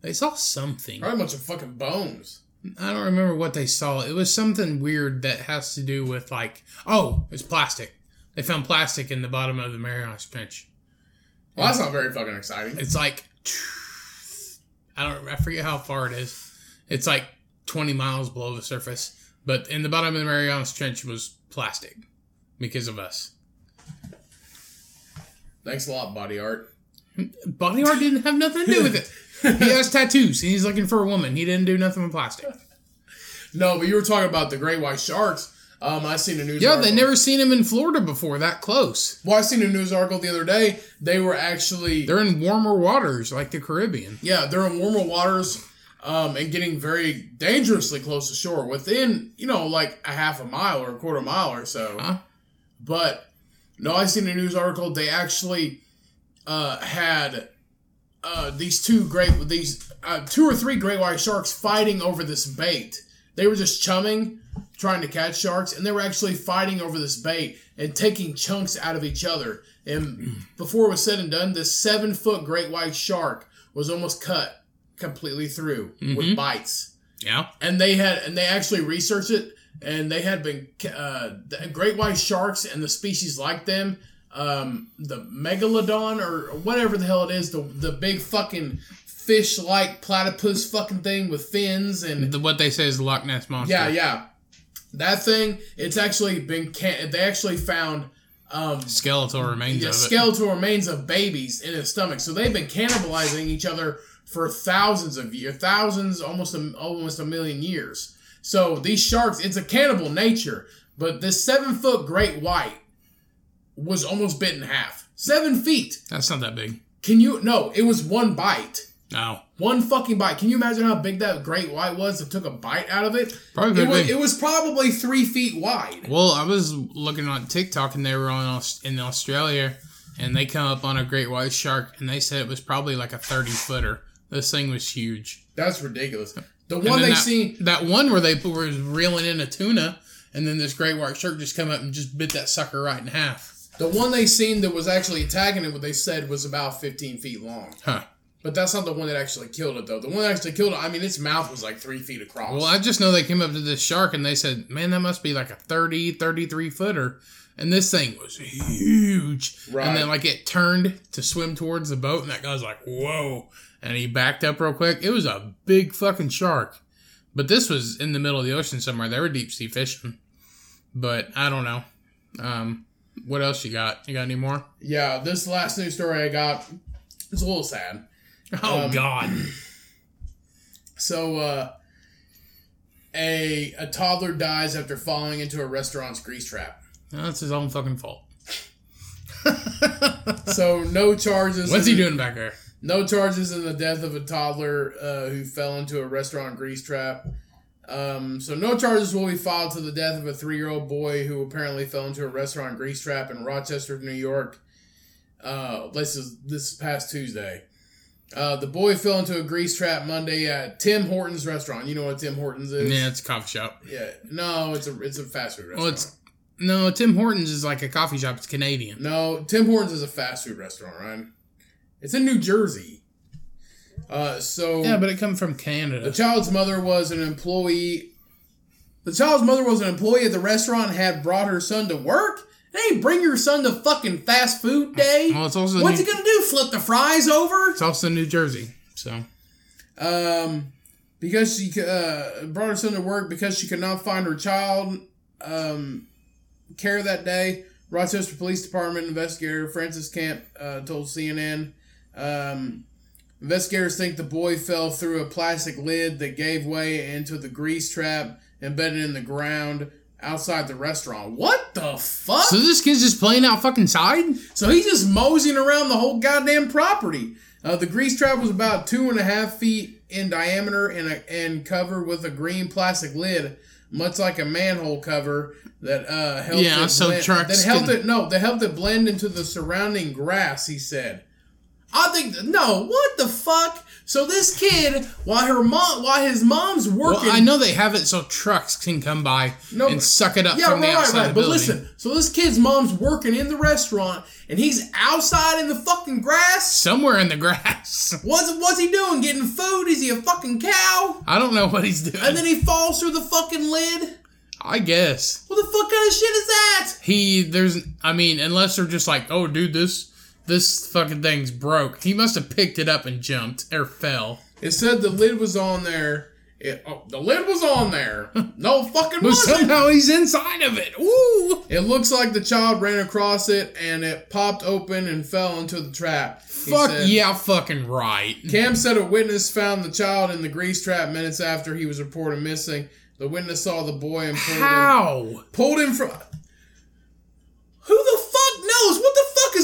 [0.00, 1.00] They saw something.
[1.00, 2.40] Probably a bunch of fucking bones.
[2.78, 4.00] I don't remember what they saw.
[4.00, 7.94] It was something weird that has to do with like, oh, it's plastic.
[8.34, 10.68] They found plastic in the bottom of the Marianas Trench.
[11.56, 12.78] Well, that's not very fucking exciting.
[12.78, 13.24] It's like,
[14.96, 16.46] I don't, I forget how far it is.
[16.88, 17.24] It's like
[17.66, 19.16] twenty miles below the surface,
[19.46, 21.96] but in the bottom of the Marianas Trench was plastic
[22.58, 23.32] because of us.
[25.64, 26.74] Thanks a lot, body art.
[27.46, 29.10] Body art didn't have nothing to do with it.
[29.58, 31.36] He has tattoos and he's looking for a woman.
[31.36, 32.46] He didn't do nothing with plastic.
[33.52, 35.56] No, but you were talking about the great white sharks.
[35.82, 36.62] Um, I seen a news.
[36.62, 36.90] Yeah, article.
[36.90, 39.20] they never seen him in Florida before, that close.
[39.24, 40.80] Well, I seen a news article the other day.
[41.00, 44.18] They were actually They're in warmer waters like the Caribbean.
[44.20, 45.66] Yeah, they're in warmer waters
[46.02, 50.44] um, and getting very dangerously close to shore within, you know, like a half a
[50.44, 51.96] mile or a quarter mile or so.
[51.98, 52.18] Huh?
[52.78, 53.29] But
[53.80, 54.90] no, I seen a news article.
[54.90, 55.80] They actually
[56.46, 57.48] uh, had
[58.22, 62.46] uh, these two great, these uh, two or three great white sharks fighting over this
[62.46, 63.02] bait.
[63.36, 64.40] They were just chumming,
[64.76, 68.78] trying to catch sharks, and they were actually fighting over this bait and taking chunks
[68.78, 69.62] out of each other.
[69.86, 74.22] And before it was said and done, this seven foot great white shark was almost
[74.22, 74.62] cut
[74.96, 76.96] completely through with bites.
[77.20, 77.46] Yeah.
[77.60, 81.96] And they had, and they actually researched it, and they had been uh, the great
[81.96, 83.98] white sharks and the species like them,
[84.34, 90.00] um, the megalodon or whatever the hell it is, the the big fucking fish like
[90.00, 93.72] platypus fucking thing with fins and The, what they say is the Loch Ness monster.
[93.74, 94.26] yeah, yeah.
[94.94, 96.72] That thing, it's actually been.
[96.72, 98.06] Can- they actually found
[98.50, 99.94] um, Skeletal remains it.
[99.94, 102.18] skeletal remains of babies in his stomach.
[102.18, 107.24] So they've been cannibalizing each other for thousands of years, thousands, almost a, almost a
[107.24, 108.16] million years.
[108.42, 110.66] So these sharks, it's a cannibal nature.
[110.98, 112.74] But this seven foot great white
[113.76, 115.08] was almost bit in half.
[115.14, 116.02] Seven feet.
[116.10, 116.80] That's not that big.
[117.02, 117.42] Can you?
[117.42, 118.86] No, it was one bite.
[119.12, 119.40] No.
[119.58, 120.38] One fucking bite.
[120.38, 123.16] Can you imagine how big that great white was that took a bite out of
[123.16, 123.36] it?
[123.54, 126.08] Probably It was, it was probably three feet wide.
[126.08, 129.76] Well, I was looking on TikTok and they were on in Australia
[130.18, 132.94] and they come up on a great white shark and they said it was probably
[132.94, 134.02] like a 30 footer.
[134.30, 135.44] This thing was huge.
[135.56, 136.38] That's ridiculous.
[136.70, 137.56] The And one they that, seen.
[137.60, 139.98] that one where they were reeling in a tuna
[140.32, 143.00] and then this great white shark just come up and just bit that sucker right
[143.00, 143.68] in half.
[143.78, 147.18] The one they seen that was actually attacking it, what they said was about 15
[147.18, 147.74] feet long.
[147.84, 148.04] Huh.
[148.42, 150.00] But that's not the one that actually killed it, though.
[150.00, 152.52] The one that actually killed it, I mean, its mouth was like three feet across.
[152.52, 155.00] Well, I just know they came up to this shark and they said, man, that
[155.00, 157.20] must be like a 30, 33 footer.
[157.58, 159.58] And this thing was huge.
[159.70, 159.86] Right.
[159.86, 163.48] And then, like, it turned to swim towards the boat, and that guy's like, whoa.
[163.82, 164.98] And he backed up real quick.
[165.02, 166.78] It was a big fucking shark.
[167.34, 169.08] But this was in the middle of the ocean somewhere.
[169.08, 170.18] They were deep sea fishing.
[170.94, 171.84] But I don't know.
[172.40, 172.84] Um,
[173.26, 174.06] what else you got?
[174.08, 174.64] You got any more?
[174.80, 176.64] yeah, this last news story I got
[177.30, 178.06] is a little sad.
[178.64, 179.30] Oh, Um, God.
[180.96, 181.72] So, uh,
[183.14, 186.82] a, a toddler dies after falling into a restaurant's grease trap.
[187.10, 188.22] That's his own fucking fault.
[190.46, 191.70] So, no charges.
[191.70, 192.54] What's he doing back there?
[192.82, 196.82] No charges in the death of a toddler uh, who fell into a restaurant grease
[196.82, 197.26] trap.
[197.88, 201.42] Um, so no charges will be filed to the death of a three-year-old boy who
[201.42, 204.60] apparently fell into a restaurant grease trap in Rochester, New York.
[205.42, 207.62] Uh, this is this is past Tuesday.
[208.34, 211.86] Uh, the boy fell into a grease trap Monday at Tim Hortons restaurant.
[211.86, 212.90] You know what Tim Hortons is?
[212.90, 213.82] Yeah, it's a coffee shop.
[213.90, 214.10] Yeah.
[214.30, 215.80] No, it's a it's a fast food restaurant.
[215.80, 216.16] Well, it's
[216.60, 218.36] no Tim Hortons is like a coffee shop.
[218.36, 219.02] It's Canadian.
[219.02, 221.26] No, Tim Hortons is a fast food restaurant, right?
[222.00, 223.02] It's in New Jersey.
[224.08, 226.00] Uh, so Yeah, but it come from Canada.
[226.00, 228.10] The child's mother was an employee.
[229.04, 231.96] The child's mother was an employee at the restaurant and had brought her son to
[231.96, 232.48] work.
[232.72, 235.30] Hey, bring your son to fucking fast food day.
[235.32, 236.40] Well, it's also What's New, he gonna do?
[236.42, 237.70] Flip the fries over?
[237.70, 238.74] it's also New Jersey.
[238.94, 239.24] So
[239.98, 240.72] Um,
[241.18, 244.98] because she uh, brought her son to work because she could not find her child
[245.40, 246.06] um,
[246.76, 247.64] care that day.
[247.90, 251.72] Rochester Police Department investigator Francis Camp uh, told CNN.
[252.16, 252.84] Um,
[253.40, 257.92] investigators think the boy fell through a plastic lid that gave way into the grease
[257.92, 259.90] trap embedded in the ground
[260.22, 261.32] outside the restaurant.
[261.32, 262.44] What the fuck?
[262.44, 264.36] so this kid's just playing out fucking side.
[264.54, 267.36] So he's just moseying around the whole goddamn property.
[267.64, 271.32] Uh, the grease trap was about two and a half feet in diameter and a,
[271.32, 273.56] and covered with a green plastic lid,
[273.90, 277.86] much like a manhole cover that uh, helped Yeah, it so blend, trucks that helped
[277.88, 280.66] can- it no that helped it blend into the surrounding grass.
[280.66, 281.24] He said.
[281.92, 282.84] I think no.
[282.84, 283.84] What the fuck?
[284.04, 287.94] So this kid, while her mom, while his mom's working, Well, I know they have
[287.94, 290.98] it so trucks can come by No, and suck it up yeah, from right, the
[290.98, 291.28] outside right.
[291.28, 295.68] the But listen, so this kid's mom's working in the restaurant, and he's outside in
[295.68, 296.72] the fucking grass.
[296.72, 298.20] Somewhere in the grass.
[298.24, 299.20] What's what's he doing?
[299.20, 299.86] Getting food?
[299.86, 301.22] Is he a fucking cow?
[301.28, 302.24] I don't know what he's doing.
[302.24, 304.16] And then he falls through the fucking lid.
[304.62, 306.92] I guess What the fuck kind of shit is that?
[307.02, 307.78] he there's.
[308.02, 310.09] I mean, unless they're just like, oh, dude, this
[310.46, 312.02] this fucking thing's broke.
[312.02, 314.40] He must have picked it up and jumped or fell.
[314.60, 318.30] It said the lid was on there, It, oh, the lid was on there.
[318.60, 320.92] No fucking But somehow he's inside of it.
[321.00, 321.64] Ooh.
[321.70, 325.80] It looks like the child ran across it and it popped open and fell into
[325.80, 326.42] the trap.
[326.42, 327.08] He Fuck said.
[327.08, 328.36] yeah, fucking right.
[328.50, 332.00] Cam said a witness found the child in the grease trap minutes after he was
[332.02, 332.90] reported missing.
[333.16, 335.44] The witness saw the boy and pulled him, How?
[335.52, 336.10] pulled him from.
[336.10, 339.00] Who the fuck knows?
[339.00, 339.19] What the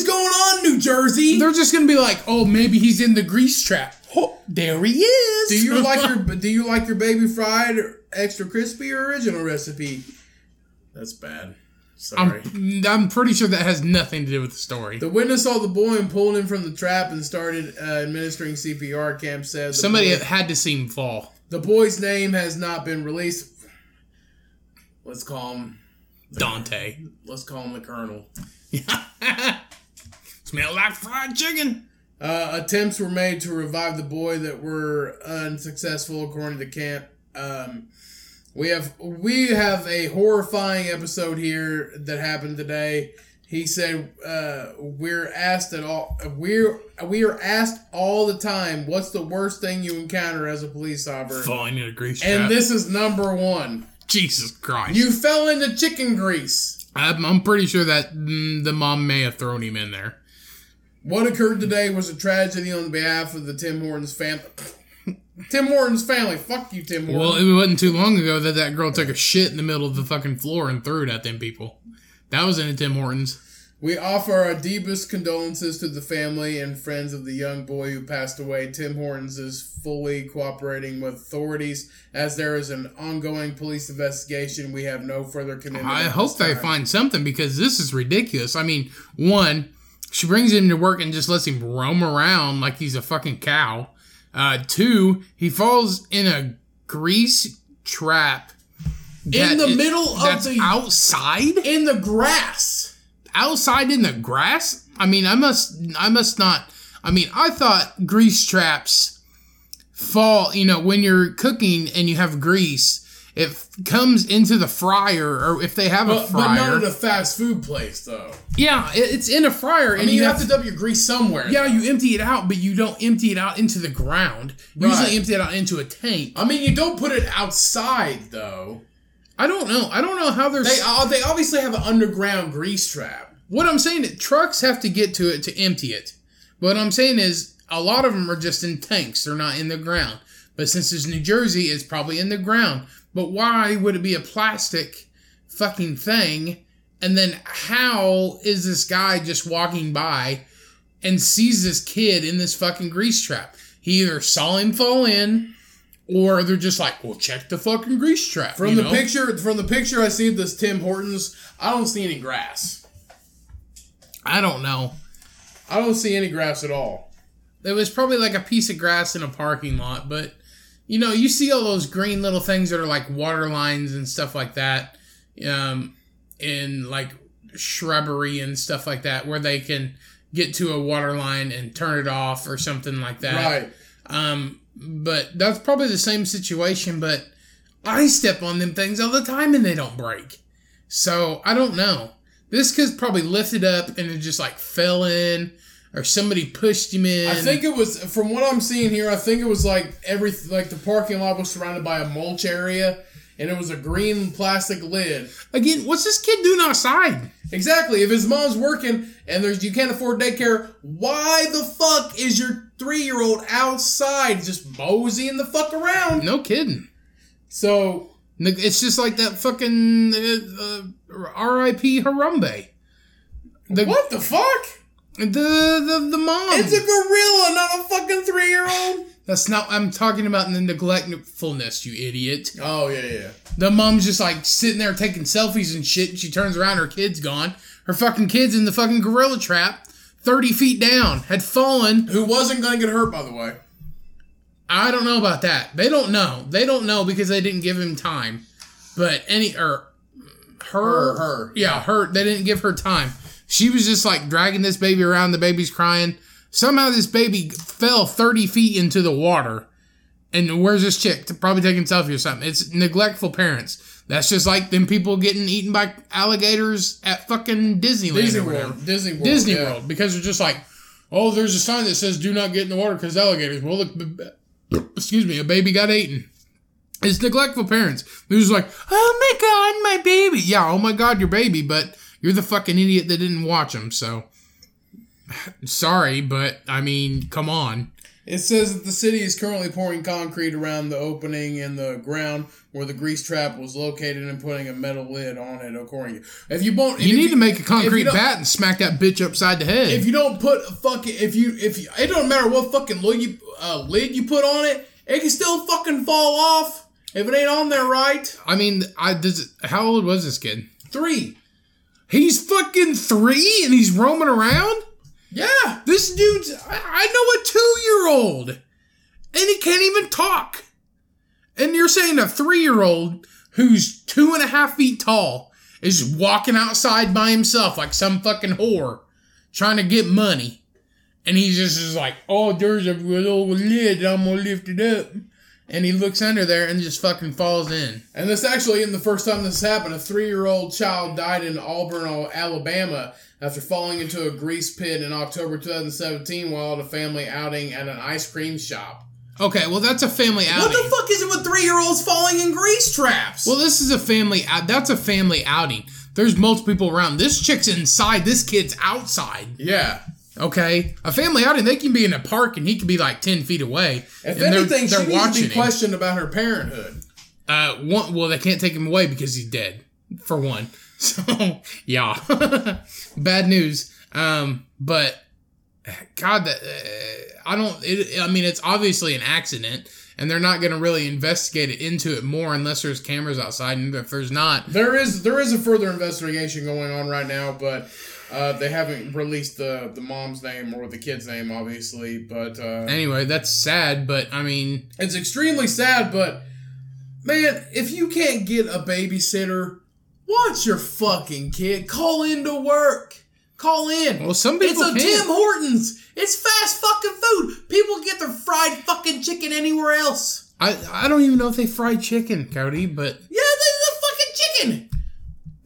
[0.06, 1.38] going on, New Jersey?
[1.38, 3.94] They're just gonna be like, oh, maybe he's in the grease trap.
[4.16, 5.48] Oh, there he is.
[5.50, 9.42] Do you like your Do you like your baby fried or extra crispy or original
[9.42, 10.02] recipe?
[10.94, 11.54] That's bad.
[11.98, 12.42] Sorry.
[12.54, 14.98] I'm, I'm pretty sure that has nothing to do with the story.
[14.98, 18.52] the witness saw the boy and pulled him from the trap and started uh, administering
[18.52, 19.18] CPR.
[19.20, 21.34] Camp said Somebody boy- had to see him fall.
[21.48, 23.50] The boy's name has not been released.
[25.04, 25.78] Let's call him.
[26.32, 26.98] Dante.
[27.24, 28.26] Let's call him the Colonel.
[30.46, 31.88] Smell like fried chicken.
[32.20, 37.06] Uh, attempts were made to revive the boy that were unsuccessful, according to camp.
[37.34, 37.88] Um,
[38.54, 43.14] we have we have a horrifying episode here that happened today.
[43.48, 49.10] He said uh, we're asked at all we're we are asked all the time what's
[49.10, 52.30] the worst thing you encounter as a police officer, Falling in a grease trap.
[52.30, 53.88] and this is number one.
[54.06, 54.94] Jesus Christ.
[54.94, 56.86] You fell into chicken grease.
[56.94, 60.18] I'm, I'm pretty sure that mm, the mom may have thrown him in there.
[61.06, 64.42] What occurred today was a tragedy on behalf of the Tim Hortons family.
[65.50, 66.36] Tim Hortons family.
[66.36, 67.20] Fuck you, Tim Hortons.
[67.20, 69.86] Well, it wasn't too long ago that that girl took a shit in the middle
[69.86, 71.78] of the fucking floor and threw it at them people.
[72.30, 73.40] That was in a Tim Hortons.
[73.80, 78.02] we offer our deepest condolences to the family and friends of the young boy who
[78.04, 78.72] passed away.
[78.72, 84.72] Tim Hortons is fully cooperating with authorities as there is an ongoing police investigation.
[84.72, 85.86] We have no further commitment.
[85.94, 88.56] I hope they find something because this is ridiculous.
[88.56, 89.72] I mean, one,
[90.10, 93.38] she brings him to work and just lets him roam around like he's a fucking
[93.38, 93.88] cow.
[94.34, 96.54] Uh, two, he falls in a
[96.86, 98.52] grease trap
[99.24, 102.94] In the is- middle of the- outside, in the grass.
[103.34, 104.84] outside in the grass.
[104.98, 106.70] I mean, I must, I must not.
[107.04, 109.18] I mean, I thought grease traps
[109.92, 110.54] fall.
[110.54, 113.05] You know, when you're cooking and you have grease,
[113.36, 113.54] it
[113.84, 116.56] comes into the fryer, or if they have a But, but fryer.
[116.56, 118.32] not at a fast food place, though.
[118.56, 121.04] Yeah, it's in a fryer, I and mean, you, have, have to dump your grease
[121.04, 121.46] somewhere.
[121.50, 124.54] Yeah, you empty it out, but you don't empty it out into the ground.
[124.74, 124.98] You Right.
[124.98, 126.32] usually empty it out into a tank.
[126.36, 128.80] I mean, you don't put it outside, though.
[129.38, 129.90] I don't know.
[129.92, 130.66] I don't know how there's.
[130.66, 133.34] They uh, they obviously have an underground grease trap.
[133.48, 136.14] what I'm saying is trucks have to get to it to empty it.
[136.58, 139.24] What I'm saying is a lot of them are just in tanks.
[139.24, 140.20] They're not in the ground.
[140.56, 142.86] But since it's New Jersey, it's probably in the ground.
[143.16, 145.08] But why would it be a plastic
[145.48, 146.66] fucking thing?
[147.00, 150.42] And then how is this guy just walking by
[151.02, 153.56] and sees this kid in this fucking grease trap?
[153.80, 155.54] He either saw him fall in,
[156.06, 158.90] or they're just like, "Well, check the fucking grease trap." From the know?
[158.90, 162.86] picture, from the picture I see of this Tim Hortons, I don't see any grass.
[164.26, 164.92] I don't know.
[165.70, 167.14] I don't see any grass at all.
[167.64, 170.34] It was probably like a piece of grass in a parking lot, but
[170.86, 174.08] you know, you see all those green little things that are like water lines and
[174.08, 174.96] stuff like that,
[175.46, 175.94] um,
[176.38, 177.10] in like
[177.54, 179.94] shrubbery and stuff like that, where they can
[180.34, 183.62] get to a water line and turn it off or something like that.
[183.62, 183.72] Right.
[184.06, 187.00] Um, but that's probably the same situation.
[187.00, 187.26] But
[187.84, 190.38] I step on them things all the time and they don't break.
[190.88, 192.10] So I don't know.
[192.50, 195.52] This kid's probably lifted up and it just like fell in,
[195.96, 197.26] or somebody pushed him in.
[197.28, 199.10] I think it was from what I'm seeing here.
[199.10, 202.44] I think it was like every like the parking lot was surrounded by a mulch
[202.44, 203.02] area,
[203.38, 205.30] and it was a green plastic lid.
[205.52, 205.86] again.
[205.86, 207.30] What's this kid doing outside?
[207.50, 208.02] Exactly.
[208.02, 212.70] If his mom's working and there's you can't afford daycare, why the fuck is your
[212.78, 216.24] three year old outside just moseying the fuck around?
[216.24, 216.88] No kidding.
[217.48, 222.02] So It's just like that fucking uh, uh, R.I.P.
[222.02, 222.68] Harambe.
[223.70, 224.66] The, what the fuck?
[225.18, 226.48] The the the mom.
[226.52, 229.06] It's a gorilla, not a fucking three year old.
[229.24, 229.66] That's not.
[229.70, 232.50] I'm talking about in the neglectfulness, you idiot.
[232.62, 233.30] Oh yeah, yeah.
[233.58, 236.10] The mom's just like sitting there taking selfies and shit.
[236.10, 237.54] And she turns around, her kid's gone.
[237.84, 239.86] Her fucking kid's in the fucking gorilla trap,
[240.20, 242.08] thirty feet down, had fallen.
[242.08, 243.54] Who wasn't gonna get hurt, by the way?
[244.68, 245.70] I don't know about that.
[245.76, 246.44] They don't know.
[246.50, 248.46] They don't know because they didn't give him time.
[248.96, 249.88] But any or
[250.66, 252.06] her, Her, her, yeah, her.
[252.12, 253.12] They didn't give her time.
[253.46, 255.32] She was just like dragging this baby around.
[255.32, 256.16] The baby's crying.
[256.50, 259.66] Somehow this baby fell thirty feet into the water.
[260.32, 261.28] And where's this chick?
[261.40, 262.46] Probably taking selfie or something.
[262.46, 264.02] It's neglectful parents.
[264.08, 268.68] That's just like them people getting eaten by alligators at fucking Disneyland Disney or whatever.
[268.70, 268.86] World.
[268.86, 269.24] Disney World.
[269.24, 269.62] Disney yeah.
[269.64, 270.58] World because they're just like,
[271.10, 273.78] oh, there's a sign that says "Do not get in the water because alligators." Well,
[273.78, 273.92] look,
[274.96, 276.28] excuse me, a baby got eaten.
[277.02, 278.04] It's neglectful parents.
[278.28, 280.40] They're just like, oh my god, my baby.
[280.40, 283.90] Yeah, oh my god, your baby, but you're the fucking idiot that didn't watch them.
[283.90, 284.24] So
[285.64, 287.92] sorry, but I mean, come on.
[288.26, 292.46] It says that the city is currently pouring concrete around the opening in the ground
[292.72, 295.76] where the grease trap was located and putting a metal lid on it.
[295.76, 299.24] According, if you won't, You need to make a concrete bat and smack that bitch
[299.24, 299.90] upside the head.
[299.90, 303.00] If you don't put a fucking, if you, if you, it don't matter what fucking
[303.00, 307.28] lid you, uh, lid you put on it, it can still fucking fall off if
[307.28, 308.36] it ain't on there right.
[308.44, 309.54] I mean, I does.
[309.62, 310.66] How old was this kid?
[310.90, 311.38] Three.
[312.08, 314.82] He's fucking three and he's roaming around.
[315.30, 315.82] Yeah.
[315.84, 316.52] This dude's.
[316.66, 318.60] I, I know a two-year-old, and
[319.34, 320.64] he can't even talk.
[321.56, 325.52] And you're saying a three-year-old who's two and a half feet tall
[325.82, 329.00] is walking outside by himself like some fucking whore,
[329.52, 330.62] trying to get money,
[331.24, 334.04] and he's just is like, "Oh, there's a little lid.
[334.04, 335.12] I'm gonna lift it up."
[335.68, 338.02] And he looks under there and just fucking falls in.
[338.14, 339.94] And this actually isn't the first time this happened.
[339.94, 345.58] A three-year-old child died in Auburn, Alabama, after falling into a grease pit in October
[345.58, 349.02] 2017 while at a family outing at an ice cream shop.
[349.40, 350.72] Okay, well that's a family outing.
[350.72, 353.46] What the fuck is it with three-year-olds falling in grease traps?
[353.46, 354.44] Well, this is a family.
[354.48, 355.84] out- That's a family outing.
[356.14, 357.18] There's multiple people around.
[357.18, 358.24] This chick's inside.
[358.24, 359.46] This kid's outside.
[359.58, 360.00] yeah.
[360.38, 361.64] Okay, a family outing.
[361.64, 363.98] They can be in a park and he can be like ten feet away.
[363.98, 365.52] If and they're- anything, they're she needs to watching be him.
[365.62, 367.02] questioned about her parenthood.
[367.48, 369.84] Uh, one, well, they can't take him away because he's dead.
[370.24, 370.68] For one,
[370.98, 372.18] so yeah,
[373.16, 373.92] bad news.
[374.12, 375.22] Um, but
[376.16, 377.76] God, that uh, I don't.
[377.82, 379.88] It, I mean, it's obviously an accident,
[380.18, 383.78] and they're not going to really investigate it into it more unless there's cameras outside.
[383.78, 387.52] And if there's not, There is there is a further investigation going on right now,
[387.52, 387.88] but
[388.32, 392.18] uh, they haven't released the the mom's name or the kid's name, obviously.
[392.18, 394.06] But uh, anyway, that's sad.
[394.06, 396.12] But I mean, it's extremely sad.
[396.12, 396.42] But
[397.24, 399.80] man, if you can't get a babysitter,
[400.28, 401.88] watch your fucking kid.
[401.88, 403.16] Call in to work.
[403.56, 404.22] Call in.
[404.22, 405.22] well, some people It's a can't.
[405.22, 406.04] Tim Hortons.
[406.14, 407.68] It's fast fucking food.
[407.68, 410.52] People get their fried fucking chicken anywhere else.
[410.60, 412.86] I I don't even know if they fry chicken, Cody.
[412.86, 414.90] But Yeah, this is a fucking chicken.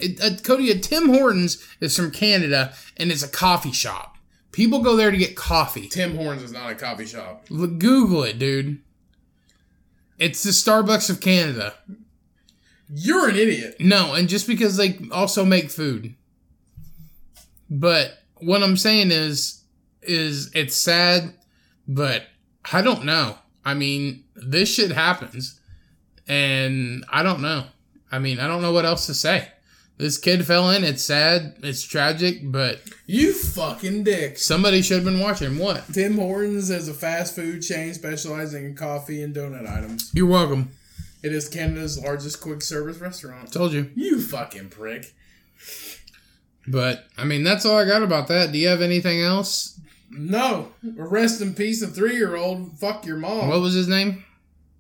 [0.02, 4.16] It, uh, Cody, a Tim Hortons is from Canada, and it's a coffee shop.
[4.52, 5.89] People go there to get coffee.
[5.89, 7.47] Tim Hortons is not a coffee shop.
[7.51, 8.81] Look, Google it, dude.
[10.18, 11.74] It's the Starbucks of Canada.
[12.93, 13.77] You're an idiot.
[13.78, 16.14] No, and just because they also make food.
[17.70, 19.62] But what I'm saying is,
[20.02, 21.35] is it's sad,
[21.86, 22.24] but
[22.72, 23.36] I don't know.
[23.64, 25.60] I mean, this shit happens,
[26.27, 27.66] and I don't know.
[28.10, 29.48] I mean, I don't know what else to say.
[30.01, 30.82] This kid fell in.
[30.82, 31.56] It's sad.
[31.62, 34.39] It's tragic, but You fucking dick.
[34.39, 35.59] somebody should have been watching.
[35.59, 35.85] What?
[35.93, 40.10] Tim Hortons is a fast food chain specializing in coffee and donut items.
[40.14, 40.70] You're welcome.
[41.22, 43.52] It is Canada's largest quick service restaurant.
[43.52, 43.90] Told you.
[43.94, 45.12] You fucking prick.
[46.66, 48.52] But I mean, that's all I got about that.
[48.52, 49.78] Do you have anything else?
[50.10, 50.72] No.
[50.82, 52.78] Rest in peace, a three year old.
[52.78, 53.48] Fuck your mom.
[53.48, 54.24] What was his name?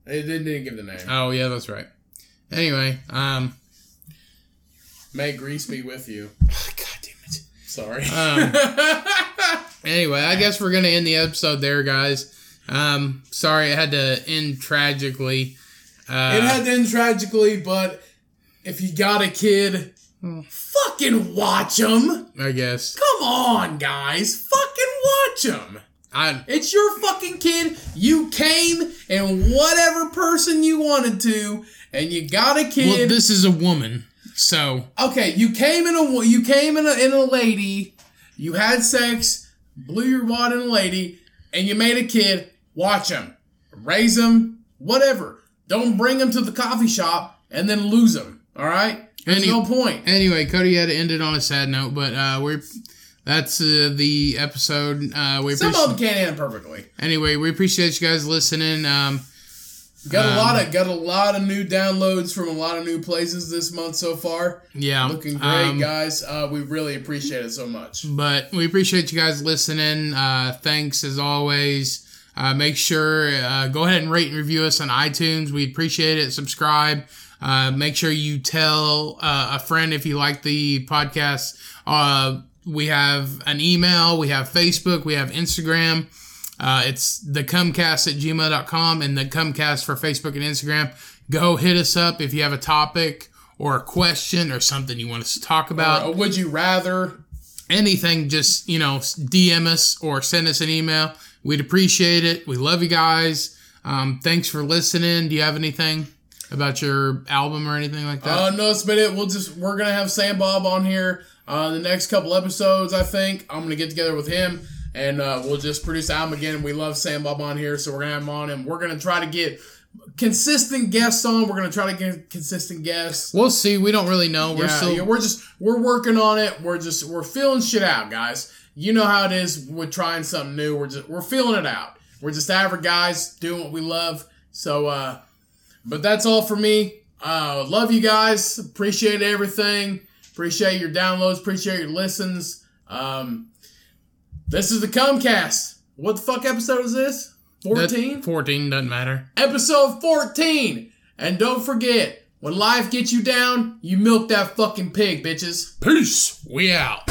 [0.06, 1.00] It didn't, didn't give the name.
[1.10, 1.86] Oh yeah, that's right.
[2.50, 3.54] Anyway, um,
[5.12, 6.30] May grease be with you.
[6.46, 7.40] God damn it.
[7.66, 8.04] Sorry.
[8.04, 8.52] Um,
[9.84, 12.36] anyway, I guess we're gonna end the episode there, guys.
[12.68, 15.56] Um, sorry it had to end tragically.
[16.08, 18.02] Uh, it had to end tragically, but
[18.64, 19.94] if you got a kid,
[20.48, 22.28] fucking watch them.
[22.38, 22.96] I guess.
[22.96, 24.46] Come on, guys.
[24.46, 25.80] Fucking watch them.
[26.12, 27.76] I It's your fucking kid.
[27.94, 32.98] You came and whatever person you wanted to, and you got a kid.
[32.98, 34.04] well, this is a woman,
[34.40, 37.94] so okay, you came in a you came in a in a lady.
[38.38, 41.18] You had sex, blew your wad in a lady,
[41.52, 42.48] and you made a kid.
[42.74, 43.36] Watch him,
[43.70, 45.42] raise him, whatever.
[45.68, 48.40] Don't bring him to the coffee shop and then lose him.
[48.56, 49.08] All right.
[49.26, 50.02] There's Any- no point.
[50.08, 52.62] Anyway, Cody had to end it on a sad note, but uh, we're
[53.26, 55.12] that's uh, the episode.
[55.14, 56.86] Uh, we Some of them can't end perfectly.
[56.98, 57.36] anyway.
[57.36, 58.86] We appreciate you guys listening.
[58.86, 59.20] Um,
[60.08, 62.86] Got a Um, lot of got a lot of new downloads from a lot of
[62.86, 64.62] new places this month so far.
[64.74, 66.22] yeah, Looking great, um, guys.
[66.22, 68.04] Uh, we really appreciate it so much.
[68.08, 70.14] But we appreciate you guys listening.
[70.14, 72.06] Uh, thanks as always.
[72.36, 75.50] Uh, make sure uh, go ahead and rate and review us on iTunes.
[75.50, 76.30] We appreciate it.
[76.30, 77.04] Subscribe.
[77.42, 81.58] Uh, make sure you tell uh, a friend if you like the podcast.
[81.86, 84.18] Uh, we have an email.
[84.18, 85.04] We have Facebook.
[85.04, 86.06] We have Instagram.
[86.60, 90.92] Uh, it's the Cummcast at gmail.com and the Cummcast for Facebook and Instagram.
[91.30, 95.08] Go hit us up if you have a topic or a question or something you
[95.08, 97.14] want us to talk about Uh, would you rather?
[97.70, 101.12] anything, just you know, DM us or send us an email.
[101.42, 102.46] We'd appreciate it.
[102.46, 103.56] We love you guys.
[103.84, 105.28] Um, thanks for listening.
[105.28, 106.06] Do you have anything?
[106.52, 108.36] about your album or anything like that?
[108.36, 109.14] Uh, no, it's been it.
[109.14, 111.22] We'll just we're gonna have Sam Bob on here.
[111.46, 115.42] Uh, the next couple episodes, I think I'm gonna get together with him and uh,
[115.44, 116.62] we'll just produce the album again.
[116.62, 118.98] We love Sam Bob on here, so we're gonna have him on, and we're gonna
[118.98, 119.60] try to get
[120.16, 121.48] consistent guests on.
[121.48, 123.32] We're gonna try to get consistent guests.
[123.34, 123.78] we'll see.
[123.78, 124.52] We don't really know.
[124.52, 124.92] We're Yeah, still.
[124.92, 126.60] yeah, we're just we're working on it.
[126.60, 128.52] We're just we're feeling shit out, guys.
[128.74, 130.76] You know how it is with trying something new.
[130.76, 131.96] We're just we're feeling it out.
[132.20, 134.26] We're just average guys doing what we love.
[134.52, 135.20] So, uh,
[135.84, 136.94] but that's all for me.
[137.22, 138.58] Uh, love you guys.
[138.58, 140.00] Appreciate everything.
[140.32, 141.38] Appreciate your downloads.
[141.38, 142.64] Appreciate your listens.
[142.88, 143.48] Um,
[144.50, 145.78] this is the Cummcast.
[145.96, 147.34] What the fuck episode is this?
[147.62, 148.22] that- 14?
[148.22, 149.30] 14 doesn't matter.
[149.36, 150.92] episode 14.
[151.18, 155.78] And don't forget, when life gets you down, you milk that fucking pig, bitches.
[155.80, 156.42] Peace.
[156.48, 157.09] We out.